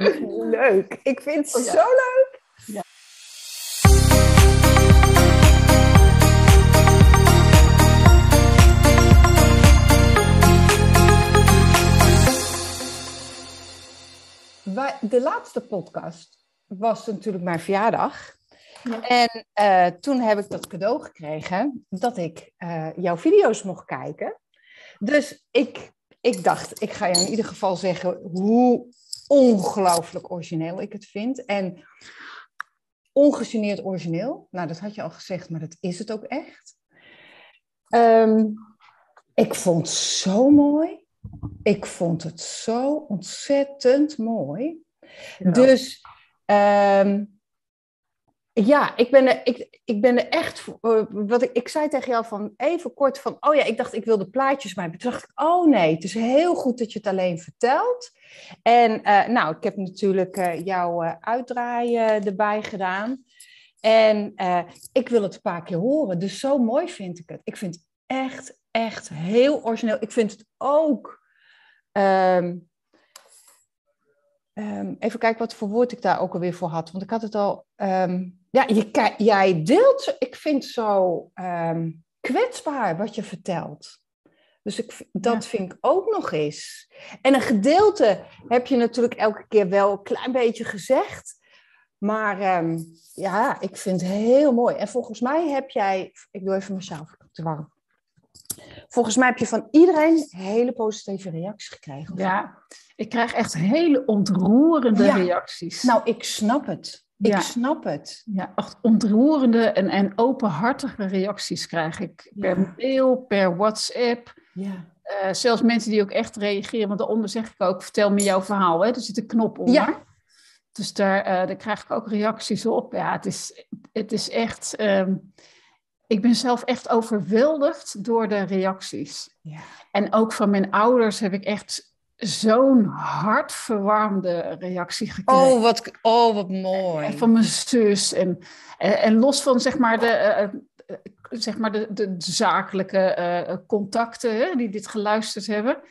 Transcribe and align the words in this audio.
Leuk. 0.60 1.00
Ik 1.02 1.20
vind 1.20 1.46
het 1.46 1.54
Oh 1.56 1.64
ja. 1.64 1.72
zo 1.72 1.78
leuk. 1.78 2.42
Ja. 2.66 2.82
De 15.00 15.20
laatste 15.20 15.60
podcast 15.60 16.46
was 16.66 17.06
natuurlijk 17.06 17.44
mijn 17.44 17.60
verjaardag. 17.60 18.36
Ja. 18.82 19.08
En 19.08 19.46
eh, 19.52 19.86
toen 19.86 20.20
heb 20.20 20.38
ik 20.38 20.50
dat 20.50 20.66
cadeau 20.66 21.02
gekregen 21.02 21.86
dat 21.88 22.16
ik 22.16 22.52
eh, 22.56 22.88
jouw 22.96 23.16
video's 23.16 23.62
mocht 23.62 23.84
kijken. 23.84 24.40
Dus 24.98 25.46
ik, 25.50 25.92
ik 26.20 26.44
dacht, 26.44 26.82
ik 26.82 26.92
ga 26.92 27.06
je 27.06 27.20
in 27.20 27.30
ieder 27.30 27.44
geval 27.44 27.76
zeggen 27.76 28.18
hoe 28.22 28.88
ongelooflijk 29.30 30.30
origineel 30.30 30.80
ik 30.80 30.92
het 30.92 31.04
vind. 31.04 31.44
En 31.44 31.84
ongegeneerd 33.12 33.84
origineel. 33.84 34.48
Nou, 34.50 34.68
dat 34.68 34.78
had 34.78 34.94
je 34.94 35.02
al 35.02 35.10
gezegd, 35.10 35.50
maar 35.50 35.60
dat 35.60 35.76
is 35.80 35.98
het 35.98 36.12
ook 36.12 36.22
echt. 36.22 36.76
Ehm, 37.86 38.46
ik 39.34 39.54
vond 39.54 39.86
het 39.86 39.96
zo 39.96 40.50
mooi. 40.50 41.04
Ik 41.62 41.86
vond 41.86 42.22
het 42.22 42.40
zo 42.40 42.94
ontzettend 42.94 44.18
mooi. 44.18 44.82
Ja. 45.38 45.50
Dus 45.50 46.00
ehm, 46.44 47.24
ja, 48.66 48.96
ik 48.96 49.10
ben 49.10 49.26
er, 49.26 49.40
ik, 49.44 49.80
ik 49.84 50.00
ben 50.00 50.18
er 50.18 50.28
echt. 50.28 50.64
eh, 50.80 51.02
wat 51.10 51.42
ik, 51.42 51.52
ik 51.52 51.68
zei 51.68 51.88
tegen 51.88 52.10
jou 52.10 52.24
van 52.24 52.52
even 52.56 52.94
kort 52.94 53.18
van. 53.18 53.36
Oh 53.40 53.54
ja, 53.54 53.64
ik 53.64 53.76
dacht 53.76 53.94
ik 53.94 54.04
wilde 54.04 54.30
plaatjes, 54.30 54.74
maar 54.74 54.90
toen 54.90 55.10
dacht 55.10 55.22
ik, 55.22 55.40
oh 55.42 55.68
nee, 55.68 55.94
het 55.94 56.04
is 56.04 56.14
heel 56.14 56.54
goed 56.54 56.78
dat 56.78 56.92
je 56.92 56.98
het 56.98 57.08
alleen 57.08 57.38
vertelt. 57.38 58.10
En 58.62 59.02
eh, 59.02 59.28
nou, 59.28 59.56
ik 59.56 59.62
heb 59.62 59.76
natuurlijk 59.76 60.36
eh, 60.36 60.64
jouw 60.64 61.02
uitdraaien 61.20 62.24
erbij 62.26 62.62
gedaan. 62.62 63.24
En 63.80 64.34
ik 64.92 65.08
wil 65.08 65.22
het 65.22 65.34
een 65.34 65.40
paar 65.40 65.62
keer 65.62 65.76
horen. 65.76 66.18
Dus 66.18 66.38
zo 66.38 66.58
mooi 66.58 66.88
vind 66.88 67.18
ik 67.18 67.28
het. 67.28 67.40
Ik 67.44 67.56
vind 67.56 67.74
het 67.74 67.84
echt, 68.06 68.58
echt 68.70 69.08
heel 69.08 69.64
origineel. 69.64 69.96
Ik 70.00 70.12
vind 70.12 70.30
het 70.30 70.46
ook. 70.58 71.20
ehm, 71.92 72.56
ehm, 74.52 74.94
even 74.98 75.18
kijken 75.18 75.38
wat 75.38 75.54
voor 75.54 75.68
woord 75.68 75.92
ik 75.92 76.02
daar 76.02 76.20
ook 76.20 76.34
alweer 76.34 76.54
voor 76.54 76.68
had. 76.68 76.90
Want 76.90 77.04
ik 77.04 77.10
had 77.10 77.22
het 77.22 77.34
al. 77.34 77.66
ehm, 77.76 78.28
ja, 78.50 78.64
je, 78.66 79.14
jij 79.16 79.62
deelt. 79.64 80.16
Ik 80.18 80.36
vind 80.36 80.62
het 80.64 80.72
zo 80.72 81.30
ehm, 81.34 81.90
kwetsbaar 82.20 82.96
wat 82.96 83.14
je 83.14 83.22
vertelt. 83.22 83.98
Dus 84.62 84.78
ik, 84.78 85.08
dat 85.12 85.42
Ja. 85.42 85.48
vind 85.48 85.72
ik 85.72 85.78
ook 85.80 86.10
nog 86.10 86.32
eens. 86.32 86.90
En 87.22 87.34
een 87.34 87.40
gedeelte 87.40 88.24
heb 88.48 88.66
je 88.66 88.76
natuurlijk 88.76 89.14
elke 89.14 89.44
keer 89.48 89.68
wel 89.68 89.92
een 89.92 90.02
klein 90.02 90.32
beetje 90.32 90.64
gezegd. 90.64 91.38
Maar 91.98 92.40
ehm, 92.40 92.78
ja, 93.14 93.60
ik 93.60 93.76
vind 93.76 94.00
het 94.00 94.10
heel 94.10 94.52
mooi. 94.52 94.76
En 94.76 94.88
volgens 94.88 95.20
mij 95.20 95.48
heb 95.48 95.70
jij. 95.70 96.12
Ik 96.30 96.44
doe 96.44 96.54
even 96.54 96.74
mezelf 96.74 97.16
te 97.32 97.42
warm. 97.42 97.72
Volgens 98.88 99.16
mij 99.16 99.26
heb 99.28 99.38
je 99.38 99.46
van 99.46 99.68
iedereen 99.70 100.26
hele 100.28 100.72
positieve 100.72 101.30
reacties 101.30 101.68
gekregen. 101.68 102.16
Ja, 102.16 102.58
ik 102.96 103.08
krijg 103.08 103.32
echt 103.32 103.54
hele 103.54 104.04
ontroerende 104.04 105.04
Ja. 105.04 105.14
reacties. 105.16 105.82
Nou, 105.82 106.00
ik 106.04 106.24
snap 106.24 106.66
het. 106.66 107.04
Ja. 107.28 107.36
Ik 107.36 107.42
snap 107.42 107.84
het. 107.84 108.22
Ja, 108.24 108.52
echt 108.56 108.76
ontroerende 108.82 109.64
en, 109.64 109.88
en 109.88 110.12
openhartige 110.16 111.06
reacties 111.06 111.66
krijg 111.66 112.00
ik 112.00 112.32
per 112.34 112.58
Ja. 112.58 112.74
mail, 112.76 113.16
per 113.16 113.56
WhatsApp. 113.56 114.34
Ja. 114.54 114.84
Eh, 115.02 115.32
zelfs 115.32 115.62
mensen 115.62 115.90
die 115.90 116.02
ook 116.02 116.10
echt 116.10 116.36
reageren, 116.36 116.86
want 116.86 116.98
daaronder 116.98 117.28
zeg 117.28 117.46
ik 117.50 117.62
ook, 117.62 117.82
vertel 117.82 118.10
me 118.12 118.22
jouw 118.22 118.42
verhaal. 118.42 118.84
Hè? 118.84 118.88
Er 118.90 119.00
zit 119.00 119.16
een 119.18 119.26
knop 119.26 119.58
onder. 119.58 119.74
Ja. 119.74 120.02
Dus 120.72 120.92
daar, 120.92 121.20
eh, 121.22 121.46
daar 121.46 121.56
krijg 121.56 121.82
ik 121.82 121.90
ook 121.90 122.08
reacties 122.08 122.66
op. 122.66 122.92
Ja, 122.92 123.12
het 123.12 123.26
is, 123.26 123.66
het 123.92 124.12
is 124.12 124.30
echt... 124.30 124.76
ehm, 124.76 125.14
ik 126.06 126.22
ben 126.22 126.34
zelf 126.34 126.62
echt 126.62 126.88
overweldigd 126.88 128.04
door 128.04 128.28
de 128.28 128.42
reacties. 128.42 129.36
Ja. 129.40 129.60
En 129.90 130.12
ook 130.12 130.32
van 130.32 130.50
mijn 130.50 130.70
ouders 130.70 131.20
heb 131.20 131.32
ik 131.32 131.44
echt 131.44 131.89
zo'n 132.20 132.84
hartverwarmde 132.94 134.56
reactie 134.58 135.10
gekregen. 135.10 135.42
Oh, 135.42 135.62
wat, 135.62 135.90
oh, 136.02 136.34
wat 136.34 136.48
mooi. 136.48 137.06
En 137.06 137.18
van 137.18 137.32
mijn 137.32 137.44
zus. 137.44 138.12
En, 138.12 138.38
en, 138.78 138.98
en 138.98 139.18
los 139.18 139.42
van 139.42 139.60
zeg 139.60 139.78
maar 139.78 139.98
de, 139.98 140.06
eh, 140.06 140.42
eh, 140.42 140.96
zeg 141.30 141.58
maar 141.58 141.72
de, 141.72 141.86
de 141.92 142.14
zakelijke 142.18 142.98
eh, 142.98 143.56
contacten 143.66 144.36
hè, 144.36 144.54
die 144.56 144.68
dit 144.68 144.86
geluisterd 144.86 145.46
hebben. 145.46 145.82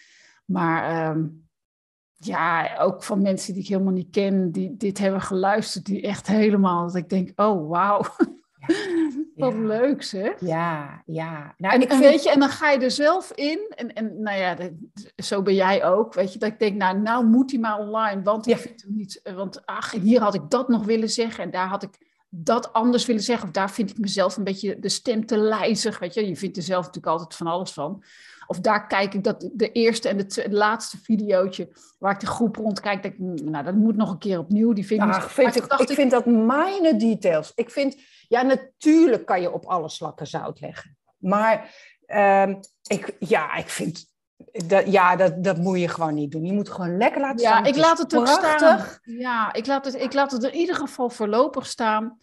Maar 0.46 0.84
ehm, 0.90 1.28
ja, 2.16 2.78
ook 2.78 3.04
van 3.04 3.22
mensen 3.22 3.54
die 3.54 3.64
ik 3.64 3.70
helemaal 3.70 3.94
niet 3.94 4.12
ken, 4.12 4.52
die 4.52 4.78
dit 4.78 4.98
hebben 4.98 5.22
geluisterd, 5.22 5.86
die 5.86 6.02
echt 6.02 6.28
helemaal, 6.28 6.86
dat 6.86 6.96
ik 6.96 7.10
denk, 7.10 7.32
oh 7.36 7.70
wauw, 7.70 8.02
wat 9.40 9.54
Ja. 9.54 9.60
leuk 9.60 10.04
zeg. 10.04 10.34
Ja, 10.40 11.02
ja. 11.06 11.54
Nou, 11.58 11.74
En, 11.74 11.82
ik 11.82 11.90
en 11.92 12.00
weet 12.00 12.24
je, 12.24 12.32
en 12.32 12.40
dan 12.40 12.50
ga 12.50 12.70
je 12.72 12.80
er 12.80 12.92
zelf 12.92 13.32
in. 13.32 13.60
En, 13.76 13.94
en 13.94 14.22
nou 14.22 14.38
ja, 14.38 14.56
dat- 14.56 14.72
zo 15.16 15.42
ben 15.42 15.54
jij 15.56 15.86
ook. 15.86 16.14
Weet 16.14 16.34
je, 16.34 16.40
dat 16.40 16.50
ik 16.50 16.60
denk, 16.60 16.76
nou, 16.78 16.98
nou 17.00 17.26
moet 17.26 17.52
hij 17.52 17.60
maar 17.60 17.78
online. 17.80 18.22
Want 18.24 18.48
ik 18.48 18.54
Ja. 18.56 18.60
vind 18.60 18.82
hem 18.82 18.96
niet. 18.96 19.20
eh, 19.24 19.34
Want 19.34 19.66
ach, 19.66 19.92
hier 19.92 20.22
had 20.22 20.34
ik 20.34 20.50
dat 20.50 20.68
nog 20.70 20.86
willen 20.86 21.10
zeggen. 21.10 21.44
En 21.44 21.52
daar 21.52 21.68
had 21.68 21.84
ik 21.84 22.08
dat 22.30 22.74
anders 22.74 23.06
willen 23.06 23.22
zeggen. 23.24 23.48
Of 23.48 23.54
daar 23.54 23.72
vind 23.72 23.90
ik 23.90 23.98
mezelf 23.98 24.38
een 24.38 24.44
beetje 24.44 24.80
de 24.80 24.90
stem 24.90 25.26
te 25.26 25.38
lijzig. 25.38 26.00
Weet 26.00 26.14
je, 26.14 26.28
je 26.28 26.36
vindt 26.36 26.58
er 26.58 26.64
zelf 26.64 26.86
natuurlijk 26.86 27.14
altijd 27.14 27.36
van 27.36 27.48
alles 27.48 27.72
van. 27.72 28.04
Of 28.50 28.60
daar 28.60 28.88
kijk 28.88 29.14
ik 29.14 29.24
dat 29.24 29.50
de 29.54 29.72
eerste 29.72 30.10
en 30.10 30.18
de 30.18 30.48
laatste 30.50 30.98
videootje 30.98 31.70
waar 32.00 32.14
ik 32.14 32.20
de 32.20 32.26
groep 32.26 32.56
rondkijk, 32.56 33.02
denk 33.02 33.14
ik, 33.14 33.20
"Hmm, 33.20 33.52
nou, 33.52 33.64
dat 33.64 33.76
moet 33.76 33.96
nog 33.96 34.12
een 34.12 34.18
keer 34.18 34.40
opnieuw. 34.40 34.74
Die 34.74 34.86
vind 34.86 35.04
ik 35.04 35.10
Ach, 35.10 35.22
zo- 35.22 35.28
vind 35.28 35.68
Maar 35.70 35.82
ik, 35.82 35.90
ik 35.90 35.96
vind 35.96 36.12
dat 36.12 36.26
minor 36.26 36.98
details. 36.98 37.52
Ik 37.56 37.70
vind, 37.70 37.96
ja, 38.28 38.42
natuurlijk 38.42 39.26
kan 39.26 39.42
je 39.42 39.52
op 39.54 39.66
alle 39.66 39.90
slakken 39.90 40.28
zout 40.28 40.60
leggen. 40.60 40.98
Maar 41.18 41.76
ehm, 42.06 42.56
ik, 42.88 43.16
ja, 43.20 43.56
ik 43.56 43.70
vind, 43.70 44.06
dat, 44.68 44.92
ja, 44.92 45.16
dat, 45.16 45.44
dat 45.44 45.58
moet 45.58 45.80
je 45.80 45.88
gewoon 45.88 46.14
niet 46.14 46.32
doen. 46.32 46.46
Je 46.46 46.54
moet 46.54 46.70
gewoon 46.70 46.98
lekker 46.98 47.22
laten 47.22 47.42
Ja, 47.42 47.50
staan. 47.50 47.66
ik 47.66 47.76
is 47.76 47.82
laat 47.82 47.98
het 47.98 48.16
ook 48.16 48.28
staan. 48.28 48.58
prachtig. 48.58 49.00
Ja, 49.04 49.54
ik 49.54 49.66
laat, 49.68 49.86
het, 49.86 49.96
ik 49.96 50.14
laat 50.14 50.32
het 50.32 50.44
in 50.44 50.54
ieder 50.56 50.76
geval 50.76 51.10
voorlopig 51.10 51.66
staan. 51.66 52.20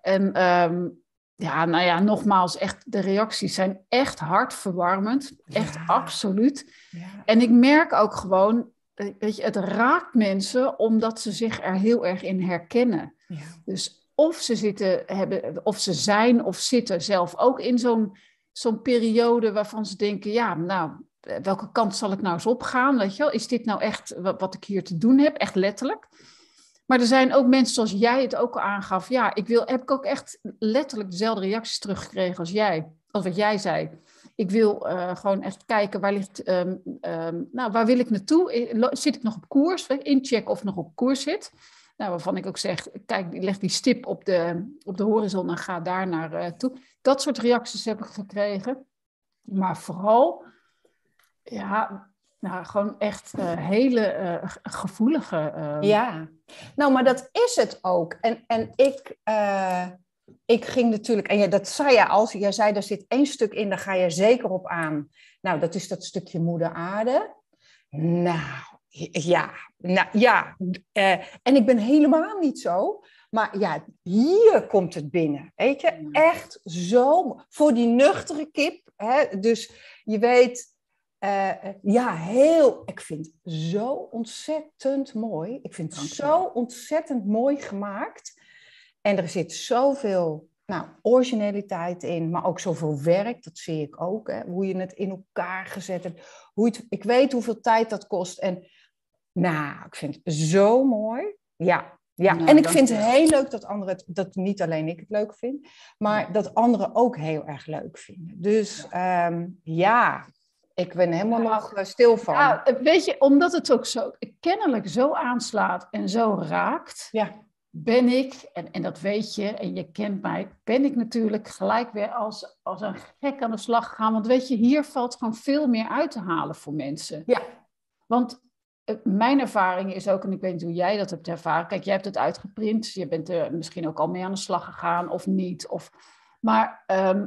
En 0.00 0.32
ehm, 0.32 0.88
ja, 1.36 1.64
nou 1.64 1.84
ja, 1.84 2.00
nogmaals, 2.00 2.56
echt, 2.56 2.92
de 2.92 3.00
reacties 3.00 3.54
zijn 3.54 3.80
echt 3.88 4.18
hartverwarmend. 4.18 5.32
Echt 5.44 5.74
Ja. 5.74 5.84
absoluut. 5.86 6.72
Ja. 6.90 7.22
En 7.24 7.40
ik 7.40 7.50
merk 7.50 7.92
ook 7.92 8.14
gewoon, 8.14 8.68
eh, 8.94 9.06
weet 9.18 9.36
je, 9.36 9.42
het 9.42 9.56
raakt 9.56 10.14
mensen 10.14 10.78
omdat 10.78 11.20
ze 11.20 11.32
zich 11.32 11.62
er 11.62 11.74
heel 11.74 12.06
erg 12.06 12.22
in 12.22 12.42
herkennen. 12.42 13.14
Ja. 13.26 13.36
Dus 13.64 14.10
of 14.14 14.36
ze 14.36 14.56
zitten, 14.56 15.02
hebben, 15.06 15.60
of 15.66 15.78
ze 15.78 15.92
zijn 15.92 16.44
of 16.44 16.56
zitten 16.56 17.02
zelf 17.02 17.36
ook 17.36 17.60
in 17.60 17.78
zo'n 17.78 18.16
zo'n 18.52 18.82
periode 18.82 19.52
waarvan 19.52 19.86
ze 19.86 19.96
denken, 19.96 20.32
ja, 20.32 20.54
nou, 20.54 20.90
eh, 21.20 21.36
welke 21.42 21.72
kant 21.72 21.96
zal 21.96 22.12
ik 22.12 22.22
nou 22.22 22.34
eens 22.34 22.46
opgaan? 22.46 22.98
Weet 22.98 23.16
je 23.16 23.22
wel? 23.22 23.32
Is 23.32 23.48
dit 23.48 23.64
nou 23.64 23.80
echt 23.80 24.14
wat, 24.18 24.40
wat 24.40 24.54
ik 24.54 24.64
hier 24.64 24.84
te 24.84 24.98
doen 24.98 25.18
heb? 25.18 25.36
Echt 25.36 25.54
letterlijk. 25.54 26.08
Maar 26.92 27.00
er 27.00 27.06
zijn 27.06 27.34
ook 27.34 27.46
mensen 27.46 27.74
zoals 27.74 27.90
jij 27.90 28.22
het 28.22 28.36
ook 28.36 28.54
al 28.54 28.60
aangaf. 28.60 29.08
Ja, 29.08 29.34
ik 29.34 29.46
wil, 29.46 29.62
heb 29.66 29.82
ik 29.82 29.90
ook 29.90 30.04
echt 30.04 30.38
letterlijk 30.58 31.10
dezelfde 31.10 31.46
reacties 31.46 31.78
teruggekregen 31.78 32.38
als 32.38 32.50
jij. 32.50 32.92
Als 33.10 33.24
wat 33.24 33.36
jij 33.36 33.58
zei. 33.58 33.90
Ik 34.34 34.50
wil 34.50 34.88
eh, 34.88 35.16
gewoon 35.16 35.42
echt 35.42 35.64
kijken 35.66 36.00
waar 36.00 36.12
ligt, 36.12 36.42
ehm, 36.42 36.76
nou, 37.52 37.72
waar 37.72 37.86
wil 37.86 37.98
ik 37.98 38.10
naartoe? 38.10 38.52
Eh, 38.52 38.88
Zit 38.90 39.16
ik 39.16 39.22
nog 39.22 39.36
op 39.36 39.48
koers? 39.48 39.86
Inchecken 39.86 40.50
of 40.50 40.58
ik 40.58 40.64
nog 40.64 40.76
op 40.76 40.94
koers 40.94 41.22
zit. 41.22 41.52
Nou, 41.96 42.10
waarvan 42.10 42.36
ik 42.36 42.46
ook 42.46 42.58
zeg, 42.58 42.88
kijk, 43.06 43.42
leg 43.42 43.58
die 43.58 43.70
stip 43.70 44.06
op 44.06 44.24
de, 44.24 44.72
op 44.84 44.96
de 44.96 45.04
horizon 45.04 45.50
en 45.50 45.56
ga 45.56 45.80
daar 45.80 46.08
naar 46.08 46.32
eh, 46.32 46.50
toe. 46.50 46.72
Dat 47.02 47.22
soort 47.22 47.38
reacties 47.38 47.84
heb 47.84 47.98
ik 47.98 48.06
gekregen. 48.06 48.86
Maar 49.40 49.76
vooral, 49.78 50.44
ja, 51.42 52.10
nou, 52.42 52.64
gewoon 52.64 52.98
echt 52.98 53.32
eh, 53.38 53.56
hele 53.68 54.00
eh, 54.06 54.48
ge- 54.48 54.58
gevoelige. 54.62 55.52
eh, 55.56 55.76
Ja, 55.80 56.28
nou, 56.76 56.92
maar 56.92 57.04
dat 57.04 57.28
is 57.32 57.56
het 57.56 57.78
ook. 57.82 58.16
En, 58.20 58.44
en 58.46 58.72
ik, 58.76 59.16
eh, 59.22 59.86
ik 60.44 60.64
ging 60.64 60.90
natuurlijk, 60.90 61.28
en 61.28 61.38
ja, 61.38 61.46
dat 61.46 61.68
zei 61.68 61.92
je 61.94 62.08
als 62.08 62.32
jij 62.32 62.52
zei, 62.52 62.72
er 62.72 62.82
zit 62.82 63.04
één 63.08 63.26
stuk 63.26 63.52
in, 63.52 63.68
daar 63.68 63.78
ga 63.78 63.94
je 63.94 64.10
zeker 64.10 64.50
op 64.50 64.66
aan. 64.68 65.08
Nou, 65.40 65.60
dat 65.60 65.74
is 65.74 65.88
dat 65.88 66.04
stukje 66.04 66.40
moeder 66.40 66.72
aarde. 66.72 67.34
Nou, 67.90 68.60
ja, 69.10 69.50
nou, 69.78 70.08
ja. 70.12 70.56
en 71.42 71.54
ik 71.56 71.66
ben 71.66 71.78
helemaal 71.78 72.38
niet 72.38 72.60
zo. 72.60 73.00
Maar 73.30 73.58
ja, 73.58 73.84
hier 74.02 74.66
komt 74.68 74.94
het 74.94 75.10
binnen. 75.10 75.52
Weet 75.56 75.80
je, 75.80 76.08
echt 76.12 76.60
zo. 76.64 77.40
Voor 77.48 77.74
die 77.74 77.86
nuchtere 77.86 78.50
kip. 78.50 78.90
Hè, 78.96 79.38
dus 79.38 79.72
je 80.04 80.18
weet, 80.18 80.71
eh, 81.22 81.74
ja, 81.82 82.14
heel. 82.14 82.82
Ik 82.86 83.00
vind 83.00 83.26
het 83.26 83.52
zo 83.52 83.92
ontzettend 83.92 85.14
mooi. 85.14 85.58
Ik 85.62 85.74
vind 85.74 85.96
het 85.96 86.08
zo 86.08 86.42
ontzettend 86.42 87.26
mooi 87.26 87.56
gemaakt. 87.56 88.40
En 89.00 89.16
er 89.16 89.28
zit 89.28 89.52
zoveel 89.52 90.48
nou, 90.66 90.86
originaliteit 91.02 92.02
in, 92.02 92.30
maar 92.30 92.44
ook 92.44 92.60
zoveel 92.60 93.02
werk. 93.02 93.42
Dat 93.42 93.58
zie 93.58 93.82
ik 93.82 94.00
ook. 94.00 94.28
Hè, 94.28 94.42
hoe 94.44 94.66
je 94.66 94.76
het 94.76 94.92
in 94.92 95.10
elkaar 95.10 95.66
gezet 95.66 96.02
hebt. 96.04 96.50
Hoe 96.54 96.66
het, 96.66 96.86
ik 96.88 97.02
weet 97.02 97.32
hoeveel 97.32 97.60
tijd 97.60 97.90
dat 97.90 98.06
kost. 98.06 98.38
En 98.38 98.66
Nou, 99.32 99.86
ik 99.86 99.96
vind 99.96 100.20
het 100.22 100.34
zo 100.34 100.84
mooi. 100.84 101.34
Ja, 101.56 101.98
ja. 102.14 102.34
Nou, 102.34 102.48
en 102.48 102.56
ik 102.56 102.68
vind 102.68 102.88
het 102.88 102.98
heel 102.98 103.28
leuk 103.28 103.50
dat 103.50 103.64
anderen 103.64 103.94
het, 103.94 104.04
dat 104.06 104.34
niet 104.34 104.62
alleen 104.62 104.88
ik 104.88 105.00
het 105.00 105.10
leuk 105.10 105.34
vind, 105.34 105.68
maar 105.98 106.32
dat 106.32 106.54
anderen 106.54 106.94
ook 106.94 107.16
heel 107.16 107.46
erg 107.46 107.66
leuk 107.66 107.98
vinden. 107.98 108.40
Dus 108.40 108.86
ja, 108.90 109.46
ja 109.62 110.26
ik 110.84 110.94
ben 110.94 111.12
helemaal 111.12 111.42
Ja. 111.42 111.48
nog 111.54 111.72
eh, 111.72 111.84
stil 111.84 112.16
van. 112.16 112.34
Ja, 112.34 112.62
weet 112.82 113.04
je, 113.04 113.16
omdat 113.20 113.52
het 113.52 113.72
ook 113.72 113.86
zo 113.86 114.10
kennelijk 114.40 114.88
zo 114.88 115.12
aanslaat 115.12 115.88
en 115.90 116.08
zo 116.08 116.38
raakt, 116.48 117.08
Ja, 117.10 117.32
ben 117.70 118.08
ik, 118.08 118.34
en, 118.52 118.70
en 118.72 118.82
dat 118.82 119.00
weet 119.00 119.34
je, 119.34 119.48
en 119.48 119.74
je 119.74 119.90
kent 119.90 120.22
mij, 120.22 120.48
ben 120.64 120.84
ik 120.84 120.96
natuurlijk 120.96 121.48
gelijk 121.48 121.92
weer 121.92 122.08
als, 122.10 122.58
als 122.62 122.80
een 122.80 122.96
gek 123.20 123.42
aan 123.42 123.50
de 123.50 123.56
slag 123.56 123.88
gegaan. 123.88 124.12
Want 124.12 124.26
weet 124.26 124.48
je, 124.48 124.56
hier 124.56 124.84
valt 124.84 125.16
gewoon 125.16 125.34
veel 125.34 125.66
meer 125.66 125.88
uit 125.88 126.10
te 126.10 126.20
halen 126.20 126.54
voor 126.54 126.72
mensen. 126.72 127.22
ja, 127.26 127.40
Want 128.06 128.40
eh, 128.84 128.96
mijn 129.04 129.40
ervaring 129.40 129.94
is 129.94 130.08
ook, 130.08 130.24
en 130.24 130.32
ik 130.32 130.40
weet 130.40 130.52
niet 130.52 130.62
hoe 130.62 130.72
jij 130.72 130.96
dat 130.96 131.10
hebt 131.10 131.28
ervaren. 131.28 131.66
Kijk, 131.66 131.84
jij 131.84 131.92
hebt 131.92 132.04
het 132.04 132.18
uitgeprint. 132.18 132.92
Je 132.92 133.08
bent 133.08 133.28
er 133.28 133.54
misschien 133.54 133.88
ook 133.88 133.98
al 134.00 134.08
mee 134.08 134.24
aan 134.24 134.30
de 134.32 134.36
slag 134.36 134.64
gegaan 134.64 135.10
of 135.10 135.26
niet. 135.26 135.68
Of, 135.68 135.90
maar 136.40 136.82
ehm, 136.86 137.26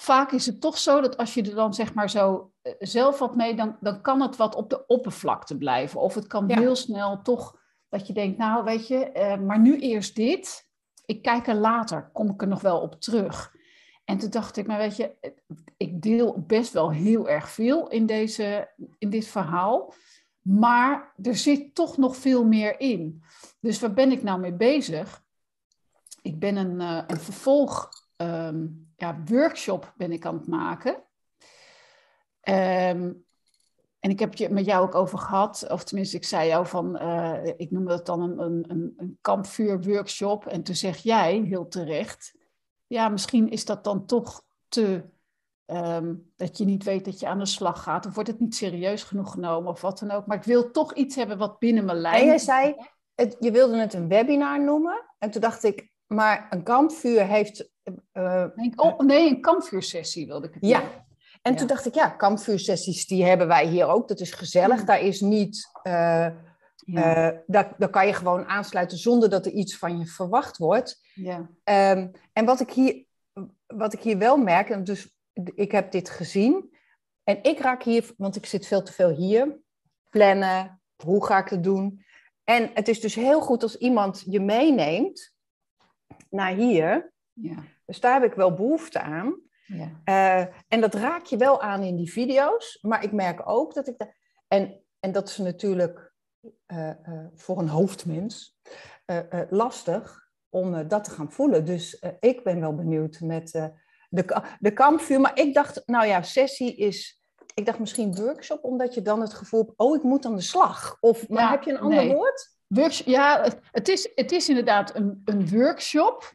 vaak 0.00 0.32
is 0.32 0.46
het 0.46 0.60
toch 0.60 0.78
zo 0.78 1.00
dat 1.00 1.16
als 1.16 1.34
je 1.34 1.42
er 1.42 1.54
dan 1.54 1.74
zeg 1.74 1.94
maar 1.94 2.10
zo 2.10 2.52
eh, 2.62 2.72
zelf 2.78 3.18
wat 3.18 3.36
mee, 3.36 3.54
dan, 3.54 3.76
dan 3.80 4.00
kan 4.02 4.20
het 4.20 4.36
wat 4.36 4.54
op 4.54 4.70
de 4.70 4.86
oppervlakte 4.86 5.56
blijven. 5.56 6.00
Of 6.00 6.14
het 6.14 6.26
kan 6.26 6.48
Ja. 6.48 6.58
heel 6.58 6.76
snel 6.76 7.22
toch 7.22 7.60
dat 7.88 8.06
je 8.06 8.12
denkt, 8.12 8.38
nou 8.38 8.64
weet 8.64 8.86
je, 8.86 9.12
eh, 9.12 9.38
maar 9.38 9.58
nu 9.60 9.78
eerst 9.78 10.16
dit. 10.16 10.70
Ik 11.04 11.22
kijk 11.22 11.46
er 11.46 11.54
later, 11.54 12.10
kom 12.12 12.30
ik 12.30 12.42
er 12.42 12.48
nog 12.48 12.60
wel 12.60 12.80
op 12.80 13.00
terug. 13.00 13.54
En 14.04 14.18
toen 14.18 14.30
dacht 14.30 14.56
ik, 14.56 14.66
maar 14.66 14.78
weet 14.78 14.96
je, 14.96 15.14
eh, 15.20 15.30
ik 15.76 16.02
deel 16.02 16.44
best 16.46 16.72
wel 16.72 16.90
heel 16.92 17.28
erg 17.28 17.50
veel 17.50 17.88
in, 17.88 18.06
deze, 18.06 18.70
in 18.98 19.10
dit 19.10 19.26
verhaal. 19.26 19.94
Maar 20.42 21.12
er 21.22 21.36
zit 21.36 21.74
toch 21.74 21.96
nog 21.96 22.16
veel 22.16 22.44
meer 22.44 22.80
in. 22.80 23.22
Dus 23.60 23.80
waar 23.80 23.94
ben 23.94 24.12
ik 24.12 24.22
nou 24.22 24.40
mee 24.40 24.54
bezig? 24.54 25.22
Ik 26.22 26.38
ben 26.38 26.56
een, 26.56 26.80
een 26.80 27.20
vervolg 27.20 27.88
ehm, 28.16 28.66
ja, 28.98 29.22
workshop 29.24 29.92
ben 29.96 30.12
ik 30.12 30.26
aan 30.26 30.34
het 30.34 30.46
maken. 30.46 31.02
Ehm, 32.40 33.12
en 33.98 34.10
ik 34.10 34.18
heb 34.18 34.38
het 34.38 34.50
met 34.50 34.64
jou 34.64 34.86
ook 34.86 34.94
over 34.94 35.18
gehad, 35.18 35.66
of 35.70 35.84
tenminste, 35.84 36.16
ik 36.16 36.24
zei 36.24 36.48
jou 36.48 36.66
van, 36.66 36.96
eh, 36.96 37.46
ik 37.56 37.70
noemde 37.70 37.92
het 37.92 38.06
dan 38.06 38.22
een, 38.22 38.40
een, 38.40 38.94
een, 38.96 39.18
kampvuurworkshop. 39.20 40.46
En 40.46 40.62
toen 40.62 40.74
zeg 40.74 40.96
jij 40.96 41.40
heel 41.40 41.68
terecht, 41.68 42.36
ja, 42.86 43.08
misschien 43.08 43.50
is 43.50 43.64
dat 43.64 43.84
dan 43.84 44.06
toch 44.06 44.42
te, 44.68 45.04
ehm, 45.64 46.14
dat 46.36 46.58
je 46.58 46.64
niet 46.64 46.84
weet 46.84 47.04
dat 47.04 47.20
je 47.20 47.26
aan 47.26 47.38
de 47.38 47.46
slag 47.46 47.82
gaat, 47.82 48.06
of 48.06 48.14
wordt 48.14 48.28
het 48.28 48.40
niet 48.40 48.54
serieus 48.54 49.02
genoeg 49.02 49.30
genomen, 49.30 49.70
of 49.70 49.80
wat 49.80 49.98
dan 49.98 50.10
ook. 50.10 50.26
Maar 50.26 50.36
ik 50.36 50.44
wil 50.44 50.70
toch 50.70 50.94
iets 50.94 51.16
hebben 51.16 51.38
wat 51.38 51.58
binnen 51.58 51.84
mijn 51.84 51.98
lijn. 51.98 52.20
En 52.20 52.26
jij 52.26 52.38
zei, 52.38 52.74
het, 53.14 53.36
je 53.40 53.50
wilde 53.50 53.76
het 53.76 53.94
een 53.94 54.08
webinar 54.08 54.64
noemen. 54.64 55.14
En 55.18 55.30
toen 55.30 55.40
dacht 55.40 55.64
ik, 55.64 55.90
maar 56.08 56.46
een 56.50 56.62
kampvuur 56.62 57.26
heeft... 57.26 57.70
Nee, 58.12 58.72
oh, 58.76 58.98
nee, 58.98 59.28
een 59.28 59.40
kampvuursessie 59.40 60.26
wilde 60.26 60.46
ik 60.46 60.54
het 60.54 60.66
Ja. 60.66 60.82
en 61.42 61.52
Ja. 61.52 61.58
toen 61.58 61.66
dacht 61.66 61.86
ik, 61.86 61.94
ja, 61.94 62.08
kampvuursessies, 62.08 63.06
die 63.06 63.24
hebben 63.24 63.46
wij 63.48 63.66
hier 63.66 63.86
ook. 63.86 64.08
Dat 64.08 64.20
is 64.20 64.32
gezellig. 64.32 64.84
Daar 64.84 65.00
is 65.00 65.20
niet... 65.20 65.68
eh, 65.82 66.28
Ja, 66.90 67.42
daar, 67.46 67.74
daar 67.78 67.88
kan 67.90 68.06
je 68.06 68.12
gewoon 68.12 68.44
aansluiten 68.46 68.98
zonder 68.98 69.30
dat 69.30 69.46
er 69.46 69.52
iets 69.52 69.78
van 69.78 69.98
je 69.98 70.06
verwacht 70.06 70.56
wordt. 70.56 71.00
ja. 71.14 71.50
Ehm, 71.64 72.08
en 72.32 72.44
wat 72.44 72.60
ik, 72.60 72.70
hier, 72.70 73.04
wat 73.66 73.92
ik 73.92 74.00
hier 74.02 74.18
wel 74.18 74.36
merk, 74.36 74.70
en 74.70 74.84
dus 74.84 75.16
ik 75.54 75.72
heb 75.72 75.90
dit 75.92 76.10
gezien. 76.10 76.76
En 77.24 77.38
ik 77.42 77.58
raak 77.58 77.82
hier, 77.82 78.14
want 78.16 78.36
ik 78.36 78.46
zit 78.46 78.66
veel 78.66 78.82
te 78.82 78.92
veel 78.92 79.10
hier. 79.10 79.58
Plannen, 80.10 80.80
hoe 81.04 81.24
ga 81.26 81.38
ik 81.38 81.48
het 81.48 81.64
doen? 81.64 82.04
En 82.44 82.70
het 82.74 82.88
is 82.88 83.00
dus 83.00 83.14
heel 83.14 83.40
goed 83.40 83.62
als 83.62 83.76
iemand 83.76 84.22
je 84.26 84.40
meeneemt 84.40 85.32
naar 86.30 86.52
hier. 86.54 87.12
ja, 87.32 87.56
Dus 87.86 88.00
daar 88.00 88.20
heb 88.20 88.30
ik 88.30 88.36
wel 88.36 88.54
behoefte 88.54 89.00
aan. 89.00 89.40
ja. 89.66 89.90
Eh, 90.04 90.54
en 90.68 90.80
dat 90.80 90.94
raak 90.94 91.24
je 91.24 91.36
wel 91.36 91.60
aan 91.60 91.82
in 91.82 91.96
die 91.96 92.12
video's. 92.12 92.78
Maar 92.82 93.02
ik 93.04 93.12
merk 93.12 93.48
ook 93.48 93.74
dat 93.74 93.88
ik... 93.88 93.98
Da- 93.98 94.12
en, 94.48 94.80
en 95.00 95.12
dat 95.12 95.28
is 95.28 95.36
natuurlijk 95.36 96.12
eh, 96.66 96.88
eh, 96.90 97.26
voor 97.34 97.58
een 97.58 97.68
hoofdmens 97.68 98.58
lastig 99.50 100.30
om 100.48 100.88
dat 100.88 101.04
te 101.04 101.10
gaan 101.10 101.32
voelen. 101.32 101.64
Dus 101.64 102.02
ik 102.20 102.44
ben 102.44 102.60
wel 102.60 102.74
benieuwd 102.74 103.20
met 103.20 103.50
de, 104.08 104.24
de 104.58 104.72
kampvuur. 104.72 105.20
Maar 105.20 105.38
ik 105.38 105.54
dacht, 105.54 105.82
nou 105.86 106.06
ja, 106.06 106.22
sessie 106.22 106.76
is... 106.76 107.22
Ik 107.54 107.66
dacht 107.66 107.78
misschien 107.78 108.14
workshop, 108.14 108.64
omdat 108.64 108.94
je 108.94 109.02
dan 109.02 109.20
het 109.20 109.34
gevoel 109.34 109.64
hebt... 109.64 109.78
Oh, 109.78 109.96
ik 109.96 110.02
moet 110.02 110.24
aan 110.26 110.36
de 110.36 110.40
slag. 110.42 110.96
Of, 111.00 111.28
maar 111.28 111.42
Ja, 111.42 111.50
heb 111.50 111.62
je 111.62 111.70
een 111.70 111.78
ander 111.80 112.04
nee. 112.04 112.14
woord? 112.14 112.57
Workshop, 112.68 113.06
ja, 113.06 113.42
het- 113.72 113.88
is, 113.88 114.08
het 114.14 114.32
is 114.32 114.48
inderdaad 114.48 114.94
een, 114.96 115.22
een 115.24 115.48
workshop. 115.48 116.32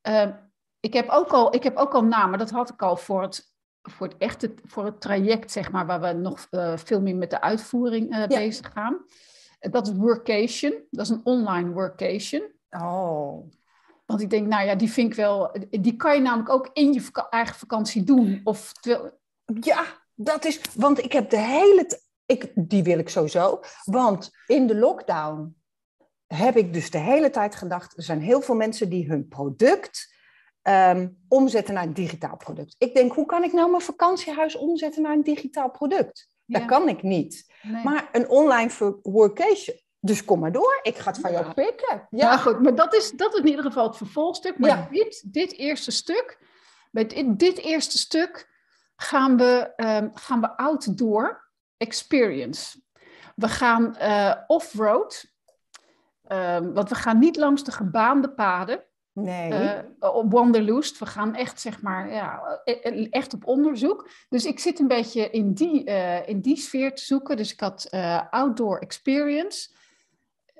Ehm, 0.00 0.32
ik, 0.80 0.92
heb 0.92 1.08
ook 1.08 1.30
al, 1.30 1.54
ik 1.54 1.62
heb 1.62 1.76
ook 1.76 1.94
al 1.94 2.04
namen, 2.04 2.38
dat 2.38 2.50
had 2.50 2.70
ik 2.70 2.82
al 2.82 2.96
voor 2.96 3.22
het, 3.22 3.52
voor 3.82 4.06
het 4.06 4.16
echte 4.18 4.54
voor 4.64 4.84
het 4.84 5.00
traject, 5.00 5.50
zeg 5.50 5.70
maar, 5.72 5.86
waar 5.86 6.00
we 6.00 6.12
nog 6.12 6.46
eh, 6.50 6.76
veel 6.76 7.00
meer 7.00 7.16
met 7.16 7.30
de 7.30 7.40
uitvoering 7.40 8.10
eh, 8.12 8.26
bezig 8.26 8.72
gaan. 8.72 9.04
Eh, 9.58 9.72
Dat 9.72 9.86
is 9.86 9.92
workation, 9.96 10.74
dat 10.90 11.04
is 11.04 11.10
een 11.10 11.20
online 11.24 11.70
workation. 11.70 12.42
Oh, 12.70 13.50
Want 14.06 14.20
ik 14.22 14.30
denk, 14.30 14.46
nou 14.46 14.64
ja, 14.66 14.74
die 14.74 14.90
vind 14.92 15.10
ik 15.10 15.16
wel, 15.16 15.52
die 15.70 15.96
kan 15.96 16.14
je 16.14 16.20
namelijk 16.20 16.48
ook 16.50 16.70
in 16.72 16.92
je 16.92 17.00
vaka- 17.00 17.28
eigen 17.30 17.54
vakantie 17.56 18.04
doen. 18.04 18.40
Of 18.44 18.72
Ja, 19.60 19.84
dat 20.14 20.44
is. 20.44 20.60
Want 20.74 20.98
ik 21.04 21.12
heb 21.12 21.30
de 21.30 21.38
hele. 21.38 22.00
Ik, 22.30 22.52
die 22.54 22.82
wil 22.82 22.98
ik 22.98 23.08
sowieso. 23.08 23.60
Want 23.84 24.30
in 24.46 24.66
de 24.66 24.74
lockdown 24.74 25.56
heb 26.26 26.56
ik 26.56 26.72
dus 26.72 26.90
de 26.90 26.98
hele 26.98 27.30
tijd 27.30 27.54
gedacht. 27.54 27.96
Er 27.96 28.02
zijn 28.02 28.20
heel 28.20 28.40
veel 28.40 28.54
mensen 28.54 28.88
die 28.88 29.08
hun 29.08 29.28
product 29.28 30.14
ehm, 30.62 31.08
omzetten 31.28 31.74
naar 31.74 31.82
een 31.82 31.92
digitaal 31.94 32.36
product. 32.36 32.74
Ik 32.78 32.94
denk, 32.94 33.12
hoe 33.12 33.26
kan 33.26 33.42
ik 33.44 33.52
nou 33.52 33.70
mijn 33.70 33.82
vakantiehuis 33.82 34.56
omzetten 34.56 35.02
naar 35.02 35.12
een 35.12 35.22
digitaal 35.22 35.70
product? 35.70 36.28
Dat 36.46 36.64
kan 36.64 36.88
ik 36.88 37.02
niet. 37.02 37.52
nee. 37.62 37.84
Maar 37.84 38.08
een 38.12 38.28
online 38.28 38.98
workation. 39.02 39.76
Dus 40.00 40.24
kom 40.24 40.38
maar 40.40 40.52
door. 40.52 40.78
Ik 40.82 40.96
ga 40.96 41.10
het 41.10 41.20
van 41.20 41.32
jou 41.32 41.52
pikken. 41.52 42.06
Ja, 42.10 42.36
goed, 42.36 42.62
maar 42.62 42.74
dat 42.74 42.94
is, 42.94 43.10
dat 43.10 43.32
is 43.34 43.40
in 43.40 43.46
ieder 43.48 43.64
geval 43.64 43.86
het 43.86 43.96
vervolgstuk. 43.96 44.58
Maar 44.58 44.68
Ja. 44.70 44.88
dit, 44.90 45.32
dit 45.32 45.52
eerste 45.52 45.90
stuk, 45.90 46.38
bij 46.90 47.06
dit, 47.06 47.38
dit 47.38 47.58
eerste 47.58 47.98
stuk 47.98 48.48
gaan 48.96 49.36
we, 49.36 49.72
ehm, 49.76 50.08
gaan 50.14 50.40
we 50.40 50.56
outdoor 50.56 51.49
experience. 51.80 52.80
We 53.36 53.48
gaan 53.48 53.96
eh 53.96 54.34
off-road, 54.46 55.24
ehm, 56.26 56.72
want 56.72 56.88
we 56.88 56.94
gaan 56.94 57.18
niet 57.18 57.36
langs 57.36 57.64
de 57.64 57.72
gebaande 57.72 58.30
paden 58.30 58.84
nee. 59.12 59.52
eh, 59.52 60.14
op 60.14 60.32
Wanderlust. 60.32 60.98
We 60.98 61.06
gaan 61.06 61.34
echt, 61.34 61.60
zeg 61.60 61.82
maar, 61.82 62.12
ja, 62.12 62.60
e- 62.64 62.80
e- 62.82 63.08
echt 63.10 63.34
op 63.34 63.46
onderzoek. 63.46 64.10
Dus 64.28 64.44
ik 64.44 64.58
zit 64.58 64.78
een 64.78 64.88
beetje 64.88 65.30
in 65.30 65.52
die, 65.52 65.84
eh, 65.84 66.28
in 66.28 66.40
die 66.40 66.56
sfeer 66.56 66.94
te 66.94 67.04
zoeken. 67.04 67.36
Dus 67.36 67.52
ik 67.52 67.60
had 67.60 67.90
outdoor 68.30 68.78
experience. 68.78 69.78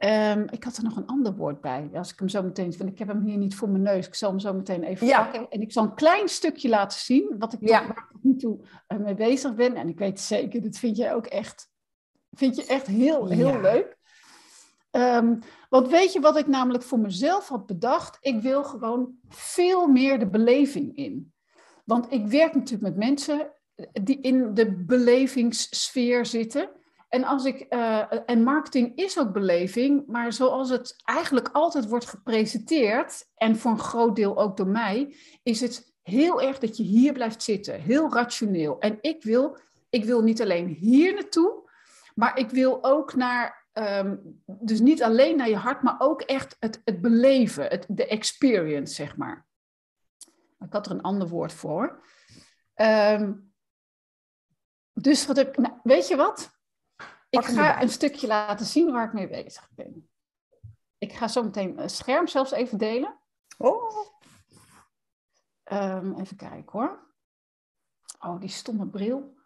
Ehm, 0.00 0.46
ik 0.50 0.64
had 0.64 0.76
er 0.76 0.82
nog 0.82 0.96
een 0.96 1.06
ander 1.06 1.34
woord 1.36 1.60
bij. 1.60 1.90
Als 1.94 2.12
ik 2.12 2.18
hem 2.18 2.28
zo 2.28 2.42
meteen, 2.42 2.74
want 2.78 2.90
ik 2.90 2.98
heb 2.98 3.08
hem 3.08 3.20
hier 3.20 3.36
niet 3.36 3.54
voor 3.54 3.68
mijn 3.68 3.82
neus. 3.82 4.06
Ik 4.06 4.14
zal 4.14 4.30
hem 4.30 4.38
zo 4.38 4.52
meteen 4.54 4.82
even 4.82 5.06
Ja. 5.06 5.22
pakken. 5.22 5.50
En 5.50 5.60
ik 5.60 5.72
zal 5.72 5.84
een 5.84 5.94
klein 5.94 6.28
stukje 6.28 6.68
laten 6.68 7.00
zien, 7.00 7.34
wat 7.38 7.52
ik 7.52 7.58
Ja. 7.68 7.86
tot, 7.86 8.22
nu 8.22 8.36
toe 8.36 8.58
eh, 8.86 8.98
mee 8.98 9.14
bezig 9.14 9.54
ben. 9.54 9.74
En 9.74 9.88
ik 9.88 9.98
weet 9.98 10.20
zeker, 10.20 10.62
dat 10.62 10.76
vind 10.76 10.96
jij 10.96 11.14
ook 11.14 11.26
echt, 11.26 11.70
vind 12.30 12.56
je 12.56 12.66
echt 12.66 12.86
heel, 12.86 13.26
heel 13.26 13.48
Ja. 13.48 13.60
leuk. 13.60 13.98
Ehm, 14.90 15.36
want 15.68 15.88
weet 15.88 16.12
je 16.12 16.20
wat 16.20 16.36
ik 16.36 16.46
namelijk 16.46 16.84
voor 16.84 16.98
mezelf 16.98 17.48
had 17.48 17.66
bedacht? 17.66 18.18
Ik 18.20 18.40
wil 18.42 18.64
gewoon 18.64 19.14
veel 19.28 19.86
meer 19.86 20.18
de 20.18 20.28
beleving 20.30 20.96
in. 20.96 21.32
Want 21.84 22.12
ik 22.12 22.26
werk 22.26 22.54
natuurlijk 22.54 22.94
met 22.94 22.96
mensen 23.06 23.52
die 24.02 24.20
in 24.20 24.54
de 24.54 24.76
belevingssfeer 24.84 26.26
zitten. 26.26 26.70
En, 27.10 27.24
als 27.24 27.44
ik, 27.44 27.60
eh, 27.60 28.12
en 28.26 28.42
marketing 28.42 28.96
is 28.96 29.18
ook 29.18 29.32
beleving, 29.32 30.06
maar 30.06 30.32
zoals 30.32 30.70
het 30.70 31.02
eigenlijk 31.04 31.48
altijd 31.52 31.88
wordt 31.88 32.06
gepresenteerd, 32.06 33.28
en 33.34 33.56
voor 33.56 33.70
een 33.70 33.78
groot 33.78 34.16
deel 34.16 34.38
ook 34.38 34.56
door 34.56 34.66
mij, 34.66 35.16
is 35.42 35.60
het 35.60 35.92
heel 36.02 36.40
erg 36.40 36.58
dat 36.58 36.76
je 36.76 36.82
hier 36.82 37.12
blijft 37.12 37.42
zitten. 37.42 37.80
Heel 37.80 38.12
rationeel. 38.12 38.78
En 38.78 38.98
ik 39.00 39.22
wil, 39.22 39.58
ik 39.88 40.04
wil 40.04 40.22
niet 40.22 40.42
alleen 40.42 40.66
hier 40.66 41.14
naartoe, 41.14 41.70
maar 42.14 42.38
ik 42.38 42.50
wil 42.50 42.84
ook 42.84 43.14
naar, 43.14 43.66
ehm, 43.72 44.16
dus 44.44 44.80
niet 44.80 45.02
alleen 45.02 45.36
naar 45.36 45.48
je 45.48 45.56
hart, 45.56 45.82
maar 45.82 45.96
ook 45.98 46.22
echt 46.22 46.56
het, 46.58 46.80
het 46.84 47.00
beleven, 47.00 47.66
het, 47.66 47.86
de 47.88 48.06
experience, 48.06 48.94
zeg 48.94 49.16
maar. 49.16 49.46
Ik 50.58 50.72
had 50.72 50.86
er 50.86 50.92
een 50.92 51.02
ander 51.02 51.28
woord 51.28 51.52
voor. 51.52 52.04
Ehm, 52.74 53.32
dus 54.92 55.26
wat 55.26 55.56
nou, 55.56 55.74
weet 55.82 56.08
je 56.08 56.16
wat? 56.16 56.59
Ik 57.30 57.44
ga 57.44 57.82
een 57.82 57.88
stukje 57.90 58.26
laten 58.26 58.66
zien 58.66 58.92
waar 58.92 59.06
ik 59.06 59.12
mee 59.12 59.28
bezig 59.28 59.68
ben. 59.74 60.08
Ik 60.98 61.12
ga 61.12 61.28
zo 61.28 61.42
meteen 61.42 61.78
een 61.82 61.90
scherm 61.90 62.26
zelfs 62.26 62.50
even 62.50 62.78
delen. 62.78 63.18
Oh. 63.58 63.92
Ehm, 65.64 66.12
even 66.20 66.36
kijken 66.36 66.64
hoor. 66.78 67.08
Oh, 68.20 68.40
die 68.40 68.48
stomme 68.48 68.86
bril. 68.86 69.38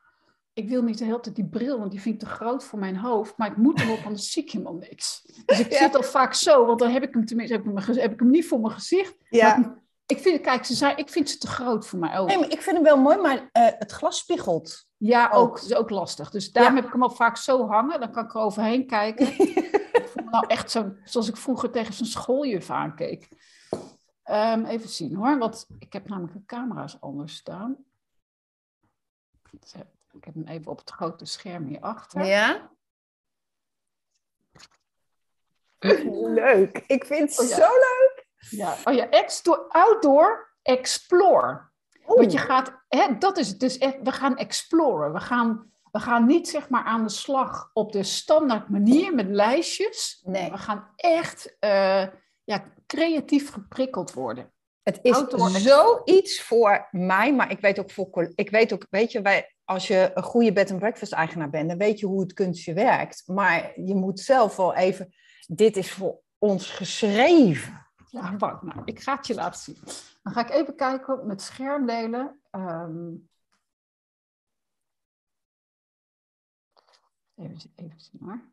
ik 0.53 0.69
wil 0.69 0.83
niet 0.83 0.99
de 0.99 1.05
hele 1.05 1.21
tijd 1.21 1.35
die 1.37 1.49
bril, 1.49 1.79
want 1.79 1.91
die 1.91 2.01
vind 2.01 2.15
ik 2.15 2.21
te 2.29 2.35
groot 2.35 2.65
voor 2.65 2.79
mijn 2.79 2.97
hoofd. 2.97 3.37
Maar 3.37 3.51
ik 3.51 3.57
moet 3.57 3.81
hem 3.81 3.91
op, 3.91 4.05
anders 4.05 4.31
zie 4.33 4.43
ik 4.43 4.51
helemaal 4.51 4.75
niks. 4.75 5.23
Dus 5.45 5.59
ik 5.61 5.71
Ja. 5.73 5.79
zit 5.79 5.95
al 5.95 6.03
vaak 6.03 6.35
zo, 6.35 6.67
want 6.67 6.79
dan 6.79 6.91
heb 6.91 7.03
ik 7.03 7.15
hem 7.15 7.25
tenminste 7.25 7.55
heb 7.57 7.65
ik 7.65 7.71
hem, 7.75 7.79
ge- 7.83 8.01
heb 8.01 8.13
ik 8.13 8.19
hem 8.19 8.31
niet 8.31 8.47
voor 8.49 8.61
mijn 8.61 8.73
gezicht. 8.75 9.17
Ja. 9.29 9.57
Maar 9.57 9.83
ik 10.07 10.19
vind, 10.19 10.41
kijk, 10.41 10.65
ze 10.65 10.75
zei, 10.75 10.95
ik 10.95 11.09
vind 11.09 11.31
ze 11.31 11.39
te 11.39 11.47
groot 11.47 11.87
voor 11.87 11.99
mijn 11.99 12.13
ogen. 12.13 12.27
Nee, 12.27 12.39
maar 12.39 12.51
ik 12.51 12.63
vind 12.63 12.77
hem 12.77 12.85
wel 12.85 12.99
mooi, 13.01 13.17
maar 13.17 13.49
eh, 13.53 13.69
het 13.79 13.93
glas 13.93 14.19
spiegelt. 14.19 14.87
Ja, 15.07 15.31
Ook. 15.33 15.59
is 15.59 15.75
ook 15.75 15.91
lastig. 15.91 16.31
Dus 16.31 16.53
daarom 16.53 16.73
Ja. 16.75 16.79
heb 16.79 16.87
ik 16.89 16.93
hem 16.95 17.03
al 17.03 17.11
vaak 17.11 17.37
zo 17.37 17.67
hangen. 17.69 18.01
Dan 18.01 18.13
kan 18.13 18.25
ik 18.25 18.35
er 18.35 18.41
overheen 18.41 18.87
kijken. 18.87 19.27
Ik 19.39 20.09
voel 20.09 20.25
me 20.25 20.31
nou 20.31 20.47
echt 20.47 20.71
zo, 20.71 20.93
zoals 21.05 21.29
ik 21.29 21.37
vroeger 21.37 21.71
tegen 21.71 21.95
zo'n 21.95 22.07
schooljuf 22.07 22.71
aankeek. 22.71 23.29
Ehm, 24.23 24.65
even 24.65 24.89
zien 24.89 25.15
hoor, 25.15 25.39
want 25.39 25.67
ik 25.79 25.93
heb 25.93 26.09
namelijk 26.09 26.33
de 26.33 26.45
camera's 26.47 27.01
anders 27.01 27.37
staan. 27.37 27.77
Ik 30.13 30.25
heb 30.25 30.35
hem 30.35 30.47
even 30.47 30.71
op 30.71 30.79
het 30.79 30.91
grote 30.91 31.25
scherm 31.25 31.65
hierachter. 31.65 32.25
Ja? 32.25 32.71
Leuk. 36.43 36.85
Ik 36.87 37.05
vind 37.05 37.31
het 37.31 37.41
Oh 37.41 37.49
ja. 37.49 37.55
zo 37.57 37.69
leuk. 37.69 38.27
Ja. 38.51 38.77
Oh 38.85 38.95
ja, 38.95 39.09
outdoor 39.69 40.55
explore. 40.63 41.73
Oeh. 42.07 42.19
Want 42.19 42.33
je 42.33 42.39
gaat, 42.39 42.84
hè, 42.97 43.19
dat 43.19 43.39
is 43.39 43.49
het 43.49 43.61
dus 43.61 43.79
echt, 43.79 43.97
we 44.03 44.13
gaan 44.13 44.37
exploren. 44.37 45.13
We 45.13 45.21
gaan, 45.21 45.71
we 45.93 45.99
gaan 45.99 46.27
niet 46.27 46.49
zeg 46.49 46.69
maar 46.69 46.85
aan 46.85 47.03
de 47.03 47.13
slag 47.13 47.71
op 47.73 47.93
de 47.93 48.03
standaard 48.03 48.69
manier 48.69 49.15
met 49.15 49.29
lijstjes. 49.29 50.21
Nee. 50.25 50.51
We 50.51 50.59
gaan 50.59 50.89
echt 50.97 51.57
eh, 51.59 52.07
ja, 52.45 52.65
creatief 52.87 53.53
geprikkeld 53.53 54.13
worden. 54.13 54.53
Het 54.83 54.99
is 55.03 55.25
zoiets 55.63 56.43
voor 56.43 56.89
mij, 56.91 57.35
maar 57.35 57.51
ik 57.51 57.61
weet 57.61 57.79
ook 57.79 57.91
voor 57.91 58.33
ik 58.35 58.51
weet 58.51 58.73
ook, 58.73 58.87
weet 58.91 59.13
je, 59.13 59.23
wij, 59.23 59.55
als 59.65 59.87
je 59.87 60.11
een 60.15 60.23
goede 60.23 60.53
bed 60.53 60.71
and 60.71 60.79
breakfast 60.79 61.13
eigenaar 61.13 61.51
bent, 61.51 61.69
dan 61.69 61.79
weet 61.79 62.01
je 62.01 62.07
hoe 62.07 62.21
het 62.21 62.33
kunstje 62.33 62.73
werkt. 62.73 63.23
Maar 63.27 63.73
je 63.81 63.95
moet 63.95 64.21
zelf 64.21 64.57
wel 64.57 64.75
even, 64.75 65.15
dit 65.47 65.77
is 65.77 65.91
voor 65.91 66.21
ons 66.39 66.71
geschreven. 66.71 67.84
Ja, 68.15 68.37
wacht, 68.37 68.63
nou, 68.63 68.83
ik 68.85 69.01
ga 69.01 69.17
het 69.17 69.27
je 69.27 69.35
laten 69.35 69.61
zien. 69.61 69.79
Dan 70.23 70.33
ga 70.33 70.41
ik 70.41 70.51
even 70.51 70.77
kijken 70.77 71.27
met 71.27 71.43
schermdelen. 71.43 72.41
Ehm 72.51 73.15
even, 77.35 77.73
even 77.75 78.01
zien. 78.01 78.53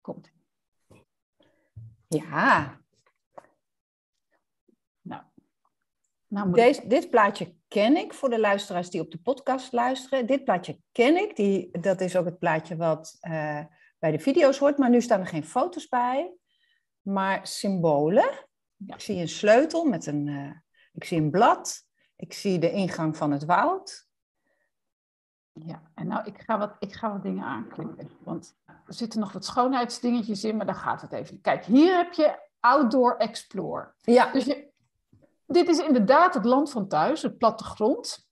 Komt. 0.00 0.30
Ja, 2.08 2.80
Nou, 5.00 5.22
nou 6.26 6.52
Deze, 6.52 6.86
dit 6.86 7.10
plaatje 7.10 7.56
ken 7.68 7.96
ik 7.96 8.14
voor 8.14 8.30
de 8.30 8.40
luisteraars 8.40 8.90
die 8.90 9.00
op 9.00 9.10
de 9.10 9.18
podcast 9.18 9.72
luisteren. 9.72 10.26
Dit 10.26 10.44
plaatje 10.44 10.80
ken 10.92 11.16
ik, 11.16 11.36
die, 11.36 11.80
dat 11.80 12.00
is 12.00 12.16
ook 12.16 12.24
het 12.24 12.38
plaatje 12.38 12.76
wat 12.76 13.16
eh, 13.20 13.64
bij 14.02 14.10
de 14.10 14.18
video's 14.18 14.58
hoort, 14.58 14.78
maar 14.78 14.90
nu 14.90 15.00
staan 15.00 15.20
er 15.20 15.26
geen 15.26 15.44
foto's 15.44 15.88
bij, 15.88 16.34
maar 17.00 17.46
symbolen. 17.46 18.30
Ja. 18.76 18.94
Ik 18.94 19.00
zie 19.00 19.20
een 19.20 19.28
sleutel 19.28 19.84
met 19.84 20.06
een, 20.06 20.28
eh, 20.28 20.50
ik 20.92 21.04
zie 21.04 21.20
een 21.20 21.30
blad, 21.30 21.86
ik 22.16 22.32
zie 22.32 22.58
de 22.58 22.70
ingang 22.70 23.16
van 23.16 23.30
het 23.30 23.44
woud. 23.44 24.06
Ja, 25.52 25.82
en 25.94 26.06
nou, 26.06 26.26
ik 26.26 26.40
ga, 26.40 26.58
wat, 26.58 26.76
ik 26.78 26.92
ga 26.92 27.12
wat 27.12 27.22
dingen 27.22 27.44
aanklikken. 27.44 28.10
Want 28.24 28.54
er 28.66 28.94
zitten 28.94 29.20
nog 29.20 29.32
wat 29.32 29.44
schoonheidsdingetjes 29.44 30.44
in, 30.44 30.56
maar 30.56 30.66
daar 30.66 30.74
gaat 30.74 31.00
het 31.00 31.12
even. 31.12 31.40
Kijk, 31.40 31.64
hier 31.64 31.96
heb 31.96 32.12
je 32.12 32.48
Outdoor 32.60 33.16
Explore. 33.16 33.94
Ja, 34.00 34.32
Dus 34.32 34.44
je, 34.44 34.70
dit 35.46 35.68
is 35.68 35.78
inderdaad 35.78 36.34
het 36.34 36.44
land 36.44 36.70
van 36.70 36.88
thuis, 36.88 37.22
het 37.22 37.38
plattegrond. 37.38 38.28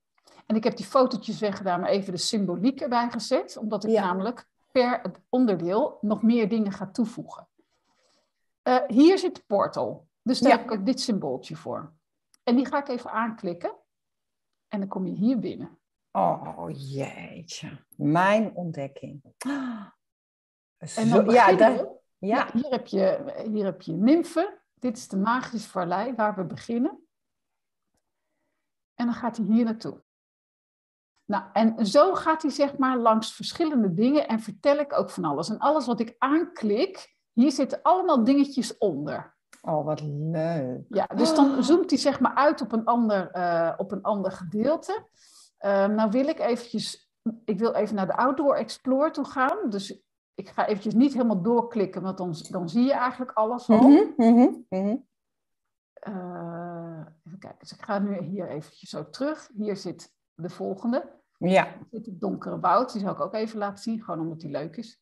En 0.47 0.57
ik 0.57 0.65
heb 0.65 0.77
die 0.77 0.87
fotootjes 0.87 1.39
weggedaan, 1.41 1.81
maar 1.81 1.91
even 1.91 2.12
de 2.12 2.19
symboliek 2.19 2.81
erbij 2.81 3.11
gezet. 3.11 3.57
Omdat 3.57 3.85
ik 3.85 3.91
Ja. 3.91 4.05
namelijk 4.05 4.49
per 4.73 5.00
het 5.03 5.21
onderdeel 5.29 5.99
nog 6.00 6.23
meer 6.23 6.49
dingen 6.49 6.73
ga 6.73 6.91
toevoegen. 6.91 7.49
Eh, 8.62 8.87
hier 8.87 9.19
zit 9.19 9.35
de 9.35 9.43
portal. 9.47 10.09
Dus 10.23 10.39
daar 10.41 10.50
Ja. 10.53 10.57
heb 10.57 10.67
ik 10.67 10.73
ook 10.79 10.87
dit 10.87 11.00
symbooltje 11.00 11.57
voor. 11.57 11.93
En 12.43 12.57
die 12.57 12.67
ga 12.67 12.79
ik 12.79 12.89
even 12.89 13.11
aanklikken. 13.11 13.77
En 14.69 14.79
dan 14.81 14.89
kom 14.89 15.07
je 15.07 15.12
hier 15.12 15.39
binnen. 15.39 15.79
oh 16.12 16.67
jeetje, 16.71 17.85
mijn 17.97 18.55
ontdekking. 18.55 19.23
En 20.97 21.09
dan 21.09 21.25
daar- 21.25 21.33
ja, 21.59 21.89
Ja, 22.19 22.50
hier 22.53 22.71
heb 22.71 22.87
je, 22.87 23.33
hier 23.50 23.65
heb 23.65 23.83
je 23.83 23.93
nymfen. 23.93 24.61
Dit 24.75 24.97
is 24.97 25.09
de 25.09 25.17
magische 25.17 25.69
vallei 25.69 26.15
waar 26.15 26.35
we 26.35 26.45
beginnen. 26.45 27.07
En 28.95 29.07
dan 29.07 29.15
gaat 29.15 29.37
hij 29.37 29.47
hier 29.47 29.65
naartoe. 29.65 30.03
Nou, 31.31 31.45
en 31.53 31.87
zo 31.87 32.15
gaat 32.15 32.43
hij 32.43 32.51
zeg 32.51 32.79
maar 32.79 32.99
langs 32.99 33.35
verschillende 33.35 33.95
dingen 33.95 34.29
en 34.29 34.41
vertel 34.41 34.79
ik 34.79 34.99
ook 34.99 35.11
van 35.11 35.25
alles. 35.25 35.49
En 35.49 35.59
alles 35.59 35.87
wat 35.87 36.01
ik 36.01 36.15
aanklik, 36.19 37.17
hier 37.33 37.53
zitten 37.53 37.83
allemaal 37.83 38.25
dingetjes 38.25 38.79
onder. 38.79 39.37
oh 39.63 39.85
wat 39.85 40.01
leuk. 40.01 40.85
Ja, 40.89 41.07
dus 41.07 41.35
dan 41.35 41.65
zoomt 41.65 41.91
hij 41.91 41.99
zeg 41.99 42.21
maar 42.21 42.35
uit 42.35 42.61
op 42.61 42.73
een 42.73 42.85
ander, 42.85 43.31
eh, 43.31 43.73
op 43.77 43.93
een 43.93 44.03
ander 44.03 44.33
gedeelte. 44.33 45.07
Ehm, 45.59 45.95
nou 45.95 46.11
wil 46.11 46.29
ik 46.29 46.39
eventjes, 46.39 47.13
ik 47.45 47.59
wil 47.59 47.73
even 47.73 47.95
naar 47.95 48.07
de 48.07 48.17
Outdoor 48.17 48.55
Explore 48.55 49.11
toe 49.11 49.25
gaan. 49.25 49.71
Dus 49.71 50.03
ik 50.35 50.49
ga 50.49 50.67
eventjes 50.67 50.95
niet 50.95 51.13
helemaal 51.13 51.43
doorklikken, 51.43 52.03
want 52.03 52.19
dan, 52.19 52.35
dan 52.51 52.69
zie 52.69 52.85
je 52.85 52.93
eigenlijk 52.93 53.33
alles 53.33 53.69
al. 53.69 53.89
Mhm, 53.89 54.03
mhm, 54.17 54.49
mhm. 54.69 54.97
Eh, 55.93 57.07
even 57.27 57.39
kijken, 57.39 57.59
dus 57.59 57.73
ik 57.73 57.83
ga 57.83 57.99
nu 57.99 58.21
hier 58.21 58.49
eventjes 58.49 58.91
zo 58.91 59.11
terug. 59.11 59.51
Hier 59.55 59.77
zit 59.77 60.15
de 60.35 60.49
volgende. 60.49 61.19
Ja, 61.49 61.68
zit 61.90 62.06
het 62.06 62.20
donkere 62.20 62.61
woud, 62.61 62.92
die 62.92 63.00
zal 63.00 63.12
ik 63.12 63.20
ook 63.20 63.35
even 63.35 63.59
laten 63.59 63.82
zien, 63.82 64.02
gewoon 64.02 64.20
omdat 64.20 64.40
die 64.40 64.50
leuk 64.50 64.76
is. 64.76 65.00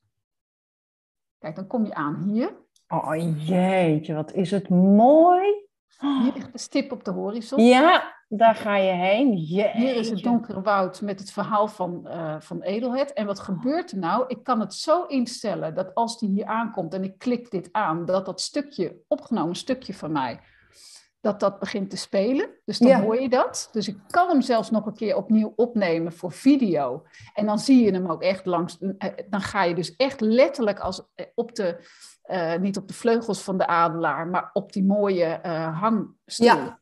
Kijk, 1.38 1.56
dan 1.56 1.66
kom 1.66 1.84
je 1.84 1.94
aan 1.94 2.14
hier. 2.14 2.56
oh 2.88 3.46
jeetje, 3.46 4.14
wat 4.14 4.32
is 4.32 4.50
het 4.50 4.68
mooi. 4.68 5.66
Hier 5.98 6.32
ligt 6.34 6.52
de 6.52 6.58
stip 6.58 6.92
op 6.92 7.04
de 7.04 7.10
horizon. 7.10 7.62
Ja, 7.62 8.14
daar 8.28 8.54
ga 8.54 8.76
je 8.76 8.92
heen. 8.92 9.36
Jeetje. 9.36 9.78
Hier 9.78 9.96
is 9.96 10.10
het 10.10 10.22
donkere 10.22 10.60
woud 10.60 11.00
met 11.00 11.18
het 11.20 11.30
verhaal 11.30 11.68
van, 11.68 12.06
eh 12.06 12.40
van 12.40 12.62
Edelheid. 12.62 13.12
En 13.12 13.26
wat 13.26 13.40
gebeurt 13.40 13.90
er 13.90 13.98
nou? 13.98 14.24
Ik 14.26 14.44
kan 14.44 14.60
het 14.60 14.74
zo 14.74 15.04
instellen 15.04 15.74
dat 15.74 15.94
als 15.94 16.18
die 16.18 16.28
hier 16.28 16.46
aankomt 16.46 16.94
en 16.94 17.04
ik 17.04 17.18
klik 17.18 17.50
dit 17.50 17.68
aan, 17.72 18.04
dat 18.04 18.26
dat 18.26 18.40
stukje, 18.40 19.00
opgenomen 19.08 19.54
stukje 19.54 19.94
van 19.94 20.12
mij, 20.12 20.40
dat 21.20 21.40
dat 21.40 21.58
begint 21.58 21.90
te 21.90 21.96
spelen. 21.96 22.50
Dus 22.64 22.78
dan 22.78 22.88
Ja. 22.88 23.00
hoor 23.00 23.20
je 23.20 23.28
dat. 23.28 23.68
Dus 23.72 23.88
ik 23.88 23.96
kan 24.10 24.28
hem 24.28 24.40
zelfs 24.40 24.70
nog 24.70 24.86
een 24.86 24.94
keer 24.94 25.16
opnieuw 25.16 25.52
opnemen 25.56 26.12
voor 26.12 26.32
video. 26.32 27.02
En 27.34 27.46
dan 27.46 27.58
zie 27.58 27.84
je 27.84 27.92
hem 27.92 28.06
ook 28.10 28.22
echt 28.22 28.46
langs. 28.46 28.78
eh, 28.98 29.10
Dan 29.30 29.40
ga 29.40 29.62
je 29.64 29.74
dus 29.74 29.96
echt 29.96 30.20
letterlijk 30.20 30.78
als 30.80 31.02
eh, 31.14 31.26
op 31.34 31.54
de, 31.54 31.86
eh, 32.22 32.56
niet 32.56 32.76
op 32.76 32.88
de 32.88 32.94
vleugels 32.94 33.42
van 33.42 33.58
de 33.58 33.66
adelaar, 33.66 34.26
maar 34.26 34.50
op 34.52 34.72
die 34.72 34.84
mooie 34.84 35.38
hangstoel. 35.74 36.46
Ja. 36.46 36.80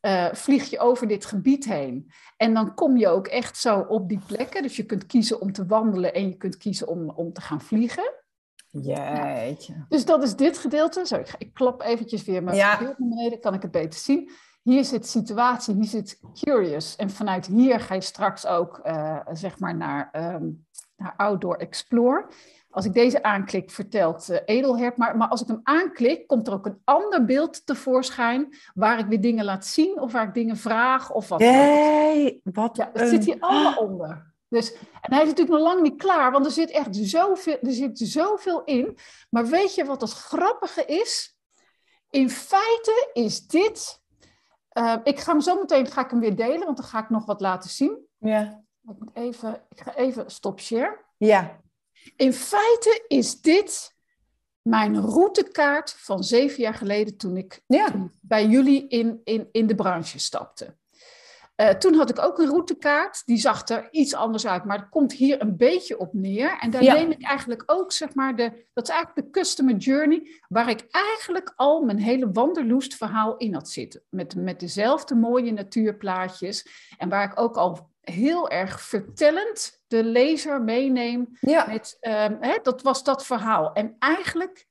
eh, 0.00 0.34
vlieg 0.34 0.64
je 0.70 0.78
over 0.78 1.08
dit 1.08 1.24
gebied 1.24 1.64
heen. 1.64 2.10
En 2.36 2.54
dan 2.54 2.74
kom 2.74 2.96
je 2.96 3.08
ook 3.08 3.26
echt 3.26 3.56
zo 3.56 3.80
op 3.80 4.08
die 4.08 4.20
plekken. 4.26 4.62
Dus 4.62 4.76
je 4.76 4.84
kunt 4.86 5.06
kiezen 5.06 5.40
om 5.40 5.52
te 5.52 5.66
wandelen 5.66 6.14
en 6.14 6.28
je 6.28 6.36
kunt 6.36 6.56
kiezen 6.56 6.88
om, 6.88 7.10
om 7.10 7.32
te 7.32 7.40
gaan 7.40 7.60
vliegen. 7.60 8.12
Jeetje. 8.70 9.84
Dus 9.88 10.04
dat 10.04 10.22
is 10.22 10.36
dit 10.36 10.58
gedeelte. 10.58 11.06
Zo, 11.06 11.16
ik, 11.38 11.50
klap 11.52 11.82
eventjes 11.82 12.24
weer 12.24 12.42
mijn 12.42 12.56
Ja. 12.56 12.78
beeld 12.78 12.98
naar 12.98 13.08
beneden, 13.08 13.40
kan 13.40 13.54
ik 13.54 13.62
het 13.62 13.70
beter 13.70 14.00
zien. 14.00 14.30
Hier 14.62 14.84
zit 14.84 15.06
situatie, 15.06 15.74
hier 15.74 15.84
zit 15.84 16.20
curious. 16.44 16.96
En 16.96 17.10
vanuit 17.10 17.46
hier 17.46 17.80
ga 17.80 17.94
je 17.94 18.00
straks 18.00 18.46
ook 18.46 18.78
eh, 18.78 19.18
zeg 19.32 19.58
maar 19.58 19.76
naar, 19.76 20.08
ehm, 20.12 20.44
naar 20.96 21.14
Outdoor 21.16 21.56
Explore. 21.56 22.26
Als 22.70 22.84
ik 22.84 22.92
deze 22.92 23.22
aanklik, 23.22 23.70
vertelt 23.70 24.28
eh, 24.28 24.38
Edelhert. 24.44 24.96
Maar, 24.96 25.16
maar 25.16 25.28
als 25.28 25.42
ik 25.42 25.48
hem 25.48 25.60
aanklik, 25.62 26.26
komt 26.26 26.46
er 26.46 26.52
ook 26.52 26.66
een 26.66 26.80
ander 26.84 27.24
beeld 27.24 27.66
tevoorschijn. 27.66 28.48
Waar 28.74 28.98
ik 28.98 29.06
weer 29.06 29.20
dingen 29.20 29.44
laat 29.44 29.66
zien 29.66 30.00
of 30.00 30.12
waar 30.12 30.26
ik 30.28 30.34
dingen 30.34 30.56
vraag 30.56 31.12
of 31.12 31.28
wat. 31.28 31.40
Jee, 31.40 32.40
wat 32.44 32.76
Ja, 32.76 32.90
een... 32.92 33.08
zit 33.08 33.24
hier 33.24 33.36
allemaal 33.40 33.76
onder. 33.76 34.27
Dus, 34.48 34.72
en 34.72 35.12
hij 35.12 35.20
is 35.22 35.28
natuurlijk 35.28 35.58
nog 35.58 35.66
lang 35.68 35.82
niet 35.82 35.96
klaar, 36.02 36.32
want 36.32 36.44
er 36.46 36.50
zit 36.52 36.70
echt 36.70 36.96
zoveel, 36.96 37.58
er 37.62 37.72
zit 37.72 37.98
zoveel 37.98 38.64
in. 38.64 38.98
Maar 39.30 39.46
weet 39.46 39.74
je 39.74 39.84
wat 39.84 40.00
het 40.00 40.12
grappige 40.12 40.84
is? 40.84 41.36
In 42.10 42.30
feite 42.30 43.10
is 43.12 43.46
dit. 43.46 44.00
eh, 44.68 44.94
ik 45.04 45.18
ga 45.20 45.32
hem 45.32 45.40
zo 45.40 45.54
meteen 45.60 45.86
ga 45.86 46.04
ik 46.04 46.10
hem 46.10 46.20
weer 46.20 46.36
delen, 46.36 46.64
want 46.64 46.76
dan 46.76 46.86
ga 46.86 46.98
ik 47.02 47.10
nog 47.10 47.24
wat 47.26 47.40
laten 47.40 47.70
zien. 47.70 48.06
Ja. 48.18 48.64
Ik, 48.88 48.98
moet 48.98 49.10
even, 49.14 49.62
ik 49.68 49.80
ga 49.80 49.94
even 49.94 50.30
stop 50.30 50.60
share. 50.60 50.98
Ja. 51.16 51.60
In 52.16 52.32
feite 52.32 53.04
is 53.08 53.40
dit 53.40 53.96
mijn 54.62 55.00
routekaart 55.00 55.92
van 55.92 56.24
zeven 56.24 56.62
jaar 56.62 56.74
geleden 56.74 57.16
toen 57.16 57.36
ik 57.36 57.62
Ja. 57.66 58.10
bij 58.20 58.46
jullie 58.46 58.88
in, 58.88 59.20
in, 59.24 59.48
in 59.52 59.66
de 59.66 59.74
branche 59.74 60.18
stapte. 60.18 60.76
Uh, 61.60 61.68
toen 61.68 61.94
had 61.94 62.10
ik 62.10 62.18
ook 62.18 62.38
een 62.38 62.48
routekaart, 62.48 63.22
die 63.26 63.36
zag 63.36 63.68
er 63.68 63.88
iets 63.90 64.14
anders 64.14 64.46
uit, 64.46 64.64
maar 64.64 64.78
het 64.78 64.88
komt 64.88 65.12
hier 65.12 65.40
een 65.42 65.56
beetje 65.56 65.98
op 65.98 66.12
neer. 66.12 66.58
En 66.60 66.70
daar 66.70 66.82
ja. 66.82 66.94
neem 66.94 67.10
ik 67.10 67.22
eigenlijk 67.22 67.62
ook, 67.66 67.92
zeg 67.92 68.14
maar, 68.14 68.36
de, 68.36 68.66
dat 68.72 68.88
is 68.88 68.94
eigenlijk 68.94 69.26
de 69.26 69.40
customer 69.40 69.76
journey, 69.76 70.40
waar 70.48 70.68
ik 70.68 70.86
eigenlijk 70.90 71.52
al 71.56 71.80
mijn 71.80 71.98
hele 71.98 72.30
wanderloest 72.32 72.94
verhaal 72.94 73.36
in 73.36 73.54
had 73.54 73.68
zitten. 73.68 74.02
Met, 74.08 74.36
met 74.36 74.60
dezelfde 74.60 75.14
mooie 75.14 75.52
natuurplaatjes. 75.52 76.66
En 76.96 77.08
waar 77.08 77.30
ik 77.32 77.40
ook 77.40 77.56
al 77.56 77.90
heel 78.00 78.50
erg 78.50 78.80
vertellend 78.80 79.80
de 79.86 80.04
lezer 80.04 80.62
meeneem. 80.62 81.28
Ja. 81.40 81.66
Met, 81.66 81.96
um, 82.00 82.36
hè, 82.40 82.58
dat 82.62 82.82
was 82.82 83.04
dat 83.04 83.26
verhaal. 83.26 83.72
En 83.72 83.96
eigenlijk 83.98 84.66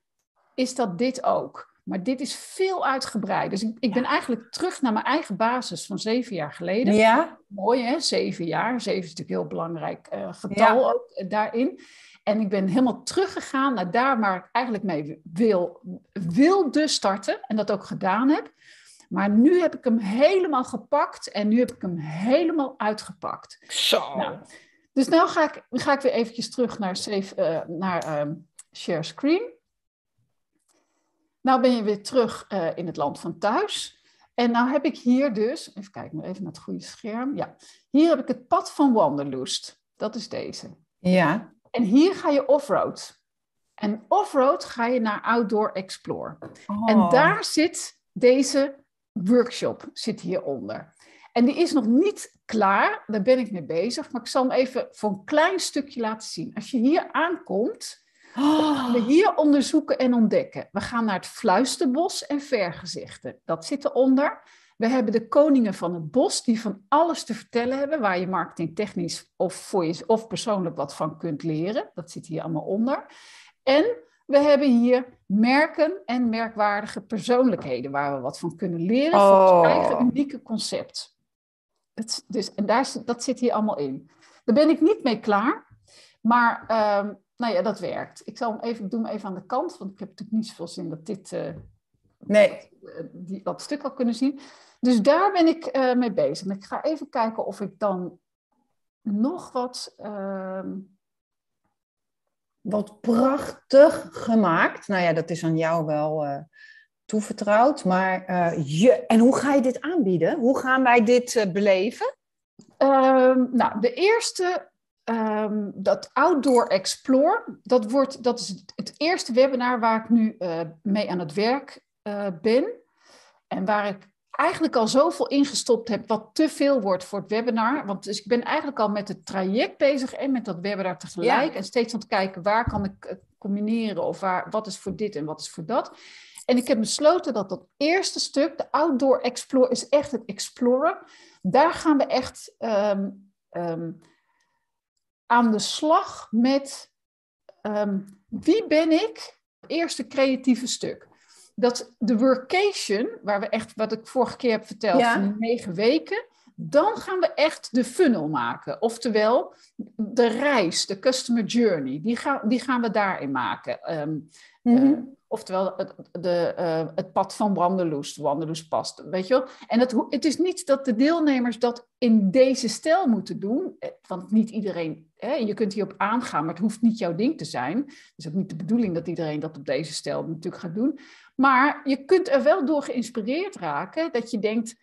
is 0.53 0.75
dat 0.75 0.97
dit 0.97 1.23
ook. 1.23 1.75
Maar 1.87 2.03
dit 2.03 2.21
is 2.21 2.35
veel 2.35 2.85
uitgebreid. 2.85 3.49
Dus 3.49 3.63
ik, 3.63 3.77
ik 3.79 3.93
ben 3.93 4.03
eigenlijk 4.03 4.51
terug 4.51 4.81
naar 4.81 4.93
mijn 4.93 5.05
eigen 5.05 5.35
basis 5.35 5.85
van 5.85 5.99
zeven 5.99 6.35
jaar 6.35 6.53
geleden. 6.53 6.93
Ja. 6.93 7.37
Mooi 7.47 7.83
hè, 7.83 7.99
zeven 7.99 8.45
jaar. 8.45 8.81
Zeven 8.81 9.03
is 9.03 9.09
natuurlijk 9.09 9.29
een 9.29 9.35
heel 9.35 9.47
belangrijk 9.47 10.07
uh, 10.13 10.33
getal 10.33 10.79
ja. 10.79 10.91
ook 10.91 11.11
uh, 11.15 11.29
daarin. 11.29 11.79
En 12.23 12.39
ik 12.39 12.49
ben 12.49 12.67
helemaal 12.67 13.03
teruggegaan 13.03 13.73
naar 13.73 13.91
daar 13.91 14.19
waar 14.19 14.37
ik 14.37 14.49
eigenlijk 14.51 14.83
mee 14.83 15.21
wil, 15.33 15.81
wilde 16.13 16.87
starten. 16.87 17.39
En 17.41 17.55
dat 17.55 17.71
ook 17.71 17.83
gedaan 17.83 18.29
heb. 18.29 18.51
Maar 19.09 19.29
nu 19.29 19.61
heb 19.61 19.75
ik 19.75 19.83
hem 19.83 19.97
helemaal 19.97 20.63
gepakt 20.63 21.31
en 21.31 21.47
nu 21.47 21.59
heb 21.59 21.71
ik 21.71 21.81
hem 21.81 21.97
helemaal 21.97 22.73
uitgepakt. 22.77 23.59
Zo. 23.67 24.15
Nou, 24.15 24.35
dus 24.93 25.07
nu 25.07 25.17
ga 25.17 25.43
ik, 25.43 25.63
ga 25.71 25.93
ik 25.93 26.01
weer 26.01 26.11
eventjes 26.11 26.49
terug 26.49 26.79
naar, 26.79 26.95
save, 26.95 27.35
uh, 27.69 27.77
naar 27.77 28.19
um, 28.19 28.47
share 28.73 29.03
screen. 29.03 29.55
Nou 31.47 31.61
ben 31.61 31.75
je 31.75 31.83
weer 31.83 32.03
terug 32.03 32.45
uh, 32.49 32.77
in 32.77 32.85
het 32.85 32.97
land 32.97 33.19
van 33.19 33.37
thuis. 33.37 34.03
En 34.33 34.51
nou 34.51 34.69
heb 34.71 34.85
ik 34.85 34.97
hier 34.97 35.33
dus, 35.33 35.75
even 35.75 35.91
kijken, 35.91 36.23
even 36.23 36.43
naar 36.43 36.51
het 36.51 36.61
goede 36.61 36.83
scherm. 36.83 37.35
Ja, 37.35 37.55
hier 37.89 38.09
heb 38.09 38.19
ik 38.19 38.27
het 38.27 38.47
pad 38.47 38.71
van 38.71 38.93
Wanderlust. 38.93 39.81
Dat 39.95 40.15
is 40.15 40.29
deze. 40.29 40.77
Ja. 40.97 41.53
En 41.71 41.83
hier 41.83 42.15
ga 42.15 42.29
je 42.29 42.47
offroad. 42.47 43.21
En 43.75 44.05
offroad 44.07 44.63
ga 44.63 44.85
je 44.85 44.99
naar 44.99 45.21
Outdoor 45.21 45.71
Explore. 45.71 46.37
Oh. 46.67 46.89
En 46.89 47.09
daar 47.09 47.43
zit 47.43 47.99
deze 48.11 48.83
workshop 49.11 49.89
zit 49.93 50.21
hieronder. 50.21 50.93
En 51.31 51.45
die 51.45 51.55
is 51.57 51.71
nog 51.71 51.85
niet 51.85 52.35
klaar, 52.45 53.03
daar 53.05 53.21
ben 53.21 53.39
ik 53.39 53.51
mee 53.51 53.65
bezig, 53.65 54.11
maar 54.11 54.21
ik 54.21 54.27
zal 54.27 54.43
hem 54.43 54.51
even 54.51 54.87
voor 54.91 55.09
een 55.09 55.23
klein 55.23 55.59
stukje 55.59 56.01
laten 56.01 56.27
zien. 56.27 56.51
Als 56.55 56.71
je 56.71 56.77
hier 56.77 57.11
aankomt, 57.11 58.05
Oh. 58.37 58.77
gaan 58.77 58.91
we 58.91 58.99
hier 59.13 59.35
onderzoeken 59.35 59.97
en 59.97 60.13
ontdekken. 60.13 60.69
We 60.71 60.81
gaan 60.81 61.05
naar 61.05 61.15
het 61.15 61.25
Fluisterbos 61.25 62.25
en 62.25 62.41
Vergezichten. 62.41 63.39
Dat 63.45 63.65
zit 63.65 63.85
eronder. 63.85 64.41
We 64.77 64.87
hebben 64.87 65.11
de 65.13 65.27
koningen 65.27 65.73
van 65.73 65.93
het 65.93 66.11
bos, 66.11 66.43
die 66.43 66.61
van 66.61 66.81
alles 66.87 67.23
te 67.23 67.33
vertellen 67.33 67.77
hebben, 67.77 67.99
waar 67.99 68.19
je 68.19 68.27
marketingtechnisch 68.27 69.33
of, 69.35 69.53
voor 69.53 69.85
je, 69.85 70.03
of 70.07 70.27
persoonlijk 70.27 70.75
wat 70.75 70.95
van 70.95 71.17
kunt 71.17 71.43
leren. 71.43 71.89
Dat 71.93 72.11
zit 72.11 72.25
hier 72.25 72.41
allemaal 72.41 72.61
onder. 72.63 73.05
En 73.63 73.85
we 74.25 74.37
hebben 74.39 74.79
hier 74.79 75.05
merken 75.25 76.01
en 76.05 76.29
merkwaardige 76.29 77.01
persoonlijkheden 77.01 77.91
waar 77.91 78.15
we 78.15 78.21
wat 78.21 78.39
van 78.39 78.55
kunnen 78.55 78.81
leren 78.81 79.19
Oh. 79.19 79.47
voor 79.47 79.57
ons 79.57 79.67
eigen 79.67 79.99
unieke 80.05 80.41
concept. 80.41 81.17
Het, 81.93 82.23
dus, 82.27 82.53
en 82.53 82.65
daar, 82.65 82.85
zit- 82.85 83.07
dat 83.07 83.23
zit 83.23 83.39
hier 83.39 83.53
allemaal 83.53 83.77
in. 83.77 84.09
Daar 84.43 84.55
ben 84.55 84.69
ik 84.69 84.81
niet 84.81 85.03
mee 85.03 85.19
klaar, 85.19 85.67
maar 86.21 86.63
ehm, 86.67 87.13
nou 87.37 87.53
ja, 87.53 87.61
dat 87.61 87.79
werkt. 87.79 88.21
Ik, 88.25 88.37
zal 88.37 88.51
hem 88.51 88.59
even, 88.61 88.85
ik 88.85 88.91
doe 88.91 89.03
hem 89.05 89.13
even 89.13 89.27
aan 89.27 89.35
de 89.35 89.45
kant, 89.45 89.77
want 89.77 89.91
ik 89.91 89.99
heb 89.99 90.09
natuurlijk 90.09 90.37
niet 90.37 90.47
zoveel 90.47 90.67
zin 90.67 90.89
dat 90.89 91.05
dit, 91.05 91.31
eh, 91.31 91.53
Nee. 92.17 92.49
eh, 92.49 93.03
die, 93.11 93.43
dat 93.43 93.61
stuk 93.61 93.83
al 93.83 93.93
kunnen 93.93 94.13
zien. 94.13 94.39
Dus 94.79 95.01
daar 95.01 95.31
ben 95.31 95.47
ik 95.47 95.65
eh, 95.65 95.93
mee 95.95 96.13
bezig. 96.13 96.47
En 96.47 96.55
ik 96.55 96.63
ga 96.63 96.83
even 96.83 97.09
kijken 97.09 97.45
of 97.45 97.61
ik 97.61 97.79
dan 97.79 98.19
nog 99.01 99.51
wat... 99.51 99.93
ehm, 99.97 100.69
Wat 102.61 103.01
prachtig 103.01 104.07
gemaakt. 104.11 104.87
Nou 104.87 105.01
ja, 105.03 105.13
dat 105.13 105.29
is 105.29 105.43
aan 105.43 105.57
jou 105.57 105.85
wel 105.85 106.45
toevertrouwd. 107.05 107.85
Maar 107.85 108.59
je, 108.59 109.05
en 109.05 109.19
hoe 109.19 109.35
ga 109.37 109.53
je 109.53 109.61
dit 109.61 109.81
aanbieden? 109.81 110.39
Hoe 110.39 110.59
gaan 110.59 110.83
wij 110.83 111.03
dit 111.03 111.49
beleven? 111.53 112.15
Ehm, 112.77 113.45
nou, 113.51 113.79
de 113.79 113.93
eerste, 113.93 114.69
ehm, 115.07 115.69
dat 115.73 116.09
Outdoor 116.13 116.67
Explore, 116.67 117.43
dat, 117.63 117.91
wordt, 117.91 118.23
dat 118.23 118.39
is 118.39 118.47
het, 118.75 118.93
eerste 118.97 119.33
webinar 119.33 119.79
waar 119.79 120.03
ik 120.03 120.09
nu 120.09 120.35
eh, 120.39 120.61
mee 120.81 121.09
aan 121.11 121.19
het 121.19 121.33
werk 121.33 121.81
eh, 122.01 122.27
ben. 122.41 122.65
En 123.47 123.65
waar 123.65 123.87
ik 123.87 124.09
eigenlijk 124.31 124.75
al 124.75 124.87
zoveel 124.87 125.27
ingestopt 125.27 125.89
heb, 125.89 126.07
wat 126.07 126.29
te 126.33 126.49
veel 126.49 126.81
wordt 126.81 127.03
voor 127.03 127.19
het 127.19 127.29
webinar. 127.29 127.85
Want 127.85 128.03
dus 128.03 128.19
ik 128.19 128.27
ben 128.27 128.43
eigenlijk 128.43 128.79
al 128.79 128.89
met 128.89 129.07
het 129.07 129.25
traject 129.25 129.77
bezig 129.77 130.13
en 130.13 130.31
met 130.31 130.45
dat 130.45 130.59
webinar 130.59 130.97
tegelijk. 130.97 131.51
Ja. 131.51 131.57
En 131.57 131.63
steeds 131.63 131.93
aan 131.93 131.99
het 131.99 132.09
kijken, 132.09 132.41
waar 132.43 132.69
kan 132.69 132.83
ik 132.83 133.05
het 133.07 133.19
combineren? 133.37 134.03
Of 134.03 134.19
waar, 134.19 134.47
wat 134.49 134.67
is 134.67 134.77
voor 134.77 134.95
dit 134.95 135.15
en 135.15 135.25
wat 135.25 135.39
is 135.39 135.49
voor 135.49 135.65
dat? 135.65 135.91
En 136.45 136.57
ik 136.57 136.67
heb 136.67 136.79
besloten 136.79 137.33
dat 137.33 137.49
dat 137.49 137.65
eerste 137.77 138.19
stuk, 138.19 138.57
de 138.57 138.71
Outdoor 138.71 139.19
Explore, 139.19 139.69
is 139.69 139.89
echt 139.89 140.11
het 140.11 140.25
exploren. 140.25 140.97
Daar 141.41 141.73
gaan 141.73 141.97
we 141.97 142.05
echt 142.05 142.55
ehm, 142.57 143.09
ehm, 143.49 143.91
aan 145.27 145.51
de 145.51 145.59
slag 145.59 146.27
met 146.31 146.91
ehm, 147.61 147.99
wie 148.29 148.67
ben 148.67 148.91
ik? 148.91 149.37
Het 149.59 149.71
eerste 149.71 150.07
creatieve 150.07 150.67
stuk. 150.67 151.07
Dat 151.55 151.91
de 151.97 152.17
workation, 152.17 153.09
waar 153.23 153.39
we 153.39 153.49
echt, 153.49 153.73
wat 153.75 153.91
ik 153.91 154.07
vorige 154.07 154.37
keer 154.37 154.51
heb 154.51 154.65
verteld, 154.65 154.99
Ja. 154.99 155.13
van 155.13 155.21
die 155.21 155.35
negen 155.49 155.73
weken, 155.73 156.25
dan 156.55 156.97
gaan 156.97 157.19
we 157.19 157.33
echt 157.33 157.69
de 157.75 157.83
funnel 157.83 158.27
maken. 158.27 158.81
Oftewel, 158.81 159.53
de 159.95 160.27
reis, 160.27 160.85
de 160.85 160.99
customer 160.99 161.43
journey, 161.43 161.99
die, 162.03 162.15
gaan 162.15 162.41
die 162.49 162.59
gaan 162.61 162.81
we 162.81 162.91
daarin 162.91 163.31
maken. 163.31 163.81
Ehm, 163.81 164.17
Mhm. 164.61 164.85
eh, 164.85 164.99
oftewel 165.27 165.73
het, 165.77 165.95
de, 166.11 166.53
eh, 166.57 166.87
het 166.95 167.13
pad 167.13 167.35
van 167.35 167.53
Wanderloes, 167.53 168.15
Wanderloes 168.15 168.67
past, 168.67 169.03
weet 169.09 169.27
je 169.27 169.33
wel. 169.33 169.47
En 169.67 169.79
het, 169.79 169.95
het 170.09 170.25
is 170.25 170.37
niet 170.37 170.65
dat 170.65 170.85
de 170.85 170.95
deelnemers 170.95 171.59
dat 171.59 171.87
in 171.97 172.31
deze 172.31 172.69
stijl 172.69 173.07
moeten 173.07 173.39
doen, 173.39 173.75
eh, 173.79 173.89
want 174.07 174.31
niet 174.31 174.49
iedereen, 174.49 175.06
hè, 175.17 175.33
je 175.33 175.53
kunt 175.53 175.73
hierop 175.73 175.93
aangaan, 175.97 176.45
maar 176.45 176.53
het 176.53 176.63
hoeft 176.63 176.81
niet 176.81 176.97
jouw 176.97 177.15
ding 177.15 177.37
te 177.37 177.45
zijn. 177.45 177.77
Het 177.77 178.13
is 178.15 178.27
ook 178.27 178.33
niet 178.33 178.49
de 178.49 178.55
bedoeling 178.55 178.93
dat 178.93 179.07
iedereen 179.07 179.39
dat 179.39 179.57
op 179.57 179.65
deze 179.65 179.93
stijl 179.93 180.23
natuurlijk 180.23 180.63
gaat 180.63 180.75
doen. 180.75 180.99
Maar 181.35 181.81
je 181.83 182.05
kunt 182.05 182.29
er 182.29 182.43
wel 182.43 182.65
door 182.65 182.83
geïnspireerd 182.83 183.55
raken 183.55 184.11
dat 184.11 184.31
je 184.31 184.39
denkt, 184.39 184.75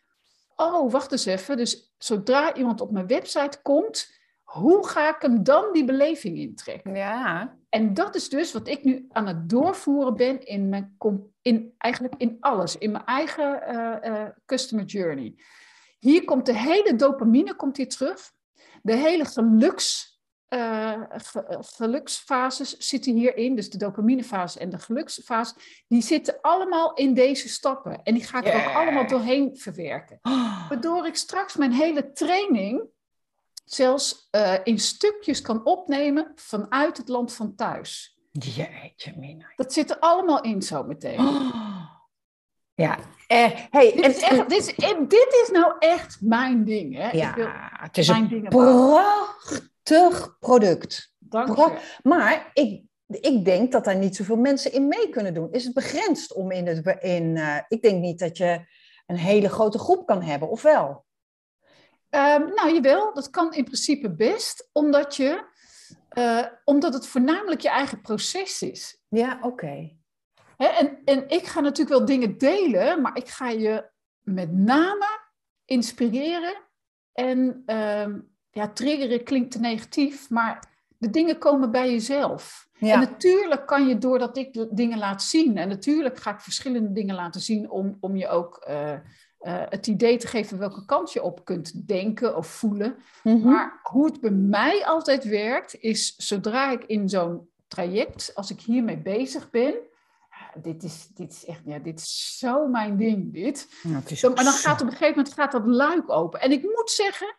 oh, 0.56 0.92
wacht 0.92 1.12
eens 1.12 1.26
even, 1.26 1.56
dus 1.56 1.94
zodra 1.98 2.54
iemand 2.54 2.80
op 2.80 2.90
mijn 2.90 3.06
website 3.06 3.58
komt, 3.62 4.12
hoe 4.42 4.86
ga 4.86 5.16
ik 5.16 5.22
hem 5.22 5.42
dan 5.42 5.72
die 5.72 5.84
beleving 5.84 6.38
intrekken? 6.38 6.94
Ja. 6.94 7.56
En 7.68 7.94
dat 7.94 8.14
is 8.14 8.28
dus 8.28 8.52
wat 8.52 8.68
ik 8.68 8.84
nu 8.84 9.06
aan 9.08 9.26
het 9.26 9.48
doorvoeren 9.48 10.16
ben 10.16 10.46
in, 10.46 10.68
mijn, 10.68 10.96
in 11.42 11.74
eigenlijk 11.78 12.14
in 12.16 12.36
alles, 12.40 12.78
in 12.78 12.90
mijn 12.90 13.04
eigen 13.04 13.62
eh, 13.62 14.22
eh, 14.22 14.28
customer 14.46 14.84
journey. 14.84 15.34
Hier 15.98 16.24
komt 16.24 16.46
de 16.46 16.56
hele 16.56 16.96
dopamine 16.96 17.54
komt 17.54 17.76
hier 17.76 17.88
terug. 17.88 18.32
De 18.82 18.94
hele 18.94 19.24
geluks, 19.24 20.13
eh, 20.48 21.00
ge- 21.08 21.58
geluksfases 21.60 22.76
zitten 22.76 23.14
hierin. 23.14 23.56
Dus 23.56 23.70
de 23.70 23.78
dopaminefase 23.78 24.58
en 24.58 24.70
de 24.70 24.78
geluksfase. 24.78 25.54
Die 25.88 26.02
zitten 26.02 26.38
allemaal 26.40 26.94
in 26.94 27.14
deze 27.14 27.48
stappen. 27.48 28.02
En 28.02 28.14
die 28.14 28.24
ga 28.24 28.38
ik 28.38 28.46
er 28.46 28.66
ook 28.68 28.74
allemaal 28.74 29.06
doorheen 29.06 29.56
verwerken. 29.56 30.18
Waardoor 30.68 31.06
ik 31.06 31.16
straks 31.16 31.56
mijn 31.56 31.72
hele 31.72 32.12
training 32.12 32.82
zelfs 33.64 34.28
eh, 34.30 34.54
in 34.64 34.78
stukjes 34.78 35.40
kan 35.40 35.64
opnemen 35.64 36.32
vanuit 36.34 36.96
het 36.96 37.08
land 37.08 37.32
van 37.34 37.54
thuis. 37.54 38.18
Jeetje, 38.30 39.14
Mina. 39.16 39.52
Dat 39.56 39.72
zit 39.72 39.90
er 39.90 39.98
allemaal 39.98 40.40
in 40.40 40.62
zo 40.62 40.82
meteen. 40.84 41.20
Ja. 42.76 42.98
Eh, 43.26 43.50
hey, 43.70 43.92
Dit, 43.94 44.04
en, 44.04 44.10
is 44.10 44.20
echt, 44.22 44.48
dit, 44.48 44.58
is, 44.58 44.74
en 44.74 45.08
dit 45.08 45.40
is 45.42 45.48
nou 45.52 45.74
echt 45.78 46.18
mijn 46.20 46.64
ding. 46.64 46.96
Hè? 46.96 47.10
ja, 47.10 47.28
Ik 47.28 47.34
wil 47.34 47.48
het 47.52 47.98
is 47.98 48.08
mijn 48.08 48.22
een 48.22 48.28
dingen. 48.28 48.50
Prachtig 49.84 50.38
product. 50.38 51.14
Dank 51.18 51.56
je. 51.56 51.98
Maar 52.02 52.50
ik, 52.52 52.82
ik 53.06 53.44
denk 53.44 53.72
dat 53.72 53.84
daar 53.84 53.96
niet 53.96 54.16
zoveel 54.16 54.36
mensen 54.36 54.72
in 54.72 54.88
mee 54.88 55.08
kunnen 55.08 55.34
doen. 55.34 55.52
Is 55.52 55.64
het 55.64 55.74
begrensd 55.74 56.34
om 56.34 56.50
in 56.50 56.66
het... 56.66 56.98
In, 57.02 57.36
eh, 57.36 57.58
ik 57.68 57.82
denk 57.82 58.00
niet 58.00 58.18
dat 58.18 58.36
je 58.36 58.66
een 59.06 59.16
hele 59.16 59.48
grote 59.48 59.78
groep 59.78 60.06
kan 60.06 60.22
hebben, 60.22 60.48
of 60.48 60.62
wel? 60.62 61.04
Ehm, 62.10 62.40
nou, 62.54 62.74
jawel, 62.74 63.14
dat 63.14 63.30
kan 63.30 63.54
in 63.54 63.64
principe 63.64 64.14
best, 64.14 64.68
omdat, 64.72 65.16
je, 65.16 65.44
eh, 66.08 66.46
omdat 66.64 66.94
het 66.94 67.06
voornamelijk 67.06 67.60
je 67.60 67.68
eigen 67.68 68.00
proces 68.00 68.62
is. 68.62 69.02
Ja, 69.08 69.38
oké. 69.42 69.96
En, 70.56 70.98
en 71.04 71.28
ik 71.28 71.46
ga 71.46 71.60
natuurlijk 71.60 71.98
wel 71.98 72.06
dingen 72.06 72.38
delen, 72.38 73.00
maar 73.02 73.16
ik 73.16 73.28
ga 73.28 73.48
je 73.48 73.90
met 74.20 74.52
name 74.52 75.06
inspireren 75.64 76.54
en 77.12 77.62
ehm, 77.66 78.20
ja, 78.54 78.68
triggeren 78.68 79.24
klinkt 79.24 79.50
te 79.50 79.60
negatief, 79.60 80.30
maar 80.30 80.72
de 80.98 81.10
dingen 81.10 81.38
komen 81.38 81.70
bij 81.70 81.90
jezelf. 81.90 82.68
En 82.78 83.00
natuurlijk 83.00 83.66
kan 83.66 83.88
je 83.88 83.98
doordat 83.98 84.36
ik 84.36 84.66
dingen 84.70 84.98
laat 84.98 85.22
zien, 85.22 85.56
en 85.56 85.68
natuurlijk 85.68 86.18
ga 86.18 86.30
ik 86.30 86.40
verschillende 86.40 86.92
dingen 86.92 87.14
laten 87.14 87.40
zien 87.40 87.70
om, 87.70 87.96
om 88.00 88.16
je 88.16 88.28
ook 88.28 88.56
eh, 88.56 88.92
eh, 88.92 88.98
het 89.44 89.86
idee 89.86 90.16
te 90.16 90.26
geven 90.26 90.58
welke 90.58 90.84
kant 90.84 91.12
je 91.12 91.22
op 91.22 91.44
kunt 91.44 91.88
denken 91.88 92.36
of 92.36 92.46
voelen. 92.46 92.96
Mhm. 93.22 93.48
Maar 93.50 93.80
hoe 93.82 94.04
het 94.04 94.20
bij 94.20 94.30
mij 94.30 94.86
altijd 94.86 95.24
werkt, 95.24 95.76
is 95.80 96.14
zodra 96.16 96.70
ik 96.70 96.84
in 96.84 97.08
zo'n 97.08 97.48
traject, 97.68 98.32
als 98.34 98.50
ik 98.50 98.60
hiermee 98.60 98.98
bezig 98.98 99.50
ben, 99.50 99.74
ja, 100.30 100.60
dit 100.60 100.82
is, 100.82 101.08
dit 101.14 101.32
is 101.32 101.44
echt, 101.44 101.60
ja, 101.64 101.78
dit 101.78 102.00
is 102.00 102.38
zo 102.38 102.66
mijn 102.66 102.96
ding, 102.96 103.32
dit. 103.32 103.68
Ja, 103.82 104.28
maar 104.34 104.44
dan 104.44 104.52
gaat 104.52 104.80
op 104.80 104.86
een 104.86 104.92
gegeven 104.92 105.16
moment 105.16 105.34
gaat 105.34 105.52
dat 105.52 105.66
luik 105.66 106.10
open. 106.10 106.40
En 106.40 106.52
ik 106.52 106.62
moet 106.62 106.90
zeggen, 106.90 107.34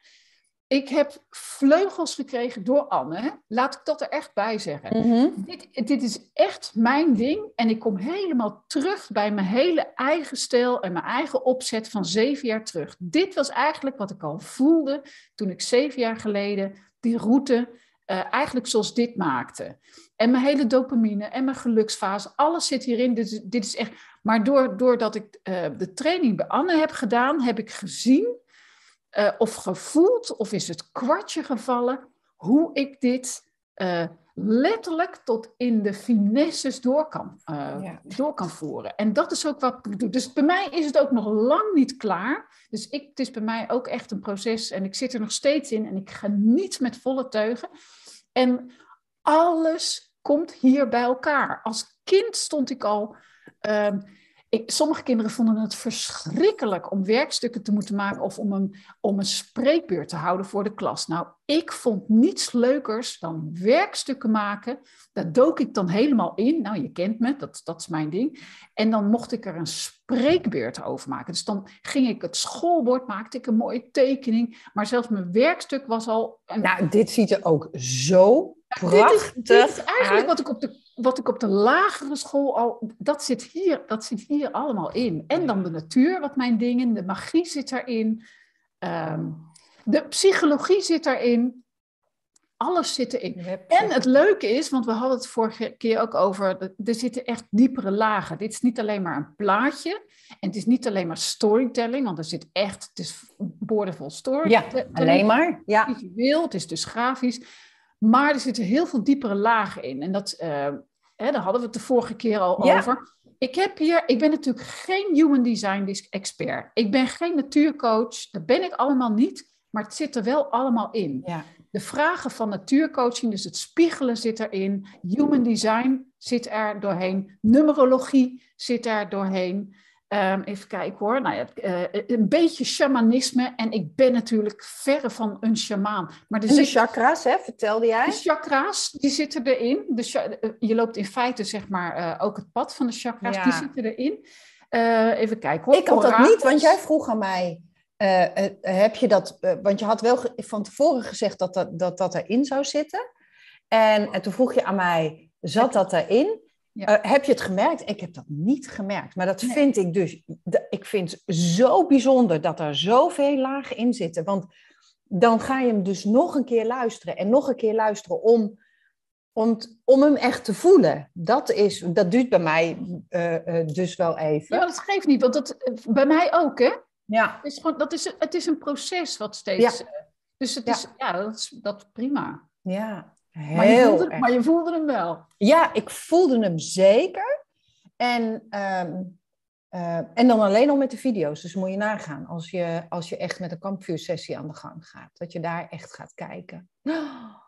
ik 0.68 0.90
heb 0.90 1.24
vleugels 1.30 2.16
gekregen 2.16 2.64
door 2.64 2.82
Anne. 2.88 3.40
Laat 3.48 3.76
ik 3.76 3.82
dat 3.84 4.02
er 4.02 4.10
echt 4.10 4.34
bij 4.34 4.58
zeggen. 4.58 4.98
Mhm. 4.98 5.28
Dit, 5.36 5.88
dit 5.88 6.04
is 6.04 6.20
echt 6.34 6.72
mijn 6.76 7.14
ding. 7.14 7.52
En 7.56 7.70
ik 7.70 7.80
kom 7.80 7.98
helemaal 7.98 8.64
terug 8.68 9.10
bij 9.12 9.32
mijn 9.32 9.48
hele 9.48 9.82
eigen 9.96 10.38
stijl 10.38 10.82
en 10.82 10.94
mijn 10.94 11.06
eigen 11.06 11.46
opzet 11.46 11.90
van 11.90 12.06
zeven 12.06 12.48
jaar 12.48 12.64
terug. 12.64 12.96
Dit 13.00 13.34
was 13.34 13.50
eigenlijk 13.50 13.98
wat 13.98 14.12
ik 14.12 14.24
al 14.24 14.40
voelde 14.40 15.04
toen 15.36 15.50
ik 15.50 15.62
zeven 15.62 16.02
jaar 16.02 16.18
geleden 16.18 16.76
die 17.00 17.18
route 17.18 17.70
eh, 18.06 18.34
eigenlijk 18.34 18.68
zoals 18.68 18.94
dit 18.94 19.16
maakte. 19.16 19.78
En 20.16 20.32
mijn 20.32 20.44
hele 20.44 20.68
dopamine 20.68 21.26
en 21.26 21.44
mijn 21.44 21.58
geluksfase, 21.58 22.32
alles 22.36 22.68
zit 22.68 22.84
hierin. 22.84 23.14
Dit 23.14 23.32
is, 23.32 23.42
dit 23.44 23.66
is 23.66 23.76
echt. 23.76 23.92
Maar 24.22 24.44
door, 24.44 24.78
doordat 24.78 25.16
ik 25.16 25.40
eh, 25.44 25.66
de 25.78 25.94
training 25.94 26.38
bij 26.38 26.48
Anne 26.48 26.78
heb 26.78 26.92
gedaan, 26.92 27.42
heb 27.42 27.60
ik 27.60 27.72
gezien 27.72 28.44
eh, 29.16 29.32
of 29.38 29.54
gevoeld, 29.56 30.36
of 30.36 30.52
is 30.52 30.68
het 30.68 30.92
kwartje 30.92 31.44
gevallen, 31.44 32.08
hoe 32.36 32.70
ik 32.74 33.00
dit 33.02 33.44
eh, 33.74 34.06
letterlijk 34.34 35.16
tot 35.16 35.54
in 35.58 35.82
de 35.84 35.94
finesses 35.94 36.82
door 36.82 37.08
kan, 37.08 37.40
eh, 37.44 37.78
Ja. 37.82 38.02
door 38.04 38.34
kan 38.34 38.50
voeren. 38.50 38.96
En 38.96 39.14
dat 39.14 39.32
is 39.32 39.48
ook 39.48 39.60
wat 39.60 39.86
ik 39.86 40.00
doe. 40.00 40.10
Dus 40.10 40.34
bij 40.34 40.44
mij 40.44 40.68
is 40.72 40.86
het 40.86 40.98
ook 40.98 41.12
nog 41.12 41.26
lang 41.26 41.74
niet 41.74 41.98
klaar. 41.98 42.66
Dus 42.70 42.88
ik, 42.88 43.08
het 43.10 43.20
is 43.20 43.32
bij 43.32 43.42
mij 43.42 43.70
ook 43.70 43.88
echt 43.88 44.12
een 44.12 44.20
proces 44.20 44.72
en 44.72 44.84
ik 44.84 44.96
zit 44.96 45.14
er 45.14 45.20
nog 45.20 45.32
steeds 45.32 45.72
in 45.72 45.86
en 45.86 45.96
ik 45.96 46.10
geniet 46.10 46.80
met 46.80 46.98
volle 46.98 47.28
teugen. 47.28 47.70
En 48.32 48.72
alles 49.22 50.14
komt 50.22 50.54
hier 50.54 50.88
bij 50.90 51.02
elkaar. 51.02 51.60
Als 51.64 52.00
kind 52.04 52.36
stond 52.36 52.70
ik 52.70 52.84
al. 52.84 53.16
ehm, 53.60 54.00
ik, 54.56 54.72
sommige 54.72 55.04
kinderen 55.04 55.32
vonden 55.32 55.56
het 55.56 55.76
verschrikkelijk 55.76 56.92
om 56.92 57.06
werkstukken 57.06 57.64
te 57.64 57.72
moeten 57.72 57.96
maken 57.96 58.22
of 58.22 58.40
om 58.40 58.54
een, 58.54 58.76
om 59.02 59.20
een 59.20 59.26
spreekbeurt 59.26 60.10
te 60.10 60.16
houden 60.16 60.46
voor 60.46 60.64
de 60.64 60.74
klas. 60.74 61.08
Nou, 61.08 61.28
ik 61.46 61.72
vond 61.72 62.10
niets 62.10 62.52
leukers 62.52 63.20
dan 63.20 63.50
werkstukken 63.54 64.32
maken. 64.32 64.80
Daar 65.14 65.32
dook 65.32 65.60
ik 65.60 65.74
dan 65.74 65.90
helemaal 65.90 66.36
in. 66.36 66.62
Nou, 66.62 66.82
je 66.82 66.92
kent 66.92 67.20
me, 67.20 67.36
dat, 67.36 67.62
dat 67.64 67.82
is 67.82 67.88
mijn 67.88 68.10
ding. 68.10 68.44
En 68.74 68.92
dan 68.92 69.10
mocht 69.10 69.32
ik 69.32 69.46
er 69.46 69.56
een 69.56 69.68
spreekbeurt 69.68 70.84
over 70.84 71.10
maken. 71.10 71.34
Dus 71.34 71.44
dan 71.44 71.68
ging 71.82 72.08
ik 72.08 72.22
het 72.22 72.36
schoolbord, 72.36 73.08
maakte 73.08 73.38
ik 73.38 73.48
een 73.48 73.56
mooie 73.56 73.90
tekening. 73.92 74.70
Maar 74.74 74.86
zelfs 74.88 75.08
mijn 75.08 75.32
werkstuk 75.32 75.88
was 75.88 76.08
al. 76.08 76.40
een- 76.46 76.62
Nou, 76.62 76.88
dit 76.90 77.10
ziet 77.10 77.32
er 77.32 77.46
ook 77.46 77.70
zo 77.80 78.56
dit 78.68 78.84
is, 78.84 78.90
prachtig 78.90 79.34
dit 79.34 79.70
is 79.70 79.84
eigenlijk 79.84 80.12
uit. 80.12 80.26
wat 80.26 80.40
ik, 80.40 80.50
op 80.50 80.62
de, 80.62 80.84
wat 80.96 81.18
ik 81.18 81.28
op 81.28 81.40
de 81.40 81.48
lagere 81.48 82.16
school 82.16 82.58
al. 82.58 82.92
Dat 82.98 83.24
zit, 83.24 83.44
hier, 83.44 83.84
dat 83.88 84.06
zit 84.06 84.22
hier 84.22 84.52
allemaal 84.52 84.92
in. 84.92 85.24
En 85.28 85.48
dan 85.48 85.64
de 85.64 85.70
natuur, 85.70 86.20
wat 86.20 86.36
mijn 86.36 86.58
dingen. 86.58 86.94
De 86.94 87.04
magie 87.04 87.46
zit 87.46 87.70
daarin. 87.70 88.24
ehm, 88.80 89.30
de 89.84 90.08
psychologie 90.08 90.82
zit 90.82 91.04
daarin. 91.04 91.64
Alles 92.58 92.94
zit 92.94 93.14
erin. 93.14 93.46
En 93.68 93.92
het 93.92 94.06
leuke 94.06 94.48
is, 94.48 94.70
want 94.70 94.86
we 94.86 94.92
hadden 94.92 95.18
het 95.18 95.28
vorige 95.28 95.76
keer 95.78 96.00
ook 96.00 96.14
over, 96.14 96.74
er 96.84 96.96
zitten 96.96 97.26
echt 97.26 97.48
diepere 97.50 97.92
lagen. 97.92 98.38
Dit 98.38 98.52
is 98.52 98.62
niet 98.62 98.80
alleen 98.80 99.02
maar 99.02 99.18
een 99.18 99.36
plaatje 99.36 100.04
en 100.40 100.48
het 100.48 100.56
is 100.56 100.66
niet 100.66 100.88
alleen 100.88 101.08
maar 101.08 101.18
storytelling, 101.18 102.06
want 102.06 102.18
er 102.18 102.24
zit 102.24 102.48
echt, 102.52 102.88
het 102.90 103.00
is 103.00 103.34
boordevol 103.38 104.10
story. 104.10 104.50
Ja, 104.50 104.66
alleen 104.94 105.26
maar. 105.26 105.62
Ja. 105.66 105.86
Visueel, 105.86 106.42
het 106.42 106.54
is 106.54 106.68
dus 106.68 106.86
grafisch, 106.86 107.42
maar 108.10 108.34
er 108.34 108.40
zitten 108.40 108.64
heel 108.64 108.86
veel 108.86 109.04
diepere 109.04 109.36
lagen 109.36 109.84
in. 109.84 110.02
En 110.02 110.12
dat, 110.12 110.32
eh, 110.32 110.68
hè, 111.16 111.32
daar 111.32 111.42
hadden 111.42 111.62
we 111.62 111.68
het 111.68 111.74
de 111.74 111.80
vorige 111.80 112.16
keer 112.16 112.40
al 112.40 112.66
Ja. 112.66 112.78
over. 112.78 113.14
Ik 113.38 113.56
heb 113.56 113.78
hier, 113.78 114.04
ik 114.06 114.20
ben 114.20 114.30
natuurlijk 114.30 114.66
geen 114.66 115.10
human 115.14 115.44
design 115.44 115.96
expert. 116.10 116.70
Ik 116.74 116.92
ben 116.92 117.08
geen 117.08 117.36
natuurcoach, 117.36 118.30
dat 118.32 118.46
ben 118.46 118.64
ik 118.64 118.74
allemaal 118.74 119.12
niet, 119.12 119.54
maar 119.70 119.84
het 119.84 119.94
zit 119.94 120.16
er 120.16 120.24
wel 120.24 120.46
allemaal 120.46 120.92
in. 120.92 121.22
Ja. 121.26 121.44
De 121.72 121.80
vragen 121.80 122.32
van 122.32 122.50
natuurcoaching, 122.50 123.32
dus 123.32 123.44
het 123.44 123.58
spiegelen 123.58 124.18
zit 124.18 124.40
erin. 124.40 124.88
Human 125.02 125.44
design 125.44 126.14
zit 126.18 126.50
er 126.50 126.80
doorheen. 126.80 127.38
Numerologie 127.42 128.44
zit 128.56 128.86
er 128.86 129.10
doorheen. 129.10 129.76
Ehm, 130.08 130.42
even 130.42 130.68
kijken 130.68 130.98
hoor. 130.98 131.22
Nou 131.22 131.36
ja, 131.36 131.48
eh, 131.54 132.04
een 132.08 132.30
beetje 132.30 132.66
shamanisme. 132.66 133.54
En 133.56 133.72
ik 133.72 133.96
ben 133.96 134.14
natuurlijk 134.14 134.64
verre 134.64 135.10
van 135.10 135.38
een 135.40 135.58
shamaan. 135.58 136.04
Maar 136.28 136.42
er 136.42 136.50
En 136.50 136.56
de 136.56 136.64
zit 136.64 136.70
chakras, 136.74 137.24
hè, 137.24 137.36
vertelde 137.44 137.86
jij? 137.86 138.06
de 138.06 138.12
chakra's, 138.12 138.92
die 138.92 139.10
zitten 139.10 139.46
erin. 139.48 139.84
De 139.90 140.04
cha- 140.04 140.24
eh, 140.30 140.50
je 140.60 140.76
loopt 140.76 140.98
in 140.98 141.06
feite 141.06 141.44
zeg 141.44 141.68
maar 141.70 141.96
eh, 141.96 142.26
ook 142.26 142.36
het 142.38 142.52
pad 142.52 142.76
van 142.76 142.88
de 142.88 142.94
chakra's. 142.94 143.36
Ja. 143.36 143.44
Die 143.44 143.54
zitten 143.54 143.86
erin. 143.86 144.26
Eh, 144.70 145.20
even 145.20 145.40
kijken 145.40 145.66
hoor. 145.66 145.76
Ik 145.76 145.88
had 145.88 146.02
dat 146.02 146.18
niet, 146.20 146.44
want 146.44 146.62
jij 146.62 146.78
vroeg 146.78 147.10
aan 147.10 147.18
mij, 147.18 147.62
heb 148.62 148.96
je 148.96 149.08
dat, 149.08 149.38
want 149.62 149.80
je 149.80 149.86
had 149.86 150.02
wel 150.02 150.18
ge- 150.18 150.34
van 150.36 150.64
tevoren 150.64 151.04
gezegd 151.04 151.40
dat 151.40 151.54
dat, 151.54 151.80
dat, 151.80 151.98
dat 151.98 152.16
erin 152.16 152.46
zou 152.46 152.64
zitten. 152.64 153.12
En, 153.68 154.12
en 154.12 154.22
toen 154.22 154.34
vroeg 154.34 154.54
je 154.54 154.64
aan 154.64 154.76
mij, 154.76 155.30
zat 155.42 155.74
dat 155.74 155.94
erin? 155.94 156.40
Ja. 156.78 157.02
Eh, 157.02 157.12
heb 157.12 157.24
je 157.24 157.32
het 157.32 157.42
gemerkt? 157.42 157.90
Ik 157.90 158.00
heb 158.00 158.14
dat 158.14 158.24
niet 158.28 158.70
gemerkt. 158.70 159.16
Maar 159.16 159.26
dat 159.26 159.42
Nee. 159.42 159.52
vind 159.52 159.78
ik 159.78 159.94
dus, 159.94 160.22
ik 160.70 160.86
vind 160.86 161.24
zo 161.28 161.86
bijzonder 161.88 162.42
dat 162.42 162.60
er 162.60 162.76
zoveel 162.76 163.38
lagen 163.38 163.78
in 163.78 163.94
zitten. 163.94 164.24
Want 164.24 164.46
dan 165.04 165.40
ga 165.40 165.60
je 165.60 165.68
hem 165.68 165.84
dus 165.84 166.04
nog 166.04 166.36
een 166.36 166.46
keer 166.46 166.66
luisteren 166.66 167.18
en 167.18 167.30
nog 167.30 167.48
een 167.48 167.56
keer 167.56 167.74
luisteren 167.74 168.22
om, 168.22 168.60
om, 169.34 169.58
om 169.84 170.02
hem 170.02 170.16
echt 170.16 170.46
te 170.46 170.54
voelen. 170.54 171.10
Dat, 171.14 171.52
is, 171.52 171.80
dat 171.80 172.12
duurt 172.12 172.30
bij 172.30 172.40
mij 172.40 172.78
eh, 173.10 173.60
eh, 173.60 173.68
dus 173.68 173.96
wel 173.96 174.18
even. 174.18 174.58
Ja, 174.58 174.66
dat 174.66 174.80
geeft 174.80 175.08
niet, 175.08 175.22
want 175.22 175.34
dat, 175.34 175.58
bij 175.90 176.06
mij 176.06 176.34
ook 176.34 176.60
hè. 176.60 176.74
Ja. 177.06 177.36
Het 177.42 177.52
is, 177.52 177.60
gewoon, 177.60 177.78
dat 177.78 177.94
is, 177.94 178.16
het 178.20 178.34
is 178.34 178.46
een 178.46 178.58
proces 178.58 179.18
wat 179.18 179.36
steeds. 179.36 179.78
Ja. 179.78 179.86
Dus 180.38 180.56
het 180.56 180.66
Ja. 180.68 180.74
is, 180.74 180.88
ja, 180.98 181.12
dat 181.12 181.36
is, 181.36 181.50
dat 181.62 181.82
is 181.82 181.88
prima. 181.94 182.48
Ja, 182.62 183.14
Maar 183.36 183.66
je, 183.66 183.72
heel 183.74 183.88
voelde, 183.90 184.10
erg. 184.10 184.20
maar 184.20 184.32
je 184.32 184.44
voelde 184.44 184.72
hem 184.72 184.86
wel. 184.86 185.26
Ja, 185.38 185.74
ik 185.74 185.90
voelde 185.90 186.40
hem 186.40 186.60
zeker. 186.60 187.46
En, 187.96 188.46
ehm, 188.50 189.02
eh, 189.70 189.98
en 190.14 190.28
dan 190.28 190.40
alleen 190.40 190.70
al 190.70 190.76
met 190.76 190.92
de 190.92 190.98
video's. 190.98 191.42
Dus 191.42 191.56
moet 191.56 191.70
je 191.70 191.78
nagaan 191.78 192.26
als 192.26 192.50
je, 192.52 192.84
als 192.90 193.10
je 193.10 193.18
echt 193.18 193.40
met 193.40 193.52
een 193.52 193.60
kampvuursessie 193.60 194.38
aan 194.38 194.48
de 194.48 194.54
gang 194.56 194.88
gaat. 194.88 195.10
Dat 195.14 195.32
je 195.32 195.40
daar 195.40 195.68
echt 195.70 195.94
gaat 195.94 196.14
kijken. 196.14 196.70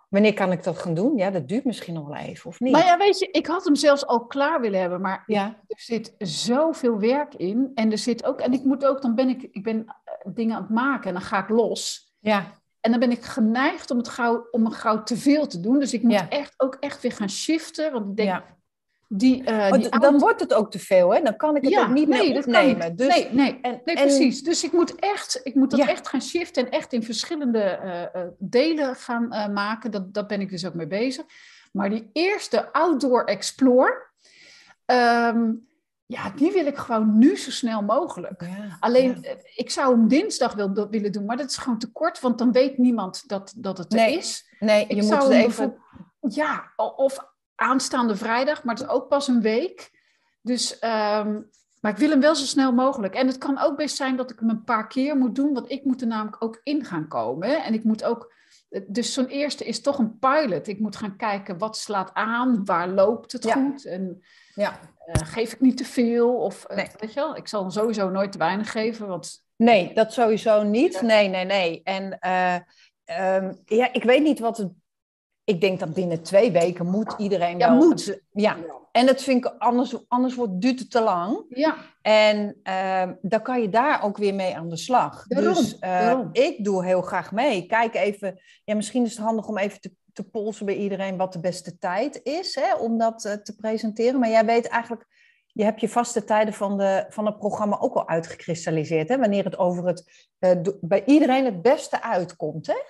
Wanneer 0.10 0.34
kan 0.34 0.52
ik 0.52 0.64
dat 0.64 0.78
gaan 0.78 0.94
doen? 0.94 1.18
Ja, 1.18 1.30
dat 1.30 1.48
duurt 1.48 1.66
misschien 1.66 1.94
nog 1.94 2.08
wel 2.08 2.18
even, 2.18 2.50
of 2.50 2.60
niet? 2.60 2.72
Maar 2.72 2.86
ja, 2.86 2.98
weet 2.98 3.20
je, 3.20 3.28
ik 3.32 3.48
had 3.48 3.66
hem 3.66 3.76
zelfs 3.76 4.06
al 4.06 4.26
klaar 4.26 4.62
willen 4.62 4.80
hebben, 4.80 5.02
maar 5.02 5.24
Ja. 5.26 5.46
er 5.68 5.80
zit 5.80 6.16
zoveel 6.18 7.00
werk 7.00 7.34
in. 7.34 7.72
En 7.76 7.92
er 7.92 7.98
zit 7.98 8.24
ook, 8.26 8.40
en 8.40 8.54
ik 8.54 8.64
moet 8.64 8.86
ook, 8.86 9.02
dan 9.02 9.16
ben 9.16 9.30
ik, 9.30 9.42
ik 9.52 9.64
ben 9.64 9.86
eh, 9.86 10.14
dingen 10.34 10.56
aan 10.56 10.62
het 10.62 10.72
maken 10.72 11.08
en 11.08 11.14
dan 11.14 11.22
ga 11.24 11.40
ik 11.44 11.50
los. 11.50 12.14
ja. 12.20 12.46
En 12.88 12.94
dan 12.94 13.10
ben 13.10 13.12
ik 13.18 13.24
geneigd 13.24 13.92
om 13.92 13.98
het 13.98 14.08
gauw, 14.08 14.48
om 14.52 14.72
gauw 14.72 15.04
te 15.04 15.18
veel 15.18 15.48
te 15.48 15.60
doen. 15.60 15.80
Dus 15.80 15.94
ik 15.94 16.02
moet 16.04 16.12
Ja. 16.12 16.30
echt 16.30 16.54
ook 16.58 16.78
echt 16.80 17.02
weer 17.02 17.12
gaan 17.12 17.30
shiften. 17.30 17.92
Want 17.92 18.10
ik 18.10 18.16
denk, 18.16 18.30
ja. 18.30 18.44
die, 19.08 19.44
eh, 19.44 19.72
die 19.72 19.90
dan 20.00 20.20
wordt 20.20 20.40
het 20.40 20.54
ook 20.54 20.72
te 20.72 20.80
veel, 20.80 21.14
hè? 21.14 21.22
Dan 21.22 21.36
kan 21.36 21.56
ik 21.56 21.62
het 21.62 21.72
Ja, 21.72 21.82
ook 21.82 21.90
niet 21.94 22.08
nee, 22.08 22.30
meer 22.30 22.38
opnemen. 22.40 22.88
niet. 22.90 22.98
Dus, 22.98 23.08
nee, 23.08 23.30
nee, 23.32 23.60
en, 23.62 23.82
nee, 23.86 23.96
en- 23.96 24.06
precies. 24.06 24.44
Dus 24.44 24.64
ik 24.64 24.72
moet 24.72 24.96
echt, 24.96 25.40
ik 25.44 25.56
moet 25.56 25.72
dat 25.72 25.80
Ja. 25.80 25.88
echt 25.88 26.08
gaan 26.08 26.22
shiften 26.22 26.66
en 26.66 26.72
echt 26.72 26.94
in 26.94 27.04
verschillende 27.04 27.60
eh, 27.62 28.04
eh, 28.04 28.28
delen 28.38 28.96
gaan 28.96 29.28
maken. 29.54 29.92
Dat, 29.92 30.14
dat 30.14 30.28
ben 30.28 30.42
ik 30.42 30.50
dus 30.50 30.66
ook 30.66 30.74
mee 30.74 30.88
bezig. 30.88 31.26
Maar 31.72 31.90
die 31.90 32.10
eerste 32.14 32.74
Outdoor 32.74 33.24
Explore, 33.24 34.06
ehm, 34.86 35.52
ja, 36.08 36.30
die 36.30 36.52
wil 36.52 36.66
ik 36.66 36.78
gewoon 36.78 37.18
nu 37.18 37.38
zo 37.38 37.52
snel 37.52 37.82
mogelijk. 37.82 38.42
Ja, 38.42 38.78
Alleen, 38.80 39.18
ja. 39.22 39.30
eh, 39.30 39.36
ik 39.56 39.70
zou 39.70 39.96
hem 39.96 40.08
dinsdag 40.08 40.54
wil, 40.54 40.74
dat 40.74 40.90
willen 40.90 41.12
doen, 41.12 41.26
maar 41.26 41.38
dat 41.38 41.50
is 41.50 41.58
gewoon 41.58 41.80
te 41.80 41.92
kort, 41.92 42.20
want 42.20 42.38
dan 42.38 42.52
weet 42.52 42.78
niemand 42.78 43.28
dat, 43.28 43.54
dat 43.58 43.78
het 43.78 43.94
er 43.94 44.00
Nee, 44.00 44.18
is. 44.18 44.56
Nee, 44.60 44.82
Ik 44.84 44.90
je 44.90 44.96
moet 44.96 45.06
zou 45.06 45.34
hem 45.34 45.46
even... 45.46 45.78
Ja, 46.20 46.72
of 46.76 47.18
aanstaande 47.56 48.16
vrijdag, 48.16 48.64
maar 48.64 48.76
het 48.76 48.84
is 48.84 48.90
ook 48.90 49.08
pas 49.08 49.28
een 49.28 49.42
week. 49.42 49.92
Dus, 50.42 50.80
ehm, 50.80 51.42
maar 51.82 51.92
ik 51.92 51.98
wil 51.98 52.10
hem 52.10 52.20
wel 52.22 52.36
zo 52.36 52.46
snel 52.46 52.72
mogelijk. 52.72 53.14
En 53.14 53.28
het 53.28 53.38
kan 53.38 53.60
ook 53.60 53.78
best 53.78 53.96
zijn 53.96 54.16
dat 54.16 54.32
ik 54.32 54.40
hem 54.40 54.50
een 54.50 54.64
paar 54.64 54.88
keer 54.88 55.18
moet 55.18 55.36
doen, 55.36 55.54
want 55.54 55.72
ik 55.72 55.84
moet 55.86 56.02
er 56.02 56.08
namelijk 56.08 56.44
ook 56.44 56.60
in 56.64 56.86
gaan 56.86 57.08
komen. 57.08 57.64
En 57.64 57.74
ik 57.74 57.84
moet 57.84 58.04
ook, 58.04 58.34
dus 58.88 59.14
zo'n 59.14 59.26
eerste 59.28 59.66
is 59.66 59.82
toch 59.82 60.00
een 60.00 60.20
pilot. 60.20 60.68
Ik 60.68 60.80
moet 60.80 60.96
gaan 60.96 61.16
kijken 61.16 61.58
wat 61.58 61.78
slaat 61.78 62.14
aan, 62.14 62.66
waar 62.66 62.88
loopt 62.90 63.32
het 63.32 63.44
Ja. 63.44 63.54
goed 63.54 63.86
en 63.86 64.24
Ja. 64.56 64.80
Eh, 65.08 65.22
geef 65.28 65.54
ik 65.54 65.60
niet 65.60 65.78
te 65.78 65.86
veel 65.86 66.34
of 66.36 66.66
eh, 66.66 66.76
Nee. 66.78 66.88
weet 67.00 67.14
je 67.14 67.20
wel. 67.20 67.36
Ik 67.36 67.48
zal 67.48 67.72
sowieso 67.72 68.10
nooit 68.10 68.32
te 68.32 68.38
weinig 68.38 68.72
geven, 68.72 69.08
want 69.08 69.46
Nee, 69.58 69.94
dat 69.94 70.14
sowieso 70.14 70.64
niet. 70.64 71.02
Nee, 71.02 71.28
nee, 71.28 71.46
nee. 71.46 71.82
En 71.84 72.20
ehm, 72.20 73.54
ja, 73.66 73.94
ik 73.94 74.04
weet 74.04 74.24
niet 74.24 74.40
wat 74.40 74.58
het. 74.58 74.72
ik 75.44 75.62
denk 75.62 75.80
dat 75.80 75.94
binnen 75.94 76.24
twee 76.24 76.52
weken 76.52 76.86
moet 76.86 77.14
iedereen 77.18 77.58
Ja, 77.58 77.70
wel... 77.70 77.78
moet. 77.88 78.22
Ja, 78.32 78.58
en 78.92 79.06
dat 79.06 79.22
vind 79.22 79.46
ik, 79.46 79.54
anders, 79.58 79.96
anders 80.08 80.36
wordt, 80.36 80.62
duurt 80.62 80.80
het 80.80 80.92
te 80.92 81.02
lang. 81.02 81.46
Ja, 81.50 81.76
En 82.02 82.60
ehm, 82.64 83.14
dan 83.22 83.42
kan 83.42 83.62
je 83.62 83.70
daar 83.70 84.04
ook 84.04 84.18
weer 84.18 84.34
mee 84.36 84.56
aan 84.56 84.70
de 84.70 84.78
slag. 84.78 85.28
Daarom, 85.28 85.54
dus 85.54 85.80
daarom. 85.80 86.30
ik 86.32 86.64
doe 86.64 86.86
heel 86.86 87.02
graag 87.02 87.32
mee. 87.32 87.66
Kijk 87.66 87.96
even, 87.96 88.42
ja, 88.64 88.76
misschien 88.76 89.04
is 89.06 89.12
het 89.16 89.26
handig 89.26 89.48
om 89.48 89.58
even 89.58 89.82
te, 89.82 89.92
te 90.18 90.24
polsen 90.24 90.66
bij 90.66 90.76
iedereen 90.76 91.18
wat 91.18 91.34
de 91.34 91.40
beste 91.40 91.78
tijd 91.78 92.20
is 92.24 92.56
hè, 92.56 92.76
om 92.76 92.98
dat 92.98 93.26
eh, 93.26 93.34
te 93.34 93.56
presenteren. 93.56 94.20
Maar 94.20 94.30
jij 94.30 94.46
weet 94.46 94.68
eigenlijk, 94.68 95.06
je 95.48 95.64
hebt 95.64 95.82
je 95.82 95.90
vaste 95.90 96.24
tijden 96.24 96.54
van, 96.54 96.78
de, 96.78 97.06
van 97.10 97.26
het 97.26 97.38
programma 97.38 97.80
ook 97.80 97.96
al 97.96 98.08
uitgekristalliseerd. 98.08 99.10
Hè, 99.10 99.18
wanneer 99.18 99.44
het 99.44 99.58
over 99.58 99.88
het 99.88 100.30
eh, 100.40 100.52
bij 100.82 101.06
iedereen 101.06 101.46
het 101.46 101.62
beste 101.62 102.02
uitkomt. 102.02 102.68
Hè? 102.68 102.82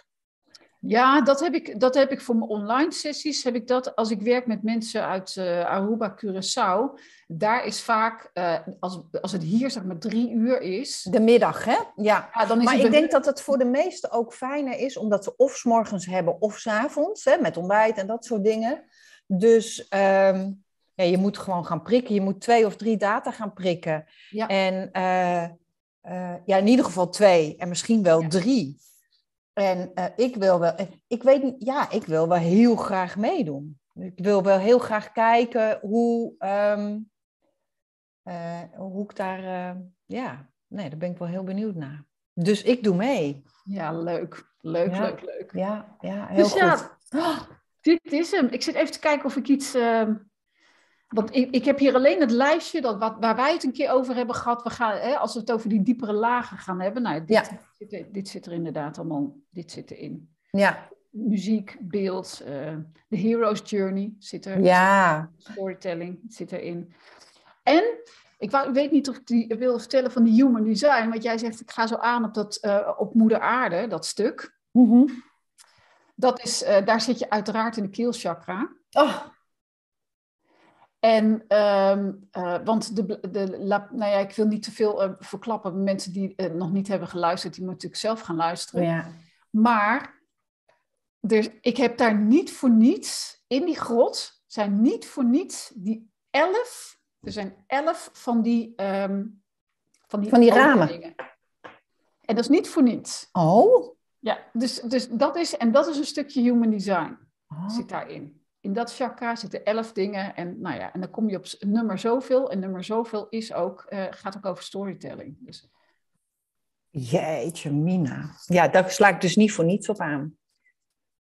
Ja, 0.80 1.22
dat 1.22 1.40
heb, 1.40 1.54
ik, 1.54 1.80
dat 1.80 1.96
heb 1.96 2.12
ik 2.12 2.22
voor 2.22 2.36
mijn 2.36 2.50
online 2.50 2.92
sessies. 2.92 3.44
Heb 3.44 3.56
ik 3.56 3.68
dat 3.68 3.96
als 3.96 4.12
ik 4.12 4.22
werk 4.22 4.48
met 4.48 4.64
mensen 4.64 5.06
uit 5.06 5.36
eh, 5.38 5.66
Aruba, 5.66 6.16
Curaçao. 6.16 7.00
Daar 7.28 7.66
is 7.66 7.82
vaak, 7.82 8.30
eh, 8.34 8.60
als, 8.80 9.02
als 9.22 9.32
het 9.32 9.44
hier 9.44 9.72
zeg 9.72 9.84
maar 9.84 9.98
drie 9.98 10.32
uur 10.32 10.62
is. 10.62 11.08
De 11.12 11.20
middag, 11.20 11.66
hè? 11.66 11.78
Ja. 11.96 12.30
Ja, 12.34 12.46
dan 12.46 12.58
is 12.60 12.66
Maar 12.66 12.74
het 12.76 12.84
ik 12.84 12.92
denk 12.92 13.12
dat 13.12 13.26
het 13.26 13.42
voor 13.42 13.58
de 13.58 13.66
meesten 13.66 14.12
ook 14.12 14.34
fijner 14.34 14.80
is, 14.80 14.98
omdat 14.98 15.24
ze 15.24 15.36
of 15.36 15.56
's 15.56 15.64
morgens 15.64 16.06
hebben 16.06 16.42
of 16.42 16.58
's 16.58 16.68
avonds, 16.68 17.24
hè, 17.26 17.38
met 17.42 17.58
ontbijt 17.58 17.98
en 17.98 18.08
dat 18.08 18.26
soort 18.26 18.44
dingen. 18.44 18.84
Dus 19.28 19.88
ehm, 19.88 20.52
ja, 20.94 21.04
je 21.04 21.18
moet 21.18 21.38
gewoon 21.38 21.66
gaan 21.66 21.82
prikken. 21.82 22.14
Je 22.14 22.22
moet 22.22 22.42
twee 22.42 22.66
of 22.66 22.76
drie 22.76 22.98
data 22.98 23.32
gaan 23.32 23.54
prikken. 23.54 24.06
Ja. 24.30 24.48
En 24.48 24.92
eh, 24.92 26.34
ja, 26.46 26.58
in 26.58 26.68
ieder 26.68 26.86
geval 26.86 27.10
twee 27.10 27.56
en 27.58 27.70
misschien 27.70 28.04
wel 28.04 28.22
Ja. 28.22 28.28
drie. 28.28 28.78
En 29.58 29.92
eh, 29.94 30.06
ik 30.16 30.36
wil 30.36 30.60
wel, 30.60 30.76
ik 31.08 31.24
weet 31.24 31.56
ja, 31.60 31.90
ik 31.92 32.06
wil 32.06 32.28
wel 32.28 32.38
heel 32.38 32.76
graag 32.76 33.18
meedoen. 33.18 33.80
Ik 33.94 34.20
wil 34.24 34.44
wel 34.44 34.58
heel 34.58 34.80
graag 34.80 35.12
kijken 35.12 35.80
hoe, 35.82 36.34
ehm, 36.38 37.00
eh, 38.24 38.62
hoe 38.76 39.04
ik 39.04 39.16
daar, 39.16 39.40
eh, 39.44 39.76
ja, 40.06 40.50
nee, 40.68 40.90
daar 40.90 40.98
ben 40.98 41.12
ik 41.12 41.18
wel 41.18 41.28
heel 41.28 41.44
benieuwd 41.44 41.76
naar. 41.76 42.06
Dus 42.34 42.64
ik 42.64 42.84
doe 42.84 42.96
mee. 42.96 43.44
Ja, 43.64 43.92
leuk. 43.92 44.56
Leuk, 44.60 44.94
Ja. 44.94 45.02
leuk, 45.02 45.22
leuk. 45.22 45.52
Ja, 45.54 45.96
ja 46.00 46.28
heel 46.28 46.44
Dus 46.44 46.52
goed. 46.52 46.60
ja, 46.62 47.00
oh, 47.22 47.40
dit 47.82 48.12
is 48.12 48.32
hem. 48.32 48.48
Ik 48.48 48.62
zit 48.62 48.76
even 48.76 48.92
te 48.92 49.00
kijken 49.00 49.26
of 49.26 49.36
ik 49.36 49.48
iets. 49.48 49.74
Want 51.08 51.36
ik, 51.36 51.52
ik 51.52 51.66
heb 51.66 51.80
hier 51.80 51.96
alleen 51.96 52.20
het 52.20 52.32
lijstje 52.32 52.82
dat, 52.82 52.98
wat, 53.00 53.16
waar 53.20 53.36
wij 53.36 53.54
het 53.54 53.64
een 53.64 53.72
keer 53.72 53.92
over 53.92 54.16
hebben 54.16 54.36
gehad. 54.36 54.64
We 54.64 54.70
gaan, 54.70 54.98
hè, 54.98 55.16
als 55.18 55.34
we 55.34 55.40
het 55.40 55.52
over 55.52 55.70
die 55.70 55.82
diepere 55.84 56.14
lagen 56.14 56.58
gaan 56.58 56.82
hebben. 56.82 57.02
Nou, 57.02 57.20
dit, 57.20 57.30
Ja. 57.30 57.44
er- 57.98 58.12
dit 58.12 58.28
zit 58.28 58.46
er 58.46 58.52
inderdaad 58.52 58.98
allemaal. 58.98 59.36
Dit 59.50 59.72
zit 59.72 59.92
erin. 59.92 60.36
Ja, 60.52 60.88
Muziek, 61.10 61.78
beeld, 61.82 62.42
eh, 62.46 62.76
de 63.08 63.18
hero's 63.18 63.62
journey 63.66 64.14
zit 64.20 64.46
er. 64.46 64.62
ja. 64.62 65.32
Storytelling 65.38 66.20
zit 66.28 66.52
erin. 66.52 66.94
En 67.64 67.84
ik 68.38 68.52
weet 68.74 68.92
niet 68.92 69.10
of 69.10 69.16
ik 69.18 69.28
die 69.28 69.56
wil 69.60 69.80
vertellen 69.80 70.12
van 70.12 70.24
die 70.24 70.34
human 70.44 70.64
design. 70.64 71.10
Want 71.10 71.24
jij 71.24 71.38
zegt, 71.38 71.60
ik 71.62 71.72
ga 71.72 71.88
zo 71.88 71.96
aan 71.96 72.24
op, 72.24 72.34
dat, 72.34 72.56
eh, 72.56 72.94
op 72.98 73.14
moeder 73.14 73.40
aarde, 73.40 73.88
dat 73.88 74.06
stuk. 74.06 74.56
Mhm. 74.72 75.06
Dat 76.16 76.44
is, 76.44 76.64
eh, 76.64 76.86
daar 76.86 77.02
zit 77.02 77.20
je 77.20 77.30
uiteraard 77.30 77.78
in 77.78 77.84
de 77.84 77.90
keelchakra. 77.90 78.70
Oh, 78.92 79.16
En, 81.00 81.44
ehm, 81.48 82.12
eh, 82.32 82.58
want 82.64 82.96
de, 82.96 83.30
de, 83.32 83.58
la- 83.60 83.90
nou 83.92 84.12
ja, 84.12 84.18
ik 84.18 84.36
wil 84.36 84.46
niet 84.46 84.64
te 84.64 84.72
veel 84.72 85.04
eh, 85.04 85.12
verklappen. 85.20 85.84
Mensen 85.84 86.14
die 86.14 86.36
eh, 86.36 86.52
nog 86.52 86.72
niet 86.72 86.88
hebben 86.88 87.08
geluisterd, 87.08 87.54
die 87.54 87.64
moeten 87.66 87.88
natuurlijk 87.90 88.18
zelf 88.18 88.28
gaan 88.28 88.46
luisteren. 88.46 88.84
ja. 88.84 89.12
Maar 89.50 90.22
er, 91.20 91.58
ik 91.62 91.78
heb 91.78 91.98
daar 91.98 92.16
niet 92.18 92.52
voor 92.52 92.70
niets, 92.70 93.44
in 93.48 93.66
die 93.66 93.76
grot, 93.80 94.42
zijn 94.46 94.82
niet 94.82 95.06
voor 95.08 95.26
niets 95.26 95.72
die 95.76 96.12
elf, 96.30 97.00
er 97.22 97.32
zijn 97.32 97.64
elf 97.68 98.10
van 98.14 98.42
die, 98.42 98.74
ehm, 98.76 99.26
van 100.08 100.20
die, 100.20 100.30
Van 100.30 100.40
die 100.40 100.52
ramen. 100.52 101.16
En 102.22 102.36
dat 102.36 102.40
is 102.44 102.48
niet 102.50 102.70
voor 102.70 102.84
niets. 102.84 103.30
Oh. 103.32 103.96
Ja, 104.20 104.40
dus, 104.54 104.80
dus 104.80 105.08
dat 105.10 105.36
is, 105.36 105.58
en 105.58 105.72
dat 105.72 105.88
is 105.88 105.98
een 105.98 106.06
stukje 106.06 106.42
human 106.42 106.70
design. 106.70 107.18
Oh. 107.48 107.70
zit 107.70 107.90
daarin. 107.90 108.46
In 108.68 108.74
dat 108.74 108.96
chakra 108.96 109.36
zitten 109.36 109.66
elf 109.66 109.94
dingen. 109.94 110.36
En, 110.36 110.62
nou 110.62 110.76
ja, 110.76 110.94
en 110.94 111.00
dan 111.00 111.10
kom 111.10 111.30
je 111.30 111.38
op 111.38 111.46
nummer 111.60 112.00
zoveel. 112.00 112.52
En 112.52 112.60
nummer 112.60 112.84
zoveel 112.84 113.28
is 113.30 113.54
ook, 113.54 113.86
eh, 113.90 114.06
gaat 114.10 114.38
ook 114.38 114.46
over 114.46 114.64
storytelling. 114.64 115.38
Dus, 115.40 115.70
Jeetje, 116.90 117.72
Mina. 117.72 118.30
Ja, 118.46 118.68
daar 118.68 118.92
sla 118.92 119.10
ik 119.10 119.22
dus 119.22 119.36
niet 119.36 119.52
voor 119.52 119.66
niets 119.66 119.90
op 119.90 120.00
aan. 120.00 120.38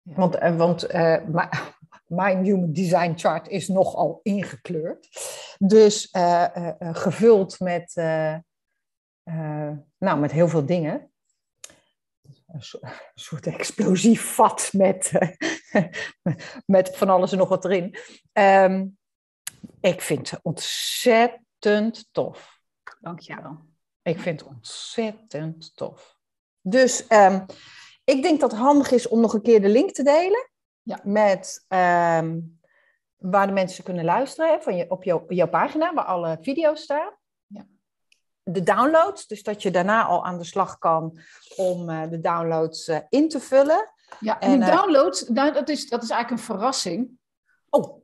Ja. 0.02 0.14
Want, 0.14 0.34
eh, 0.34 0.56
want 0.56 0.82
eh, 0.82 1.26
mijn 2.06 2.44
Human 2.44 2.72
Design 2.72 3.12
chart 3.16 3.48
is 3.48 3.68
nogal 3.68 4.20
ingekleurd. 4.22 5.08
Dus 5.58 6.08
gevuld 6.78 7.60
met, 7.60 7.92
nou, 9.98 10.20
met 10.20 10.32
heel 10.32 10.48
veel 10.48 10.66
dingen. 10.66 11.11
Een 12.52 12.82
soort, 13.14 13.46
explosief 13.46 14.34
vat 14.34 14.70
met, 14.72 15.12
eh, 15.72 15.84
met 16.66 16.96
van 16.96 17.08
alles 17.08 17.32
en 17.32 17.38
nog 17.38 17.48
wat 17.48 17.64
erin. 17.64 17.96
Ehm, 18.32 18.86
ik 19.80 20.00
vind 20.00 20.30
het 20.30 20.40
ontzettend 20.42 22.08
tof. 22.10 22.60
dankjewel. 23.00 23.58
Ik 24.02 24.18
vind 24.18 24.40
het 24.40 24.48
ontzettend 24.48 25.76
tof. 25.76 26.16
Dus 26.60 27.06
ehm, 27.06 27.44
ik 28.04 28.22
denk 28.22 28.40
dat 28.40 28.50
het 28.50 28.60
handig 28.60 28.90
is 28.90 29.08
om 29.08 29.20
nog 29.20 29.34
een 29.34 29.42
keer 29.42 29.60
de 29.60 29.68
link 29.68 29.90
te 29.90 30.02
delen. 30.02 30.50
Ja. 30.82 31.00
Met 31.04 31.64
ehm, 31.68 32.40
waar 33.16 33.46
de 33.46 33.52
mensen 33.52 33.84
kunnen 33.84 34.04
luisteren 34.04 34.52
hè, 34.52 34.60
van 34.60 34.76
je, 34.76 34.90
op 34.90 35.32
jouw 35.32 35.48
pagina, 35.48 35.94
waar 35.94 36.04
alle 36.04 36.38
video's 36.40 36.82
staan. 36.82 37.20
De 38.44 38.62
downloads, 38.62 39.26
dus 39.26 39.42
dat 39.42 39.62
je 39.62 39.70
daarna 39.70 40.04
al 40.04 40.24
aan 40.24 40.38
de 40.38 40.44
slag 40.44 40.78
kan 40.78 41.18
om 41.56 41.88
eh, 41.90 42.02
de 42.10 42.20
downloads 42.20 42.88
eh, 42.88 42.98
in 43.08 43.28
te 43.28 43.40
vullen. 43.40 43.90
Ja, 44.20 44.40
En, 44.40 44.50
en 44.52 44.60
die 44.60 44.68
eh, 44.68 44.76
download, 44.76 45.24
nou, 45.28 45.52
dat, 45.52 45.68
is, 45.68 45.88
dat 45.88 46.02
is 46.02 46.10
eigenlijk 46.10 46.40
een 46.40 46.46
verrassing. 46.54 47.10
Oh, 47.70 48.00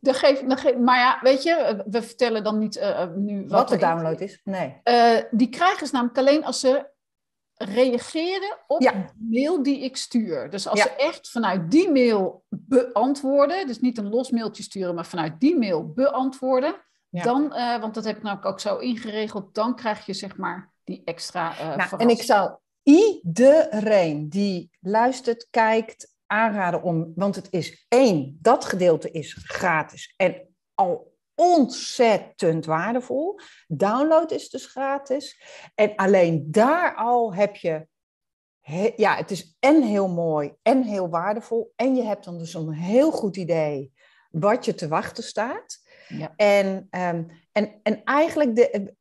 Dat 0.00 0.16
geeft, 0.16 0.48
dat 0.48 0.60
geeft, 0.60 0.78
maar 0.78 0.98
ja, 0.98 1.18
weet 1.22 1.42
je, 1.42 1.82
we 1.86 2.02
vertellen 2.02 2.44
dan 2.44 2.58
niet 2.58 2.80
nu 3.16 3.40
wat, 3.40 3.50
wat 3.50 3.68
de 3.68 3.76
download 3.76 4.20
is? 4.20 4.40
Nee. 4.44 4.80
Die 5.30 5.48
krijgen 5.48 5.86
ze 5.86 5.92
namelijk 5.92 6.18
alleen 6.18 6.44
als 6.44 6.60
ze 6.60 6.92
reageren 7.56 8.56
op 8.66 8.80
Ja. 8.82 8.90
de 8.92 9.04
mail 9.30 9.62
die 9.62 9.78
ik 9.80 9.96
stuur. 9.96 10.50
Dus 10.50 10.68
als 10.68 10.78
Ja. 10.78 10.84
ze 10.84 10.90
echt 10.96 11.30
vanuit 11.30 11.70
die 11.70 11.90
mail 11.90 12.44
beantwoorden, 12.48 13.66
dus 13.66 13.80
niet 13.80 13.98
een 13.98 14.08
los 14.08 14.30
mailtje 14.30 14.62
sturen, 14.62 14.94
maar 14.94 15.06
vanuit 15.06 15.40
die 15.40 15.58
mail 15.58 15.92
beantwoorden, 15.92 16.74
Ja. 17.14 17.22
dan, 17.22 17.54
eh, 17.54 17.80
want 17.80 17.94
dat 17.94 18.04
heb 18.04 18.16
ik 18.16 18.22
namelijk 18.22 18.46
ook 18.48 18.60
zo 18.60 18.76
ingeregeld, 18.76 19.54
dan 19.54 19.76
krijg 19.76 20.06
je 20.06 20.12
zeg 20.12 20.36
maar 20.36 20.72
die 20.84 21.02
extra 21.04 21.76
Nou, 21.76 21.96
en 21.96 22.08
ik 22.08 22.22
zou 22.22 22.56
iedereen 22.82 24.28
die 24.28 24.70
luistert, 24.80 25.46
kijkt, 25.50 26.14
aanraden 26.26 26.82
om, 26.82 27.12
want 27.14 27.36
het 27.36 27.46
is 27.50 27.86
één, 27.88 28.38
dat 28.40 28.64
gedeelte 28.64 29.10
is 29.10 29.38
gratis 29.42 30.14
en 30.16 30.54
al 30.74 31.12
ontzettend 31.34 32.64
waardevol. 32.64 33.38
Download 33.66 34.30
is 34.30 34.50
dus 34.50 34.66
gratis. 34.66 35.42
En 35.74 35.94
alleen 35.96 36.44
daar 36.50 36.94
al 36.94 37.34
heb 37.34 37.56
je, 37.56 37.86
he- 38.60 38.92
ja, 38.96 39.16
het 39.16 39.30
is 39.30 39.56
en 39.60 39.82
heel 39.82 40.08
mooi 40.08 40.54
en 40.62 40.82
heel 40.82 41.08
waardevol. 41.08 41.72
En 41.76 41.94
je 41.94 42.02
hebt 42.02 42.24
dan 42.24 42.38
dus 42.38 42.54
een 42.54 42.72
heel 42.72 43.10
goed 43.10 43.36
idee 43.36 43.92
wat 44.30 44.64
je 44.64 44.74
te 44.74 44.88
wachten 44.88 45.24
staat. 45.24 45.82
Ja. 46.08 46.32
En, 46.36 46.86
ehm, 46.90 47.24
en, 47.52 47.80
en 47.82 48.04
eigenlijk 48.04 48.56
de, 48.56 48.94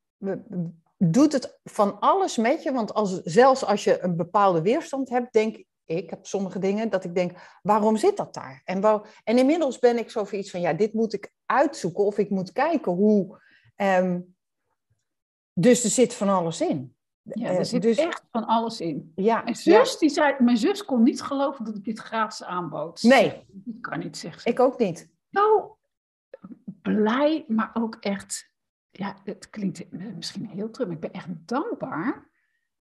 doet 0.98 1.32
het 1.34 1.60
van 1.64 2.00
alles 2.00 2.38
met 2.38 2.64
je. 2.64 2.72
Want 2.72 2.94
als, 2.94 3.22
zelfs 3.24 3.66
als 3.66 3.84
je 3.84 4.04
een 4.04 4.16
bepaalde 4.16 4.62
weerstand 4.62 5.10
hebt, 5.10 5.34
denk 5.34 5.64
ik, 5.86 6.10
heb 6.10 6.26
sommige 6.26 6.60
dingen 6.60 6.90
dat 6.90 7.04
ik 7.04 7.16
denk, 7.16 7.60
waarom 7.62 7.98
zit 7.98 8.18
dat 8.18 8.34
daar? 8.34 8.62
En, 8.66 9.02
en 9.24 9.38
inmiddels 9.38 9.80
ben 9.80 9.98
ik 9.98 10.10
zo 10.12 10.24
voor 10.24 10.38
iets 10.38 10.52
van, 10.52 10.62
ja, 10.62 10.74
dit 10.74 10.94
moet 10.94 11.14
ik 11.14 11.34
uitzoeken 11.46 12.04
of 12.06 12.18
ik 12.18 12.30
moet 12.30 12.52
kijken 12.52 12.92
hoe. 12.92 13.42
ehm, 13.76 14.20
dus 15.54 15.84
er 15.84 15.90
zit 15.90 16.14
van 16.14 16.30
alles 16.30 16.62
in. 16.62 16.96
Ja, 17.22 17.50
Eh, 17.50 17.58
er 17.58 17.66
zit 17.66 17.82
dus- 17.82 17.98
echt 17.98 18.24
van 18.32 18.46
alles 18.46 18.82
in. 18.82 19.12
Ja, 19.16 19.42
Mijn 19.44 19.56
ja, 19.60 19.84
zus, 19.86 19.98
die 19.98 20.10
zei, 20.10 20.36
mijn 20.40 20.58
zus 20.58 20.86
kon 20.86 21.04
niet 21.04 21.22
geloven 21.22 21.66
dat 21.66 21.76
ik 21.76 21.84
dit 21.84 22.00
gratis 22.00 22.44
aanbood. 22.44 23.04
Nee. 23.04 23.44
Dat 23.48 23.82
kan 23.82 24.00
niet, 24.00 24.18
zegt 24.18 24.42
ze. 24.42 24.50
ik 24.50 24.60
ook 24.60 24.78
niet. 24.80 25.10
zo 25.32 25.73
blij, 26.84 27.46
maar 27.48 27.72
ook 27.74 27.96
echt, 27.96 28.52
ja, 28.92 29.16
het 29.24 29.50
klinkt 29.50 29.92
misschien 30.16 30.48
heel 30.48 30.70
terug, 30.70 30.88
maar 30.88 30.96
ik 30.96 31.02
ben 31.02 31.12
echt 31.14 31.48
dankbaar 31.48 32.32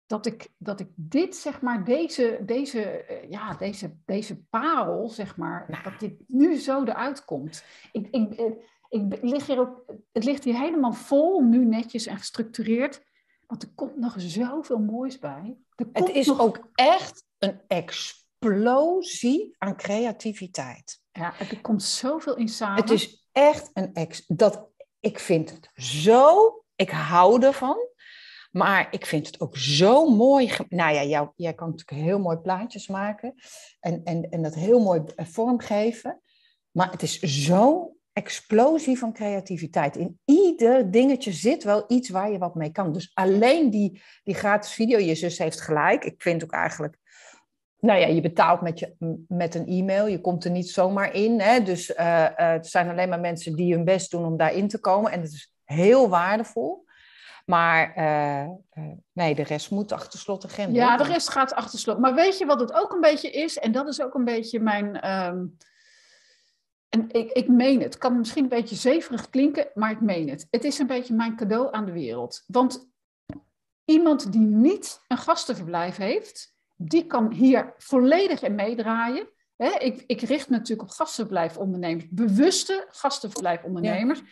dat 0.06 0.26
ik, 0.26 0.48
dat 0.58 0.80
ik 0.80 0.88
dit, 0.94 1.36
zeg 1.36 1.60
maar, 1.60 1.84
deze, 1.84 2.40
deze, 2.46 2.82
eh, 2.82 3.30
ja, 3.30 3.54
deze, 3.54 3.96
deze 4.04 4.42
parel, 4.44 5.08
zeg 5.08 5.36
maar, 5.36 5.82
dat 5.84 6.00
dit 6.00 6.12
nu 6.26 6.56
zo 6.56 6.82
eruit 6.84 7.24
komt. 7.24 7.64
Ik, 7.92 8.08
ik, 8.10 8.32
eh, 8.32 8.52
ik 8.88 9.22
lig 9.22 9.46
hier 9.46 9.58
ook, 9.60 9.84
het 10.12 10.24
ligt 10.24 10.44
hier 10.44 10.58
helemaal 10.58 10.92
vol, 10.92 11.40
nu 11.42 11.64
netjes 11.64 12.06
en 12.06 12.16
gestructureerd, 12.18 13.02
want 13.46 13.62
er 13.62 13.68
komt 13.74 13.96
nog 13.96 14.14
zoveel 14.16 14.78
moois 14.78 15.18
bij. 15.18 15.58
Er 15.74 15.86
Het 15.92 16.08
is 16.08 16.26
nog- 16.26 16.40
ook 16.40 16.70
echt 16.74 17.26
een 17.38 17.60
explosie 17.66 19.54
aan 19.58 19.76
creativiteit. 19.76 21.00
Ja, 21.12 21.38
er 21.38 21.60
komt 21.60 21.82
zoveel 21.82 22.36
in 22.36 22.48
samen. 22.48 22.80
Het 22.80 22.90
is 22.90 23.19
echt 23.32 23.70
een 23.72 23.94
ex. 23.94 24.24
Dat, 24.26 24.68
ik 25.00 25.18
vind 25.18 25.50
het 25.50 25.70
zo. 25.84 26.54
Ik 26.76 26.90
hou 26.90 27.44
ervan. 27.44 27.88
Maar 28.50 28.88
ik 28.90 29.06
vind 29.06 29.26
het 29.26 29.40
ook 29.40 29.56
zo 29.56 30.10
mooi. 30.10 30.52
Nou 30.68 30.94
ja, 30.94 31.04
jou, 31.04 31.28
jij 31.36 31.54
kan 31.54 31.70
natuurlijk 31.70 32.06
heel 32.06 32.18
mooi 32.18 32.36
plaatjes 32.36 32.88
maken. 32.88 33.34
En, 33.80 34.00
en, 34.04 34.30
en 34.30 34.42
dat 34.42 34.54
heel 34.54 34.80
mooi 34.80 35.02
eh, 35.16 35.26
vormgeven. 35.26 36.20
Maar 36.70 36.90
het 36.90 37.02
is 37.02 37.18
zo'n 37.18 37.98
explosie 38.12 38.98
van 38.98 39.12
creativiteit. 39.12 39.96
In 39.96 40.20
ieder 40.24 40.90
dingetje 40.90 41.32
zit 41.32 41.64
wel 41.64 41.84
iets 41.88 42.08
waar 42.08 42.30
je 42.30 42.38
wat 42.38 42.54
mee 42.54 42.70
kan. 42.70 42.92
Dus 42.92 43.10
alleen 43.14 43.70
die, 43.70 44.02
die 44.24 44.34
gratis 44.34 44.72
video, 44.72 44.98
je 44.98 45.14
zus 45.14 45.38
heeft 45.38 45.60
gelijk. 45.60 46.04
Ik 46.04 46.22
vind 46.22 46.44
ook 46.44 46.52
eigenlijk 46.52 46.98
nou 47.80 48.00
ja, 48.00 48.06
je 48.06 48.20
betaalt 48.20 48.60
met, 48.60 48.78
je, 48.78 48.94
met 49.28 49.54
een 49.54 49.66
e-mail, 49.66 50.06
je 50.06 50.20
komt 50.20 50.44
er 50.44 50.50
niet 50.50 50.70
zomaar 50.70 51.14
in. 51.14 51.40
Hè? 51.40 51.62
Dus 51.62 51.90
uh, 51.90 51.96
uh, 51.96 52.30
het 52.36 52.66
zijn 52.66 52.88
alleen 52.90 53.08
maar 53.08 53.20
mensen 53.20 53.56
die 53.56 53.74
hun 53.74 53.84
best 53.84 54.10
doen 54.10 54.24
om 54.24 54.36
daarin 54.36 54.68
te 54.68 54.80
komen. 54.80 55.12
En 55.12 55.20
het 55.20 55.32
is 55.32 55.54
heel 55.64 56.08
waardevol. 56.08 56.88
Maar 57.46 57.92
uh, 57.96 58.48
nee, 59.12 59.34
de 59.34 59.42
rest 59.42 59.70
moet 59.70 59.92
achter 59.92 60.18
slot 60.18 60.42
en 60.42 60.48
grendel. 60.48 60.74
Ja, 60.74 60.96
de 60.96 61.04
rest 61.04 61.28
gaat 61.28 61.54
achter 61.54 61.78
slot. 61.78 61.98
Maar 61.98 62.14
weet 62.14 62.38
je 62.38 62.46
wat 62.46 62.60
het 62.60 62.72
ook 62.72 62.92
een 62.92 63.00
beetje 63.00 63.30
is? 63.30 63.58
En 63.58 63.72
dat 63.72 63.88
is 63.88 64.02
ook 64.02 64.14
een 64.14 64.24
beetje 64.24 64.60
mijn... 64.60 65.10
Um... 65.10 65.56
En 66.88 67.06
ik, 67.08 67.30
ik 67.30 67.48
meen 67.48 67.74
het. 67.74 67.84
Het 67.84 67.98
kan 67.98 68.18
misschien 68.18 68.42
een 68.42 68.48
beetje 68.48 68.76
zeverig 68.76 69.30
klinken, 69.30 69.68
maar 69.74 69.90
ik 69.90 70.00
meen 70.00 70.28
het. 70.28 70.46
Het 70.50 70.64
is 70.64 70.78
een 70.78 70.86
beetje 70.86 71.14
mijn 71.14 71.36
cadeau 71.36 71.68
aan 71.72 71.84
de 71.84 71.92
wereld. 71.92 72.44
Want 72.46 72.88
iemand 73.84 74.32
die 74.32 74.46
niet 74.46 75.00
een 75.08 75.16
gastenverblijf 75.16 75.96
heeft 75.96 76.54
die 76.82 77.06
kan 77.06 77.32
hier 77.32 77.74
volledig 77.78 78.42
in 78.42 78.54
meedraaien. 78.54 79.28
ik, 79.78 80.04
ik, 80.06 80.20
richt 80.20 80.48
me 80.48 80.56
natuurlijk 80.56 80.88
op 80.88 80.94
gastenverblijfondernemers, 80.94 82.08
bewuste 82.08 82.86
gastenverblijfondernemers. 82.90 84.22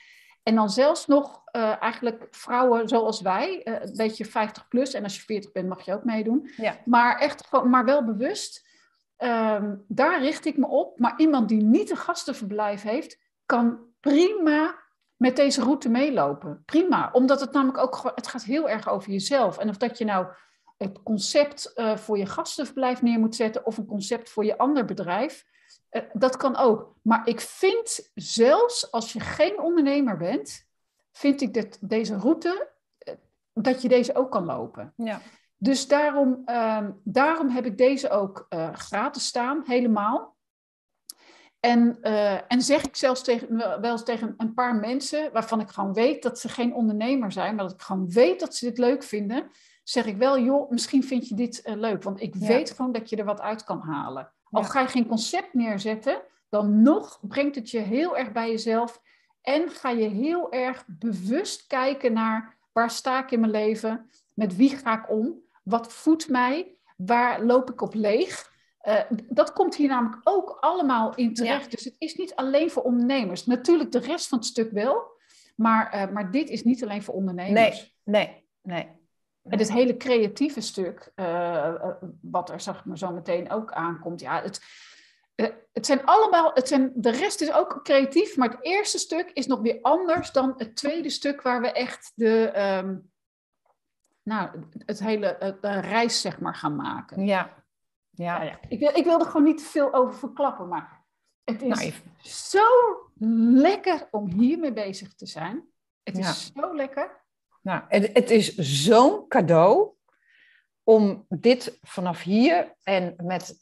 En 0.43 0.55
dan 0.55 0.71
zelfs 0.71 1.07
nog 1.07 1.43
uh, 1.57 1.83
eigenlijk 1.83 2.27
vrouwen 2.31 2.89
zoals 2.89 3.21
wij, 3.21 3.61
uh, 3.65 3.75
een 3.81 3.97
beetje 3.97 4.25
50 4.25 4.69
plus. 4.69 4.95
En 4.95 5.03
als 5.03 5.17
je 5.17 5.23
40 5.23 5.53
bent 5.53 5.69
mag 5.69 5.85
je 5.85 5.93
ook 5.93 6.05
meedoen. 6.05 6.51
Ja. 6.57 6.77
Maar 6.85 7.19
echt 7.19 7.51
maar 7.65 7.85
wel 7.85 8.05
bewust. 8.05 8.67
Ehm, 9.17 9.77
daar 9.89 10.21
richt 10.21 10.45
ik 10.45 10.57
me 10.57 10.67
op. 10.67 10.99
Maar 10.99 11.15
iemand 11.17 11.49
die 11.49 11.63
niet 11.63 11.91
een 11.91 11.97
gastenverblijf 11.97 12.83
heeft, 12.83 13.19
kan 13.47 13.79
prima 14.01 14.79
met 15.17 15.37
deze 15.37 15.63
route 15.63 15.89
meelopen. 15.89 16.63
Prima. 16.65 17.11
Omdat 17.13 17.41
het 17.41 17.53
namelijk 17.53 17.79
ook, 17.79 18.13
het 18.15 18.27
gaat 18.27 18.45
heel 18.45 18.69
erg 18.69 18.89
over 18.89 19.11
jezelf. 19.11 19.59
En 19.59 19.69
of 19.69 19.77
dat 19.77 19.99
je 19.99 20.05
nou 20.05 20.27
het 20.79 21.03
concept 21.03 21.73
uh, 21.77 21.97
voor 21.97 22.19
je 22.19 22.27
gastenverblijf 22.27 23.03
neer 23.03 23.19
moet 23.19 23.35
zetten 23.35 23.67
of 23.67 23.77
een 23.77 23.87
concept 23.87 24.31
voor 24.31 24.45
je 24.45 24.59
ander 24.59 24.85
bedrijf. 24.85 25.47
Uh, 25.91 26.03
dat 26.13 26.37
kan 26.37 26.57
ook. 26.57 26.95
Maar 27.03 27.29
ik 27.29 27.41
vind 27.41 28.11
zelfs 28.15 28.93
als 28.93 29.13
je 29.13 29.21
geen 29.21 29.61
ondernemer 29.61 30.17
bent, 30.17 30.67
vind 31.13 31.41
ik 31.41 31.55
dat 31.55 31.79
deze 31.81 32.17
route, 32.17 32.69
uh, 33.09 33.15
dat 33.53 33.83
je 33.83 33.89
deze 33.89 34.15
ook 34.15 34.31
kan 34.31 34.45
lopen. 34.45 34.93
Ja. 34.97 35.21
Dus 35.57 35.89
daarom, 35.89 36.43
ehm, 36.45 36.91
daarom 37.05 37.49
heb 37.49 37.67
ik 37.67 37.79
deze 37.79 38.11
ook 38.11 38.47
gratis 38.73 39.27
staan, 39.27 39.63
helemaal. 39.67 40.37
En, 41.61 42.03
en 42.49 42.63
zeg 42.63 42.85
ik 42.85 42.97
zelfs 42.97 43.23
tegen, 43.23 43.57
wel 43.57 43.91
eens 43.91 44.05
tegen 44.05 44.35
een 44.37 44.55
paar 44.55 44.75
mensen 44.75 45.33
waarvan 45.33 45.61
ik 45.61 45.69
gewoon 45.69 45.93
weet 45.93 46.23
dat 46.23 46.39
ze 46.39 46.49
geen 46.49 46.75
ondernemer 46.75 47.33
zijn, 47.33 47.55
maar 47.55 47.65
dat 47.65 47.75
ik 47.75 47.83
gewoon 47.83 48.11
weet 48.11 48.41
dat 48.41 48.55
ze 48.55 48.65
dit 48.65 48.79
leuk 48.79 49.03
vinden 49.03 49.51
zeg 49.89 50.07
ik 50.07 50.17
wel, 50.17 50.39
joh, 50.39 50.71
misschien 50.71 51.05
vind 51.05 51.29
je 51.29 51.35
dit 51.35 51.63
uh, 51.65 51.75
leuk. 51.75 52.03
Want 52.03 52.21
ik 52.21 52.35
weet 52.35 52.71
gewoon 52.71 52.93
dat 52.93 53.11
je 53.11 53.17
er 53.17 53.25
wat 53.25 53.41
uit 53.41 53.65
kan 53.65 53.81
halen. 53.81 54.33
Al 54.51 54.65
ga 54.65 54.81
je 54.81 54.89
geen 54.89 55.07
concept 55.07 55.55
neerzetten, 55.55 56.23
dan 56.49 56.83
nog 56.83 57.19
brengt 57.23 57.55
het 57.55 57.71
je 57.71 57.79
heel 57.79 58.17
erg 58.17 58.33
bij 58.33 58.51
jezelf. 58.51 59.03
En 59.43 59.69
ga 59.69 59.91
je 59.91 60.09
heel 60.09 60.53
erg 60.53 60.85
bewust 60.87 61.67
kijken 61.67 62.13
naar 62.13 62.57
waar 62.73 62.91
sta 62.91 63.23
ik 63.23 63.31
in 63.31 63.41
mijn 63.41 63.53
leven? 63.53 64.11
Met 64.35 64.57
wie 64.57 64.77
ga 64.77 64.99
ik 64.99 65.11
om? 65.11 65.35
Wat 65.63 65.93
voedt 65.93 66.29
mij? 66.29 66.77
Waar 66.97 67.45
loop 67.45 67.71
ik 67.71 67.81
op 67.81 67.95
leeg? 67.95 68.53
Uh, 68.83 69.01
dat 69.29 69.53
komt 69.53 69.77
hier 69.77 69.89
namelijk 69.89 70.21
ook 70.25 70.57
allemaal 70.61 71.15
in 71.15 71.35
terecht. 71.35 71.71
Dus 71.71 71.85
het 71.85 71.95
is 71.99 72.15
niet 72.15 72.35
alleen 72.35 72.71
voor 72.71 72.83
ondernemers. 72.83 73.47
Natuurlijk 73.47 73.93
de 73.93 73.99
rest 73.99 74.29
van 74.29 74.39
het 74.39 74.47
stuk 74.47 74.71
wel. 74.71 75.17
Maar, 75.57 75.95
uh, 75.95 76.13
maar 76.13 76.31
dit 76.31 76.49
is 76.49 76.65
niet 76.65 76.83
alleen 76.83 77.03
voor 77.03 77.15
ondernemers. 77.15 78.01
Nee, 78.05 78.27
nee, 78.27 78.45
nee. 78.63 78.98
En 79.49 79.59
het 79.59 79.73
hele 79.73 79.97
creatieve 79.97 80.61
stuk, 80.61 81.13
uh, 81.17 81.75
wat 82.21 82.51
er 82.51 82.61
zeg 82.61 82.85
maar 82.85 82.99
zo 82.99 83.13
meteen 83.13 83.51
ook 83.51 83.73
aankomt, 83.73 84.21
ja, 84.21 84.43
het, 84.43 84.61
uh, 85.37 85.49
het 85.73 85.87
zijn 85.87 86.05
allemaal, 86.05 86.51
het 86.55 86.69
zijn, 86.69 86.93
de 86.95 87.11
rest 87.11 87.41
is 87.41 87.53
ook 87.53 87.81
creatief, 87.83 88.37
maar 88.37 88.51
het 88.51 88.65
eerste 88.65 88.99
stuk 88.99 89.31
is 89.31 89.47
nog 89.47 89.61
weer 89.61 89.79
anders 89.83 90.33
dan 90.33 90.55
het 90.57 90.77
tweede 90.77 91.11
stuk 91.11 91.43
waar 91.43 91.61
we 91.61 91.73
echt 91.73 92.13
de, 92.15 92.61
um, 92.85 93.11
nou, 94.23 94.51
het 94.85 94.99
hele 94.99 95.57
de 95.61 95.81
reis 95.81 96.21
zeg 96.21 96.41
maar 96.41 96.55
gaan 96.55 96.77
maken. 96.77 97.27
Ja. 97.27 97.57
Ja. 98.11 98.43
ja, 98.43 98.59
Ik, 98.69 98.79
wil, 98.79 98.97
ik 98.97 99.05
wil 99.05 99.21
er 99.21 99.27
gewoon 99.27 99.43
niet 99.43 99.59
te 99.59 99.65
veel 99.65 99.95
over 99.95 100.19
verklappen, 100.19 100.69
maar 100.69 101.05
het 101.45 101.63
is 101.63 101.79
nou, 101.79 101.93
zo 102.23 102.67
lekker 103.61 104.09
om 104.11 104.31
hiermee 104.31 104.73
bezig 104.73 105.15
te 105.15 105.27
zijn. 105.27 105.65
Het 106.03 106.19
is 106.19 106.53
zo 106.55 106.75
lekker. 106.75 107.27
Nou, 107.63 107.83
het, 107.89 108.11
het 108.13 108.31
is 108.31 108.55
zo'n 108.57 109.29
cadeau 109.29 109.89
om 110.83 111.27
dit 111.29 111.79
vanaf 111.83 112.23
hier 112.23 112.75
en 112.83 113.15
met 113.23 113.59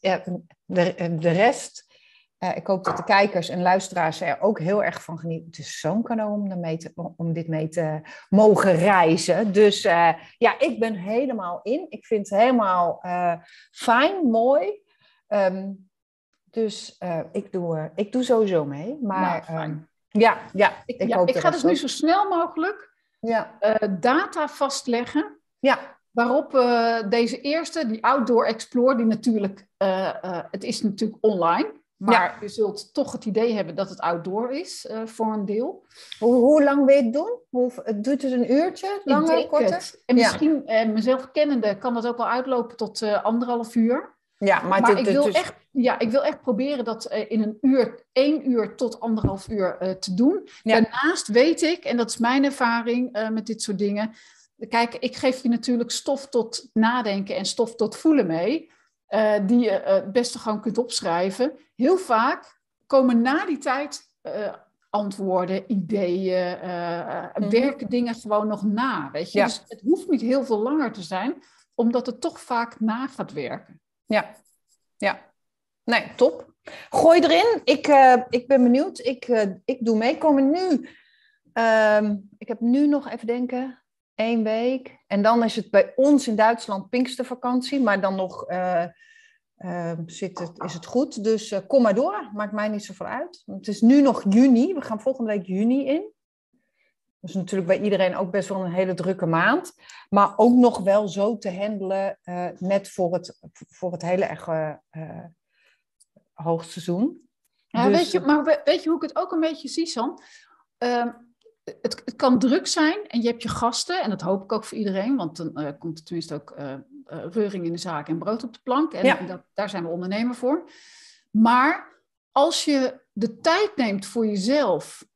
de, 0.64 1.16
de 1.18 1.30
rest. 1.30 1.84
Uh, 2.38 2.56
ik 2.56 2.66
hoop 2.66 2.84
dat 2.84 2.96
de 2.96 3.04
kijkers 3.04 3.48
en 3.48 3.62
luisteraars 3.62 4.20
er 4.20 4.40
ook 4.40 4.58
heel 4.58 4.84
erg 4.84 5.02
van 5.02 5.18
genieten. 5.18 5.46
Het 5.46 5.58
is 5.58 5.80
zo'n 5.80 6.02
cadeau 6.02 6.32
om, 6.32 6.78
te, 6.78 6.92
om 7.16 7.32
dit 7.32 7.48
mee 7.48 7.68
te 7.68 8.00
mogen 8.28 8.74
reizen. 8.74 9.52
Dus 9.52 9.84
uh, 9.84 10.12
ja, 10.38 10.58
ik 10.58 10.78
ben 10.78 10.94
helemaal 10.94 11.60
in. 11.62 11.86
Ik 11.88 12.06
vind 12.06 12.30
het 12.30 12.40
helemaal 12.40 13.02
uh, 13.02 13.34
fijn, 13.70 14.30
mooi. 14.30 14.82
Um, 15.28 15.90
dus 16.44 16.98
ik, 17.32 17.52
doe, 17.52 17.90
ik 17.94 18.12
doe 18.12 18.22
sowieso 18.22 18.64
mee. 18.64 18.98
Maar 19.02 19.44
nou, 19.48 19.70
um, 19.70 19.88
ja, 20.08 20.38
ja, 20.52 20.82
ik, 20.84 21.08
ja, 21.08 21.26
ik 21.26 21.36
ga 21.36 21.50
dus 21.50 21.62
nu 21.62 21.76
zo 21.76 21.86
snel 21.86 22.28
mogelijk 22.28 22.95
ja. 23.26 23.58
Uh, 23.60 23.88
data 24.00 24.48
vastleggen. 24.48 25.38
Ja. 25.58 25.98
Waarop 26.10 26.54
uh, 26.54 27.08
deze 27.08 27.40
eerste, 27.40 27.86
die 27.86 28.04
Outdoor 28.04 28.46
Explore, 28.46 28.96
die 28.96 29.06
natuurlijk, 29.06 29.66
uh, 29.78 30.42
het 30.50 30.64
is 30.64 30.82
natuurlijk 30.82 31.18
online. 31.20 31.72
Maar 31.96 32.38
je 32.40 32.48
zult 32.48 32.94
toch 32.94 33.12
het 33.12 33.24
idee 33.24 33.54
hebben 33.54 33.74
dat 33.74 33.88
het 33.88 34.00
outdoor 34.00 34.50
is 34.52 34.90
voor 35.04 35.32
een 35.32 35.44
deel. 35.44 35.86
Hoe, 36.18 36.34
hoe 36.34 36.62
lang 36.62 36.84
wil 36.84 36.96
je 36.96 37.02
het 37.02 37.12
doen? 37.12 37.38
Hoe, 37.50 37.72
het 37.84 38.04
duurt 38.04 38.22
het 38.22 38.32
een 38.32 38.52
uurtje? 38.52 39.00
Langer, 39.04 39.46
korter? 39.46 39.74
Het. 39.74 40.02
En 40.06 40.14
misschien, 40.14 40.62
mezelf 40.92 41.30
kennende, 41.30 41.78
kan 41.78 41.94
dat 41.94 42.06
ook 42.06 42.16
wel 42.16 42.28
uitlopen 42.28 42.76
tot 42.76 43.02
anderhalf 43.02 43.74
uur. 43.74 44.15
Ja, 44.38 44.62
maar, 44.62 44.80
maar 44.80 44.98
ik, 44.98 45.04
wil 45.04 45.24
dus... 45.24 45.34
echt, 45.34 45.54
ja, 45.70 45.98
ik 45.98 46.10
wil 46.10 46.24
echt 46.24 46.40
proberen 46.40 46.84
dat 46.84 47.12
uh, 47.12 47.30
in 47.30 47.42
een 47.42 47.58
uur, 47.60 48.04
één 48.12 48.50
uur 48.50 48.74
tot 48.76 49.00
anderhalf 49.00 49.48
uur 49.48 49.76
uh, 49.82 49.90
te 49.90 50.14
doen. 50.14 50.48
Daarnaast 50.62 51.28
weet 51.28 51.62
ik, 51.62 51.84
en 51.84 51.96
dat 51.96 52.10
is 52.10 52.18
mijn 52.18 52.44
ervaring 52.44 53.16
uh, 53.16 53.28
met 53.28 53.46
dit 53.46 53.62
soort 53.62 53.78
dingen. 53.78 54.12
Kijk, 54.68 54.94
ik 54.94 55.16
geef 55.16 55.42
je 55.42 55.48
natuurlijk 55.48 55.90
stof 55.90 56.28
tot 56.28 56.68
nadenken 56.72 57.36
en 57.36 57.44
stof 57.44 57.74
tot 57.74 57.96
voelen 57.96 58.26
mee. 58.26 58.70
die 59.46 59.58
je 59.58 59.70
het 59.84 60.12
beste 60.12 60.38
gewoon 60.38 60.60
kunt 60.60 60.78
opschrijven. 60.78 61.52
Heel 61.74 61.98
vaak 61.98 62.60
komen 62.86 63.20
na 63.20 63.46
die 63.46 63.58
tijd 63.58 64.08
antwoorden, 64.90 65.64
ideeën, 65.66 66.58
mm 66.58 67.50
werken 67.50 67.88
dingen 67.88 68.14
gewoon 68.14 68.46
nog 68.46 68.62
na. 68.62 69.10
Weet 69.12 69.32
je? 69.32 69.38
Ja. 69.38 69.44
Dus 69.44 69.62
het 69.68 69.80
hoeft 69.80 70.08
niet 70.08 70.20
heel 70.20 70.44
veel 70.44 70.58
langer 70.58 70.92
te 70.92 71.02
zijn, 71.02 71.42
omdat 71.74 72.06
het 72.06 72.20
toch 72.20 72.40
vaak 72.40 72.80
na 72.80 73.06
gaat 73.06 73.32
werken. 73.32 73.80
Ja, 74.06 74.34
ja. 74.96 75.32
Nee, 75.84 76.14
top. 76.16 76.54
Gooi 76.90 77.20
erin. 77.20 77.60
Ik, 77.64 77.88
uh, 77.88 78.16
ik 78.28 78.46
ben 78.46 78.62
benieuwd. 78.62 78.98
Ik, 78.98 79.28
uh, 79.28 79.42
ik 79.64 79.84
doe 79.84 79.96
mee. 79.96 80.18
Komen 80.18 80.50
nu. 80.50 80.88
Uh, 81.54 82.10
ik 82.38 82.48
heb 82.48 82.60
nu 82.60 82.86
nog 82.86 83.10
even 83.10 83.26
denken. 83.26 83.82
één 84.14 84.42
week. 84.42 84.98
En 85.06 85.22
dan 85.22 85.44
is 85.44 85.56
het 85.56 85.70
bij 85.70 85.92
ons 85.96 86.28
in 86.28 86.36
Duitsland 86.36 86.88
Pinkstervakantie. 86.88 87.80
Maar 87.80 88.00
dan 88.00 88.14
nog 88.14 88.50
uh, 88.50 88.84
zit 90.06 90.38
het, 90.38 90.62
is 90.64 90.74
het 90.74 90.86
goed. 90.86 91.24
Dus 91.24 91.54
kom 91.66 91.82
maar 91.82 91.94
door. 91.94 92.30
Maakt 92.32 92.52
mij 92.52 92.68
niet 92.68 92.84
zoveel 92.84 93.06
uit. 93.06 93.42
Het 93.46 93.68
is 93.68 93.80
nu 93.80 94.00
nog 94.00 94.24
juni. 94.28 94.74
We 94.74 94.80
gaan 94.80 95.00
volgende 95.00 95.30
week 95.30 95.46
juni 95.46 95.86
in. 95.86 96.14
Dat 97.26 97.34
is 97.34 97.40
natuurlijk 97.40 97.68
bij 97.68 97.80
iedereen 97.80 98.16
ook 98.16 98.30
best 98.30 98.48
wel 98.48 98.64
een 98.64 98.72
hele 98.72 98.94
drukke 98.94 99.26
maand. 99.26 99.74
Maar 100.08 100.32
ook 100.36 100.54
nog 100.54 100.78
wel 100.78 101.08
zo 101.08 101.38
te 101.38 101.50
handelen, 101.50 102.18
uh, 102.24 102.48
net 102.58 102.88
voor 102.88 103.12
het, 103.14 103.38
voor 103.52 103.92
het 103.92 104.02
hele 104.02 104.24
erg 104.24 104.46
uh, 104.46 105.24
hoogseizoen. 106.32 107.28
Ja, 107.66 107.88
dus... 107.88 107.96
weet 107.96 108.10
je, 108.10 108.20
maar 108.20 108.60
weet 108.64 108.82
je 108.82 108.88
hoe 108.88 109.02
ik 109.02 109.08
het 109.08 109.16
ook 109.16 109.32
een 109.32 109.40
beetje 109.40 109.68
zie, 109.68 109.86
San? 109.86 110.22
Uh, 110.78 111.04
het, 111.64 112.02
het, 112.04 112.16
kan 112.16 112.38
druk 112.38 112.66
zijn 112.66 113.06
en 113.06 113.20
je 113.20 113.28
hebt 113.28 113.42
je 113.42 113.48
gasten, 113.48 114.02
en 114.02 114.10
dat 114.10 114.20
hoop 114.20 114.42
ik 114.42 114.52
ook 114.52 114.64
voor 114.64 114.78
iedereen, 114.78 115.16
want 115.16 115.36
dan 115.36 115.50
uh, 115.54 115.70
komt 115.78 115.98
er 115.98 116.04
tenminste 116.04 116.34
ook 116.34 116.54
reuring 117.32 117.64
in 117.64 117.72
de 117.72 117.78
zaak 117.78 118.08
en 118.08 118.18
brood 118.18 118.44
op 118.44 118.52
de 118.52 118.60
plank. 118.62 118.92
En 118.92 119.26
dat, 119.26 119.42
daar 119.54 119.68
zijn 119.68 119.82
we 119.82 119.88
ondernemer 119.88 120.34
voor. 120.34 120.70
Maar 121.30 122.02
als 122.32 122.64
je 122.64 123.00
de 123.12 123.36
tijd 123.36 123.72
neemt 123.76 124.06
voor 124.06 124.26
jezelf 124.26 125.06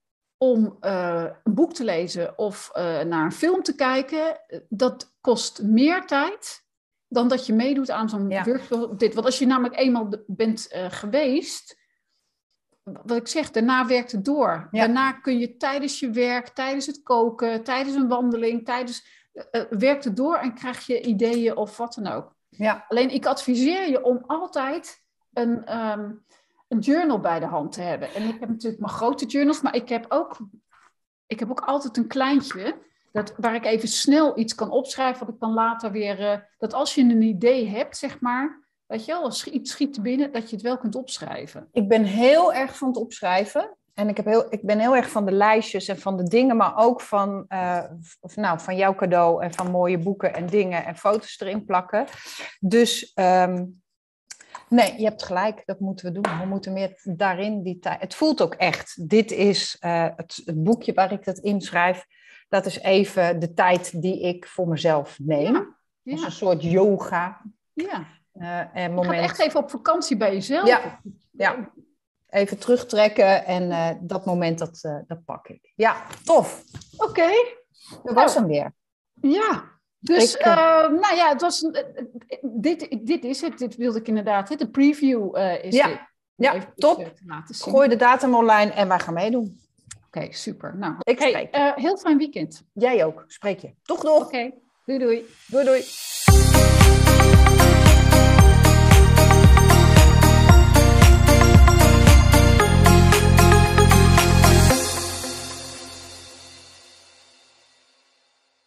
om 0.43 0.77
uh, 0.81 1.27
een 1.45 1.55
boek 1.55 1.73
te 1.73 1.85
lezen 1.85 2.39
of 2.39 2.71
uh, 2.77 3.01
naar 3.01 3.25
een 3.25 3.33
film 3.33 3.63
te 3.63 3.75
kijken, 3.75 4.41
dat 4.69 5.17
kost 5.21 5.63
meer 5.63 6.07
tijd 6.07 6.65
dan 7.09 7.29
dat 7.29 7.47
je 7.47 7.53
meedoet 7.53 7.91
aan 7.91 8.09
zo'n 8.09 8.31
ja. 8.31 8.45
workshop. 8.45 8.99
Dit. 8.99 9.15
Want 9.15 9.27
als 9.27 9.39
je 9.39 9.47
namelijk 9.47 9.77
eenmaal 9.77 10.09
bent 10.27 10.69
uh, 10.75 10.87
geweest, 10.91 11.79
wat 12.83 13.17
ik 13.17 13.29
zeg, 13.29 13.51
daarna 13.51 13.87
werkt 13.87 14.13
het 14.13 14.25
door. 14.25 14.69
Daarna 14.71 15.13
kun 15.13 15.39
je 15.39 15.57
tijdens 15.57 16.01
je 16.01 16.11
werk, 16.11 16.49
tijdens 16.49 16.87
het 16.87 17.03
koken, 17.03 17.65
tijdens 17.65 17.97
een 17.97 18.09
wandeling, 18.09 18.65
tijdens 18.65 19.07
werkt 19.71 20.05
het 20.05 20.17
door 20.17 20.37
en 20.37 20.55
krijg 20.55 20.87
je 20.87 21.01
ideeën 21.01 21.57
of 21.57 21.77
wat 21.77 21.95
dan 21.95 22.13
ook. 22.13 22.35
Ja. 22.49 22.85
Alleen 22.89 23.11
ik 23.11 23.27
adviseer 23.27 23.91
je 23.91 24.05
om 24.05 24.25
altijd 24.27 25.03
een, 25.33 25.79
um, 25.79 26.25
een 26.71 26.79
journal 26.79 27.21
bij 27.21 27.41
de 27.41 27.47
hand 27.47 27.73
te 27.73 27.81
hebben. 27.81 28.15
En 28.15 28.23
ik 28.23 28.41
heb 28.41 28.49
natuurlijk 28.49 28.81
mijn 28.81 28.93
grote 28.93 29.27
journals, 29.27 29.61
maar 29.61 29.75
ik 29.75 29.89
heb 29.89 30.07
ook, 30.09 30.39
ik 31.27 31.39
heb 31.39 31.51
ook 31.51 31.61
altijd 31.61 31.97
een 31.97 32.07
kleintje. 32.07 32.77
Dat, 33.13 33.35
waar 33.37 33.55
ik 33.55 33.65
even 33.65 33.89
snel 33.89 34.39
iets 34.39 34.55
kan 34.55 34.71
opschrijven, 34.71 35.27
wat 35.27 35.35
ik 35.35 35.41
dan 35.41 35.53
later 35.53 35.91
weer. 35.91 36.21
Uh, 36.21 36.39
dat 36.59 36.75
als 36.75 36.95
je 36.95 37.03
een 37.03 37.23
idee 37.23 37.69
hebt, 37.69 37.97
zeg 37.97 38.21
maar. 38.21 38.69
Weet 38.87 39.05
je 39.05 39.13
wel, 39.13 39.23
als 39.23 39.47
iets 39.47 39.71
schiet 39.71 40.03
binnen, 40.03 40.33
dat 40.33 40.51
je 40.51 40.57
het 40.57 40.65
wel 40.65 40.79
kunt 40.79 40.95
opschrijven. 40.95 41.69
Ik 41.73 41.89
ben 41.89 42.05
heel 42.05 42.53
erg 42.53 42.77
van 42.77 42.89
het 42.89 42.97
opschrijven. 42.97 43.77
En 43.95 44.09
ik, 44.09 44.17
heb 44.17 44.27
heel, 44.27 44.47
ik 44.51 44.63
ben 44.63 44.79
heel 44.79 44.97
erg 44.97 45.11
van 45.11 45.25
de 45.25 45.33
lijstjes 45.33 45.89
en 45.89 45.99
van 45.99 46.17
de 46.17 46.23
dingen, 46.23 46.57
maar 46.57 46.77
ook 46.77 47.01
van, 47.01 47.45
uh, 47.49 47.85
nou, 48.35 48.61
van 48.61 48.77
jouw 48.77 48.95
cadeau 48.95 49.43
en 49.43 49.55
van 49.55 49.71
mooie 49.71 49.99
boeken 49.99 50.35
en 50.35 50.47
dingen 50.47 50.85
en 50.85 50.97
foto's 50.97 51.41
erin 51.41 51.65
plakken. 51.65 52.07
Dus 52.61 53.13
um, 53.15 53.80
nee, 54.71 54.99
je 54.99 55.05
hebt 55.05 55.23
gelijk, 55.23 55.63
dat 55.67 55.81
moeten 55.81 56.07
we 56.07 56.21
doen. 56.21 56.39
We 56.39 56.47
moeten 56.47 56.73
meer 56.73 57.01
daarin 57.05 57.63
die 57.63 57.79
tijd. 57.79 58.01
Het 58.01 58.15
voelt 58.15 58.43
ook 58.43 58.55
echt. 58.55 59.09
Dit 59.09 59.31
is 59.31 59.77
uh, 59.81 60.07
het, 60.17 60.43
het, 60.45 60.65
boekje 60.65 60.93
waar 60.93 61.13
ik 61.13 61.25
dat 61.25 61.39
inschrijf. 61.39 62.07
Dat 62.49 62.67
is 62.67 62.81
even 62.81 63.41
de 63.41 63.55
tijd 63.55 64.03
die 64.03 64.21
ik 64.21 64.47
voor 64.47 64.69
mezelf 64.69 65.19
neem. 65.19 65.53
Ja, 65.53 65.67
ja. 66.03 66.13
Als 66.13 66.25
een 66.25 66.33
soort 66.33 66.63
yoga. 66.63 67.43
Ja. 67.73 68.07
Uh, 68.35 68.77
en 68.77 68.93
moment... 68.93 69.15
Je 69.15 69.21
gaat 69.21 69.31
echt 69.31 69.41
even 69.41 69.61
op 69.61 69.71
vakantie 69.71 70.17
bij 70.17 70.33
jezelf. 70.33 70.69
Ja, 70.69 71.01
ja 71.31 71.73
even 72.29 72.59
terugtrekken 72.59 73.45
en 73.45 73.71
uh, 73.71 73.89
dat 74.01 74.25
moment, 74.25 74.59
dat, 74.59 74.81
dat 75.07 75.25
pak 75.25 75.49
ik. 75.49 75.73
Ja, 75.77 76.07
tof. 76.25 76.65
Oké. 76.97 77.09
Okay. 77.11 77.59
Dat 78.03 78.15
was 78.15 78.35
hem 78.35 78.47
weer. 78.47 78.73
Ja, 79.21 79.80
dus, 80.01 80.35
ik, 80.35 80.47
uh, 80.47 80.55
nou 80.89 81.15
ja, 81.17 81.29
het 81.29 81.41
was, 81.41 81.67
dit, 82.43 82.99
dit 83.01 83.25
is 83.25 83.41
het. 83.41 83.59
Dit 83.59 83.77
wilde 83.77 83.99
ik 83.99 84.09
inderdaad. 84.09 84.59
De 84.59 84.71
preview 84.71 85.37
is 85.63 85.75
ja. 85.75 85.87
dit. 85.87 85.99
Ja, 86.35 86.73
top. 86.75 87.13
Gooi 87.45 87.89
de 87.89 87.97
datum 87.97 88.35
online 88.35 88.71
en 88.71 88.89
wij 88.89 88.99
gaan 88.99 89.15
meedoen. 89.15 89.61
Oké, 90.07 90.19
okay, 90.19 90.33
super. 90.33 90.77
Nou, 90.77 90.95
ik 90.99 91.21
spreek 91.21 91.49
hey, 91.51 91.73
heel 91.77 91.97
fijn 91.97 92.19
weekend. 92.19 92.63
Jij 92.73 93.05
ook. 93.05 93.25
Spreek 93.27 93.59
je. 93.59 93.75
Toch 93.83 94.03
nog. 94.03 94.17
Oké, 94.17 94.27
okay. 94.27 94.55
doei 94.85 94.99
doei. 94.99 95.27
Doei 95.47 95.65
doei. 95.65 95.85